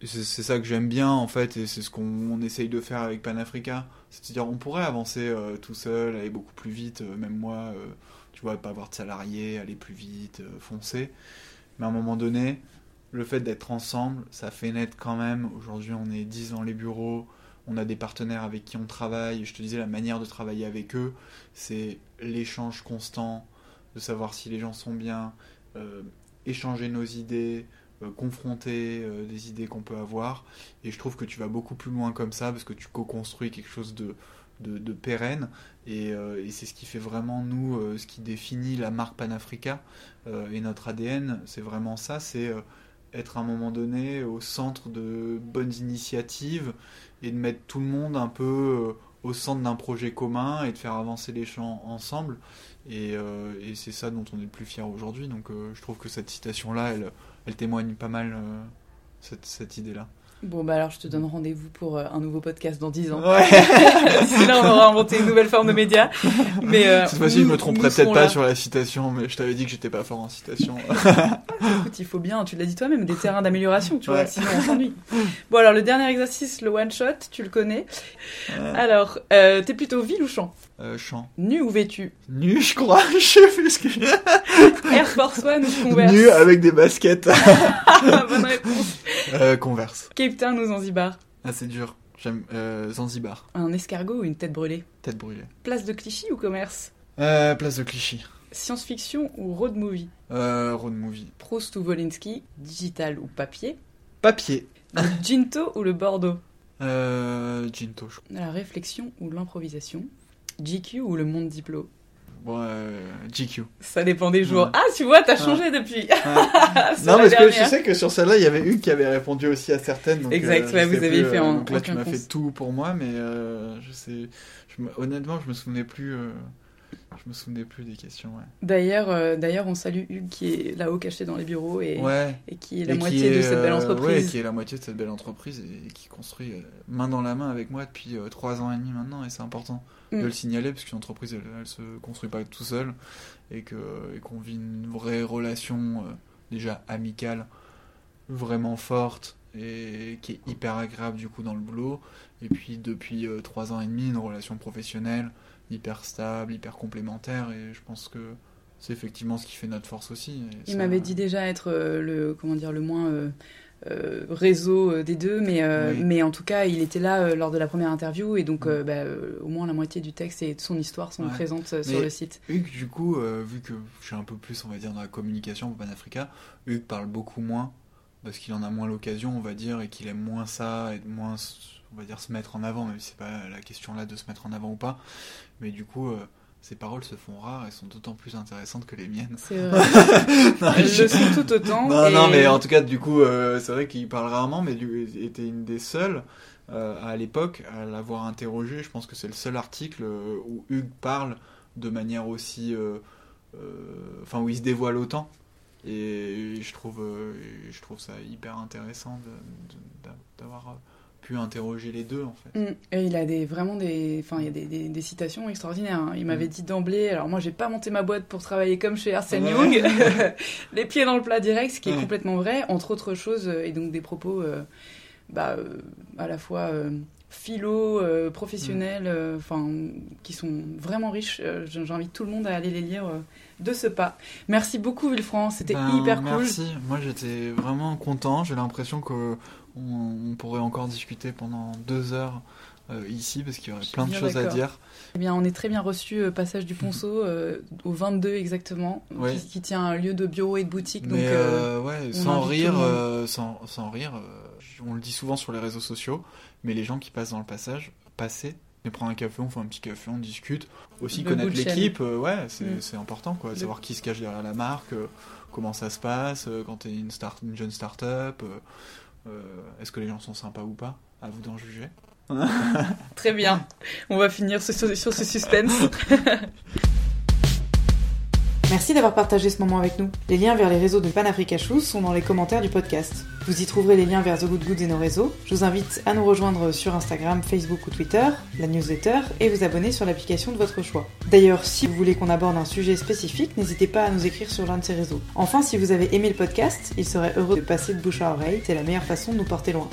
c'est 0.04 0.24
c'est 0.24 0.44
ça 0.44 0.60
que 0.60 0.66
j'aime 0.66 0.88
bien 0.88 1.10
en 1.10 1.28
fait, 1.28 1.58
et 1.58 1.66
c'est 1.66 1.82
ce 1.82 1.90
qu'on 1.90 2.04
on 2.04 2.42
essaye 2.42 2.70
de 2.70 2.80
faire 2.80 3.02
avec 3.02 3.22
Panafrica. 3.24 3.88
C'est-à-dire, 4.12 4.48
on 4.48 4.56
pourrait 4.58 4.84
avancer 4.84 5.28
euh, 5.28 5.58
tout 5.58 5.74
seul, 5.74 6.16
aller 6.16 6.30
beaucoup 6.30 6.54
plus 6.54 6.72
vite, 6.72 7.02
euh, 7.02 7.16
même 7.18 7.36
moi, 7.36 7.56
euh, 7.76 7.88
tu 8.32 8.42
vois, 8.42 8.56
pas 8.58 8.70
avoir 8.70 8.90
de 8.90 8.96
salariés, 8.96 9.58
aller 9.58 9.76
plus 9.76 9.96
vite, 9.96 10.40
euh, 10.42 10.50
foncer. 10.60 11.12
Mais 11.80 11.86
à 11.86 11.90
un 11.90 11.92
moment 11.92 12.16
donné, 12.16 12.62
le 13.18 13.26
fait 13.26 13.40
d'être 13.40 13.72
ensemble, 13.72 14.24
ça 14.30 14.52
fait 14.52 14.72
naître 14.72 14.96
quand 14.96 15.18
même. 15.18 15.50
Aujourd'hui, 15.58 15.92
on 15.94 16.06
est 16.12 16.24
10 16.24 16.52
dans 16.52 16.62
les 16.62 16.76
bureaux, 16.76 17.28
on 17.66 17.76
a 17.76 17.84
des 17.84 17.96
partenaires 17.96 18.44
avec 18.44 18.64
qui 18.64 18.78
on 18.78 18.86
travaille. 18.86 19.44
Je 19.44 19.56
te 19.56 19.62
disais, 19.62 19.80
la 19.80 19.88
manière 19.88 20.20
de 20.20 20.26
travailler 20.26 20.66
avec 20.66 20.96
eux, 20.96 21.14
c'est 21.54 21.98
l'échange 22.20 22.84
constant, 22.84 23.48
de 23.96 24.00
savoir 24.00 24.36
si 24.36 24.50
les 24.50 24.60
gens 24.60 24.72
sont 24.72 24.94
bien, 24.94 25.34
euh, 25.76 26.04
échanger 26.46 26.90
nos 26.90 27.04
idées, 27.04 27.66
euh, 28.04 28.12
confronter 28.12 29.02
euh, 29.04 29.26
des 29.26 29.50
idées 29.50 29.66
qu'on 29.66 29.82
peut 29.82 29.98
avoir. 29.98 30.46
Et 30.84 30.92
je 30.92 31.00
trouve 31.00 31.16
que 31.16 31.26
tu 31.26 31.40
vas 31.40 31.48
beaucoup 31.48 31.74
plus 31.74 31.92
loin 31.92 32.12
comme 32.12 32.32
ça 32.32 32.52
parce 32.52 32.64
que 32.64 32.74
tu 32.74 32.88
co-construis 32.88 33.50
quelque 33.50 33.70
chose 33.70 33.96
de, 33.96 34.14
pérenne. 34.94 35.50
Et, 35.88 36.14
c'est 36.52 36.68
ce 36.68 36.74
qui 36.76 36.86
fait 36.86 37.00
vraiment, 37.00 37.42
nous, 37.44 37.98
ce 37.98 38.06
qui 38.06 38.22
définit 38.22 38.76
la 38.76 38.92
marque 38.92 39.16
Panafrica 39.16 39.82
et 40.52 40.62
notre 40.62 40.88
ADN. 40.88 41.42
C'est 41.46 41.62
vraiment 41.62 41.96
ça 41.96 42.20
c'est 42.20 42.52
être 43.14 43.38
à 43.38 43.42
un 43.42 43.44
moment 43.44 43.72
donné 43.72 44.24
au 44.24 44.42
centre 44.42 44.90
de 44.90 45.40
bonnes 45.42 45.74
initiatives 45.74 46.74
et 47.22 47.32
de 47.32 47.38
mettre 47.38 47.60
tout 47.68 47.80
le 47.80 47.86
monde 47.86 48.16
un 48.16 48.28
peu 48.28 48.44
euh, 48.44 48.94
au 49.24 49.34
centre 49.34 49.62
d'un 49.62 49.76
projet 49.76 50.12
commun 50.12 50.64
et 50.64 50.72
de 50.72 50.78
faire 50.78 50.94
avancer 50.94 51.32
les 51.32 51.46
champs 51.46 51.82
ensemble. 51.86 52.38
Et, 52.90 53.16
euh, 53.16 53.74
c'est 53.76 53.92
ça 53.92 54.10
dont 54.10 54.26
on 54.34 54.38
est 54.38 54.44
le 54.44 54.48
plus 54.48 54.66
fier 54.66 54.88
aujourd'hui. 54.88 55.28
Donc 55.28 55.50
euh, 55.50 55.74
je 55.74 55.82
trouve 55.82 55.98
que 55.98 56.10
cette 56.10 56.30
citation-là, 56.30 56.94
elle, 56.94 57.12
elle 57.46 57.56
témoigne 57.56 57.96
pas 57.96 58.10
mal 58.10 58.38
cette, 59.22 59.46
cette 59.46 59.78
idée-là. 59.78 60.08
Bon, 60.44 60.64
bah 60.64 60.76
alors 60.76 60.92
je 60.92 61.00
te 61.00 61.08
donne 61.08 61.26
rendez-vous 61.26 61.68
pour 61.70 61.98
euh, 61.98 62.06
un 62.14 62.20
nouveau 62.20 62.42
podcast 62.42 62.80
dans 62.80 62.92
10 62.92 63.12
ans. 63.12 63.22
Ouais. 63.22 63.50
Là, 64.48 64.62
on 64.62 64.68
aura 64.68 64.88
inventé 64.90 65.18
une 65.18 65.26
nouvelle 65.26 65.48
forme 65.48 65.68
de 65.68 65.74
média. 65.74 66.12
Mais 66.62 66.88
euh, 66.88 67.08
Cette 67.08 67.18
fois-ci, 67.18 67.40
je 67.40 67.46
me 67.46 67.58
tromperai 67.58 67.88
nous 67.88 67.94
peut-être 67.96 68.14
pas 68.14 68.22
là. 68.24 68.30
sur 68.30 68.44
la 68.44 68.54
citation, 68.54 69.10
mais 69.10 69.30
je 69.30 69.36
t'avais 69.36 69.56
dit 69.56 69.66
que 69.66 69.72
j'étais 69.72 69.90
pas 69.90 70.04
fort 70.04 70.20
en 70.20 70.30
citation. 70.30 70.76
Écoute, 71.80 71.98
il 71.98 72.06
faut 72.06 72.20
bien, 72.20 72.44
tu 72.44 72.56
l'as 72.56 72.66
dit 72.66 72.76
toi-même, 72.76 73.06
des 73.06 73.16
terrains 73.16 73.42
d'amélioration, 73.42 73.98
tu 73.98 74.12
vois, 74.12 74.28
sinon 74.28 74.46
on 74.58 74.62
s'ennuie. 74.62 74.94
Bon, 75.50 75.58
alors 75.58 75.74
le 75.74 75.82
dernier 75.82 76.08
exercice, 76.12 76.62
le 76.62 76.70
one 76.70 76.92
shot, 76.92 77.06
tu 77.32 77.42
le 77.42 77.50
connais. 77.50 77.88
Alors, 78.76 79.18
euh, 79.34 79.64
t'es 79.64 79.74
plutôt 79.74 80.02
ville 80.04 80.22
ou 80.22 80.28
champ? 80.28 80.54
Euh, 80.80 80.96
chant. 81.00 81.28
Nu 81.40 81.62
ou 81.62 81.72
vêtu? 81.72 82.14
Nu, 82.30 82.62
je 82.62 82.76
crois. 82.76 83.02
Je 83.20 83.26
sais 83.26 83.48
plus 83.48 83.70
ce 83.72 83.80
que 83.80 84.94
Air 84.94 85.08
Force 85.08 85.44
One 85.44 85.66
ou 85.66 85.90
Converse? 85.90 86.14
Nu 86.14 86.30
avec 86.30 86.60
des 86.60 86.72
baskets. 86.72 87.28
Bonne 88.30 88.46
réponse. 88.46 89.00
Euh, 89.34 89.58
Converse. 89.58 90.10
Cape 90.16 90.38
Town 90.38 90.58
ou 90.60 90.66
Zanzibar 90.66 91.20
Ah, 91.44 91.52
c'est 91.54 91.68
dur. 91.68 91.96
J'aime 92.18 92.44
euh, 92.54 92.92
Zanzibar. 92.92 93.48
Un 93.54 93.72
escargot 93.74 94.22
ou 94.22 94.24
une 94.24 94.36
tête 94.36 94.52
brûlée 94.54 94.84
Tête 95.02 95.18
brûlée. 95.18 95.44
Place 95.64 95.86
de 95.86 95.94
Clichy 95.94 96.32
ou 96.32 96.38
commerce 96.38 96.92
Euh, 97.20 97.54
place 97.56 97.78
de 97.78 97.84
Clichy. 97.84 98.24
Science-fiction 98.52 99.32
ou 99.38 99.54
road 99.54 99.76
movie 99.76 100.10
Euh, 100.32 100.76
road 100.76 100.94
movie. 100.94 101.28
Proust 101.38 101.76
ou 101.76 101.84
Volinsky 101.84 102.44
Digital 102.58 103.20
ou 103.20 103.28
papier 103.28 103.78
Papier. 104.22 104.68
Le 104.94 105.02
Ginto 105.24 105.72
ou 105.76 105.84
le 105.84 105.94
Bordeaux 105.94 106.38
Euh, 106.82 107.68
Ginto. 107.72 108.08
je 108.10 108.20
La 108.34 108.52
réflexion 108.52 109.12
ou 109.20 109.30
l'improvisation 109.30 110.06
GQ 110.62 111.02
ou 111.02 111.16
le 111.16 111.26
monde 111.26 111.50
diplo 111.50 111.90
Bon, 112.44 112.60
euh, 112.62 113.00
GQ. 113.34 113.64
Ça 113.80 114.04
dépend 114.04 114.32
des 114.32 114.44
jours. 114.44 114.66
Ouais. 114.66 114.72
Ah, 114.74 114.82
tu 114.96 115.04
vois, 115.04 115.22
t'as 115.24 115.36
changé 115.38 115.70
depuis. 115.72 116.08
Non, 117.06 117.18
parce 117.18 117.30
que 117.30 117.30
dernière. 117.38 117.52
je 117.66 117.70
sais 117.70 117.84
que 117.84 117.94
sur 117.94 118.12
celle-là, 118.12 118.38
il 118.38 118.44
y 118.44 118.46
avait 118.46 118.62
Hugues 118.62 118.80
qui 118.80 118.92
avait 118.92 119.08
répondu 119.08 119.48
aussi 119.48 119.72
à 119.74 119.80
certaines. 119.80 120.22
donc, 120.22 120.34
Exact, 120.34 120.64
euh, 120.64 120.66
vous 120.86 120.96
plus, 121.24 121.30
fait 121.32 121.38
euh, 121.38 121.44
en- 121.44 121.54
Donc 121.56 121.70
là, 121.70 121.82
tu 121.82 121.92
m'as 121.94 122.06
fait 122.06 122.28
tout 122.28 122.52
pour 122.52 122.72
moi, 122.72 122.94
mais 122.94 123.06
euh, 123.10 123.80
je 123.82 123.92
sais. 123.92 124.30
Je 124.70 124.84
honnêtement, 124.98 125.40
je 125.44 125.50
me 125.50 125.54
souvenais 125.54 125.84
plus. 125.84 126.16
Je 127.24 127.30
me 127.30 127.34
souvenais 127.34 127.66
plus 127.66 127.84
des 127.84 127.96
questions. 127.96 128.30
Ouais. 128.36 128.44
D'ailleurs, 128.62 129.10
euh, 129.10 129.36
d'ailleurs, 129.36 129.68
on 129.68 129.76
salue 129.76 130.04
Hugues 130.10 130.30
qui 130.30 130.54
est 130.54 130.78
là-haut 130.78 130.98
caché 130.98 131.26
dans 131.26 131.36
les 131.36 131.46
bureaux 131.46 131.82
et, 131.82 132.00
ouais. 132.00 132.36
et 132.48 132.56
qui 132.56 132.82
est 132.82 132.86
la 132.86 132.94
Et 132.94 132.98
qui 132.98 133.00
moitié 133.00 133.36
de 133.36 133.42
cette 133.42 133.62
belle 133.62 133.72
euh, 133.74 133.78
entreprise. 133.78 134.26
ouais, 134.26 134.30
qui 134.32 134.38
est 134.38 134.44
la 134.44 134.52
moitié 134.52 134.78
de 134.78 134.84
cette 134.84 134.98
belle 134.98 135.10
entreprise 135.10 135.60
et, 135.60 135.88
qui 135.90 136.08
construit 136.08 136.52
euh, 136.54 136.62
main 136.88 137.08
dans 137.08 137.22
la 137.22 137.36
main 137.36 137.50
avec 137.50 137.72
moi 137.72 137.86
depuis 137.86 138.18
euh, 138.18 138.30
trois 138.30 138.62
ans 138.62 138.72
et 138.72 138.78
demi 138.78 138.92
maintenant. 138.92 139.24
Et 139.24 139.30
c'est 139.30 139.42
important 139.44 139.84
Mm. 140.12 140.20
de 140.22 140.26
le 140.26 140.32
signaler 140.32 140.72
parce 140.72 140.86
qu'une 140.86 140.98
entreprise, 140.98 141.34
elle, 141.34 141.42
elle 141.60 141.68
se 141.68 141.82
construit 142.02 142.30
pas 142.30 142.42
tout 142.46 142.64
seul 142.64 142.94
et 143.52 143.62
que 143.64 143.76
qu'on 144.22 144.40
vit 144.40 144.54
une 144.56 144.88
vraie 144.88 145.22
relation 145.22 146.06
déjà 146.50 146.82
amicale, 146.88 147.46
vraiment 148.30 148.78
forte 148.78 149.36
et 149.54 150.18
qui 150.22 150.34
est 150.34 150.40
hyper 150.48 150.76
agréable 150.78 151.18
du 151.18 151.28
coup 151.28 151.44
dans 151.44 151.54
le 151.54 151.60
boulot. 151.60 152.00
Et 152.42 152.48
puis 152.48 152.78
depuis 152.78 153.28
trois 153.44 153.74
ans 153.74 153.82
et 153.82 153.86
demi, 153.86 154.08
une 154.08 154.16
relation 154.18 154.56
professionnelle 154.56 155.30
hyper 155.72 156.04
stable, 156.06 156.54
hyper 156.54 156.78
complémentaire. 156.78 157.52
Et 157.52 157.74
je 157.74 157.80
pense 157.86 158.08
que 158.08 158.34
c'est 158.80 158.94
effectivement 158.94 159.38
ce 159.38 159.46
qui 159.48 159.56
fait 159.56 159.68
notre 159.68 159.88
force 159.88 160.12
aussi. 160.12 160.32
Et 160.32 160.58
Il 160.68 160.72
ça- 160.74 160.78
m'avait 160.78 161.00
dit 161.02 161.16
déjà 161.16 161.46
être 161.48 161.72
euh, 161.72 162.02
le 162.02 162.34
comment 162.34 162.56
dire 162.56 162.72
le 162.72 162.82
moins 162.82 163.08
euh, 163.08 163.30
euh, 163.92 164.26
réseau 164.30 165.04
des 165.04 165.16
deux, 165.16 165.40
mais 165.40 165.62
euh, 165.62 165.92
Oui. 165.94 166.04
mais 166.04 166.24
en 166.24 166.32
tout 166.32 166.44
cas, 166.44 166.66
il 166.66 166.80
était 166.80 167.00
là 167.00 167.22
euh, 167.22 167.36
lors 167.36 167.52
de 167.52 167.58
la 167.60 167.68
première 167.68 167.92
interview 167.92 168.36
et 168.36 168.44
donc 168.44 168.66
euh, 168.66 168.84
bah, 168.84 169.04
au 169.42 169.48
moins 169.50 169.68
la 169.68 169.74
moitié 169.74 170.02
du 170.02 170.14
texte 170.14 170.42
et 170.42 170.56
de 170.56 170.62
son 170.62 170.78
histoire 170.78 171.14
sont 171.14 171.24
Ouais. 171.24 171.30
présentes 171.30 171.84
sur 171.84 172.02
le 172.02 172.10
site. 172.10 172.42
Hugues, 172.50 172.72
du 172.72 172.88
coup, 172.88 173.16
vu 173.46 173.60
que 173.62 173.74
je 174.02 174.06
suis 174.08 174.16
un 174.16 174.24
peu 174.24 174.36
plus, 174.36 174.66
on 174.66 174.70
va 174.70 174.78
dire, 174.78 174.94
dans 174.94 175.02
la 175.02 175.08
communication 175.08 175.68
pour 175.70 175.78
Panafrica, 175.78 176.30
Hugues 176.66 176.82
parle 176.86 177.06
beaucoup 177.06 177.40
moins, 177.42 177.72
parce 178.24 178.40
qu'il 178.40 178.54
en 178.56 178.64
a 178.64 178.70
moins 178.72 178.88
l'occasion, 178.88 179.38
on 179.38 179.42
va 179.42 179.54
dire, 179.54 179.80
et 179.82 179.90
qu'il 179.90 180.08
aime 180.08 180.22
moins 180.22 180.48
ça, 180.48 180.94
et 180.96 181.02
moins, 181.08 181.36
on 181.98 182.02
va 182.02 182.06
dire, 182.06 182.20
se 182.20 182.32
mettre 182.32 182.56
en 182.56 182.64
avant, 182.64 182.86
même 182.86 183.00
si 183.00 183.10
c'est 183.10 183.18
pas 183.18 183.50
la 183.50 183.60
question 183.60 183.94
là 183.96 184.06
de 184.06 184.16
se 184.16 184.24
mettre 184.28 184.46
en 184.46 184.52
avant 184.54 184.70
ou 184.72 184.76
pas. 184.76 185.00
Mais 185.62 185.72
du 185.72 185.84
coup, 185.84 186.10
euh, 186.12 186.18
ses 186.62 186.76
paroles 186.76 187.04
se 187.04 187.16
font 187.16 187.40
rares 187.40 187.68
et 187.68 187.72
sont 187.72 187.88
d'autant 187.88 188.14
plus 188.14 188.36
intéressantes 188.36 188.86
que 188.86 188.96
les 188.96 189.08
miennes. 189.08 189.36
C'est 189.38 189.68
vrai. 189.68 189.84
Non, 190.62 190.74
Elles 190.78 190.88
je- 190.94 191.04
le 191.04 191.08
sont 191.10 191.42
tout 191.44 191.52
autant. 191.54 191.88
non, 191.90 192.08
et- 192.08 192.14
non, 192.14 192.28
mais 192.30 192.46
en 192.48 192.60
tout 192.60 192.68
cas, 192.68 192.82
du 192.82 193.00
coup, 193.00 193.22
euh, 193.22 193.60
c'est 193.60 193.72
vrai 193.72 193.88
qu'il 193.88 194.08
parle 194.08 194.30
rarement, 194.30 194.62
mais 194.62 194.74
lui 194.76 195.24
était 195.26 195.48
une 195.48 195.66
des 195.66 195.80
seules 195.80 196.24
euh, 196.70 196.96
à 197.04 197.16
l'époque 197.18 197.64
à 197.74 197.86
l'avoir 197.86 198.26
interrogé. 198.26 198.84
Je 198.84 198.90
pense 198.90 199.08
que 199.08 199.16
c'est 199.16 199.28
le 199.28 199.34
seul 199.34 199.56
article 199.58 200.04
euh, 200.04 200.38
où 200.46 200.66
Hugues 200.70 200.92
parle 201.02 201.38
de 201.78 201.90
manière 201.90 202.28
aussi. 202.28 202.76
Enfin, 204.24 204.40
où 204.40 204.50
il 204.50 204.58
se 204.58 204.62
dévoile 204.62 204.98
autant. 204.98 205.30
Et 205.86 206.60
je 206.62 206.74
trouve, 206.74 207.02
je 207.72 207.82
trouve 207.82 208.00
ça 208.00 208.14
hyper 208.30 208.58
intéressant 208.58 209.20
de- 209.26 210.10
de- 210.10 210.16
d'avoir 210.38 210.78
pu 211.22 211.36
interroger 211.38 211.92
les 211.92 212.04
deux, 212.04 212.24
en 212.24 212.34
fait. 212.36 212.58
Mm. 212.60 212.76
Et 212.94 213.04
il 213.04 213.16
a 213.16 213.26
des, 213.26 213.46
vraiment 213.46 213.76
des, 213.76 214.24
enfin, 214.24 214.38
il 214.40 214.46
y 214.46 214.48
a 214.48 214.52
des, 214.52 214.66
des- 214.66 214.88
des 214.90 215.02
citations 215.02 215.50
extraordinaires. 215.50 216.00
hein. 216.00 216.14
Il 216.16 216.26
m'avait 216.26 216.46
Mm. 216.46 216.50
dit 216.50 216.64
d'emblée, 216.64 217.10
alors 217.10 217.28
moi 217.28 217.40
j'ai 217.40 217.52
pas 217.52 217.68
monté 217.70 217.90
ma 217.90 218.02
boîte 218.04 218.26
pour 218.26 218.42
travailler 218.42 218.78
comme 218.80 218.96
chez 218.96 219.14
Arsène 219.14 219.44
Ouais. 219.44 219.52
Young, 219.52 219.84
les 220.74 220.86
pieds 220.86 221.06
dans 221.06 221.16
le 221.16 221.22
plat 221.22 221.40
direct, 221.40 221.74
ce 221.76 221.82
qui 221.82 221.90
est 221.90 221.96
complètement 222.00 222.36
vrai, 222.38 222.64
entre 222.70 222.92
autres 222.92 223.14
choses, 223.14 223.48
euh, 223.48 223.66
et 223.66 223.72
donc 223.74 223.92
des 223.92 224.02
propos, 224.02 224.42
euh, 224.42 224.64
bah, 225.30 225.56
euh, 225.58 225.78
à 226.18 226.28
la 226.28 226.38
fois 226.38 226.70
euh, 226.72 226.92
philo, 227.30 228.02
professionnels, 228.34 229.04
Mm. 229.04 229.36
enfin, 229.38 229.68
qui 230.24 230.32
sont 230.34 230.62
vraiment 230.78 231.12
riches. 231.12 231.42
J'invite 231.66 232.14
tout 232.14 232.24
le 232.24 232.32
monde 232.32 232.48
à 232.48 232.56
aller 232.56 232.70
les 232.70 232.80
lire 232.82 233.04
de 233.60 233.74
ce 233.74 233.88
pas. 233.88 234.18
Merci 234.48 234.80
beaucoup 234.80 235.10
Villefranc, 235.10 235.50
c'était 235.50 235.74
Ben, 235.74 235.90
hyper 235.98 236.22
cool. 236.22 236.30
Merci. 236.40 236.68
Moi, 236.88 237.00
j'étais 237.04 237.50
vraiment 237.52 237.98
content. 237.98 238.44
J'ai 238.46 238.56
l'impression 238.56 239.02
que 239.02 239.36
on, 239.78 240.32
on 240.32 240.36
pourrait 240.36 240.60
encore 240.60 240.88
discuter 240.88 241.32
pendant 241.32 241.72
deux 241.88 242.14
heures 242.14 242.42
euh, 242.90 243.04
ici 243.10 243.44
parce 243.44 243.58
qu'il 243.58 243.74
y 243.74 243.76
aurait 243.76 243.86
plein 243.92 244.06
de 244.08 244.14
choses 244.14 244.38
à 244.38 244.46
dire. 244.46 244.80
Eh 245.16 245.20
bien, 245.20 245.34
on 245.34 245.44
est 245.44 245.52
très 245.56 245.68
bien 245.70 245.82
reçu, 245.82 246.20
euh, 246.22 246.32
passage 246.32 246.66
du 246.66 246.74
Ponceau, 246.74 247.22
euh, 247.24 247.60
au 247.84 247.92
22 247.92 248.34
exactement, 248.36 249.04
Ouais. 249.16 249.36
qui, 249.36 249.46
qui 249.48 249.62
tient 249.62 249.82
un 249.86 249.96
lieu 249.98 250.14
de 250.14 250.26
bureau 250.26 250.58
et 250.58 250.64
de 250.64 250.70
boutique. 250.70 251.08
Donc, 251.08 251.18
Mais 251.18 251.28
euh, 251.28 251.80
ouais, 251.82 252.10
on 252.10 252.14
sans 252.14 252.42
rire, 252.42 252.76
sans, 253.28 253.60
sans 253.66 253.90
rire, 253.90 254.14
on 254.86 254.94
le 254.94 255.02
dit 255.02 255.12
souvent 255.12 255.36
sur 255.36 255.52
les 255.52 255.60
réseaux 255.60 255.80
sociaux, 255.82 256.24
mais 256.64 256.74
les 256.74 256.84
gens 256.86 256.98
qui 257.00 257.12
passent 257.12 257.32
dans 257.32 257.40
le 257.40 257.46
passage, 257.46 257.92
passer, 258.16 258.56
et 258.86 258.90
prendre 258.90 259.12
un 259.12 259.16
café, 259.16 259.42
on 259.42 259.50
fait 259.50 259.60
un 259.60 259.66
petit 259.66 259.82
café, 259.82 260.10
on 260.10 260.18
discute. 260.18 260.68
Aussi 261.02 261.24
Le 261.24 261.30
connaître 261.32 261.52
de 261.52 261.58
l'équipe, 261.58 262.00
ouais, 262.00 262.46
c'est 262.48 262.64
Mm. 262.64 262.82
c'est 262.82 262.96
important, 262.96 263.34
quoi. 263.36 263.50
Le- 263.50 263.58
Savoir 263.58 263.82
qui 263.82 263.96
se 263.96 264.02
cache 264.02 264.20
derrière 264.22 264.42
la 264.44 264.54
marque, 264.54 264.94
comment 265.52 265.74
ça 265.74 265.90
se 265.90 266.00
passe, 266.00 266.48
quand 266.66 266.78
t'es 266.78 266.94
une, 266.94 267.12
start, 267.12 267.40
une 267.44 267.58
jeune 267.58 267.72
start-up, 267.72 268.42
est-ce 269.80 269.92
que 269.92 270.00
les 270.00 270.08
gens 270.08 270.20
sont 270.20 270.34
sympas 270.34 270.64
ou 270.64 270.74
pas 270.74 270.98
À 271.22 271.30
vous 271.30 271.42
d'en 271.42 271.58
juger. 271.58 271.90
Très 273.16 273.34
bien. 273.34 273.66
On 274.10 274.18
va 274.18 274.30
finir 274.30 274.62
sur 274.62 274.74
ce 275.14 275.24
suspense. 275.24 275.72
Merci 278.70 278.94
d'avoir 278.94 279.16
partagé 279.16 279.50
ce 279.50 279.62
moment 279.62 279.78
avec 279.78 279.98
nous. 279.98 280.10
Les 280.28 280.36
liens 280.36 280.54
vers 280.54 280.70
les 280.70 280.78
réseaux 280.78 281.00
de 281.00 281.08
Panafrica 281.08 281.58
Shoes 281.58 281.80
sont 281.80 282.02
dans 282.02 282.12
les 282.12 282.22
commentaires 282.22 282.60
du 282.60 282.68
podcast. 282.68 283.26
Vous 283.46 283.62
y 283.62 283.66
trouverez 283.66 283.96
les 283.96 284.06
liens 284.06 284.22
vers 284.22 284.38
The 284.38 284.44
Good 284.44 284.66
Goods 284.66 284.84
et 284.84 284.88
nos 284.88 284.98
réseaux. 284.98 285.34
Je 285.46 285.56
vous 285.56 285.64
invite 285.64 286.04
à 286.06 286.14
nous 286.14 286.26
rejoindre 286.26 286.74
sur 286.74 286.94
Instagram, 286.94 287.42
Facebook 287.42 287.88
ou 287.88 287.92
Twitter, 287.92 288.26
la 288.60 288.68
newsletter 288.68 289.20
et 289.40 289.48
vous 289.48 289.64
abonner 289.64 289.94
sur 289.94 290.06
l'application 290.06 290.52
de 290.52 290.58
votre 290.58 290.82
choix. 290.82 291.08
D'ailleurs, 291.32 291.64
si 291.64 291.88
vous 291.88 291.94
voulez 291.94 292.16
qu'on 292.16 292.30
aborde 292.30 292.58
un 292.58 292.66
sujet 292.66 292.98
spécifique, 292.98 293.56
n'hésitez 293.56 293.88
pas 293.88 294.04
à 294.04 294.12
nous 294.12 294.26
écrire 294.26 294.52
sur 294.52 294.66
l'un 294.66 294.80
de 294.80 294.84
ces 294.84 294.96
réseaux. 294.96 295.22
Enfin, 295.36 295.62
si 295.62 295.78
vous 295.78 295.94
avez 295.94 296.14
aimé 296.14 296.28
le 296.28 296.36
podcast, 296.36 296.94
il 296.98 297.06
serait 297.06 297.34
heureux 297.38 297.56
de 297.56 297.62
passer 297.62 297.94
de 297.94 298.02
bouche 298.02 298.22
à 298.22 298.34
oreille, 298.34 298.62
c'est 298.66 298.76
la 298.76 298.84
meilleure 298.84 299.04
façon 299.04 299.32
de 299.32 299.38
nous 299.38 299.46
porter 299.46 299.72
loin. 299.72 299.88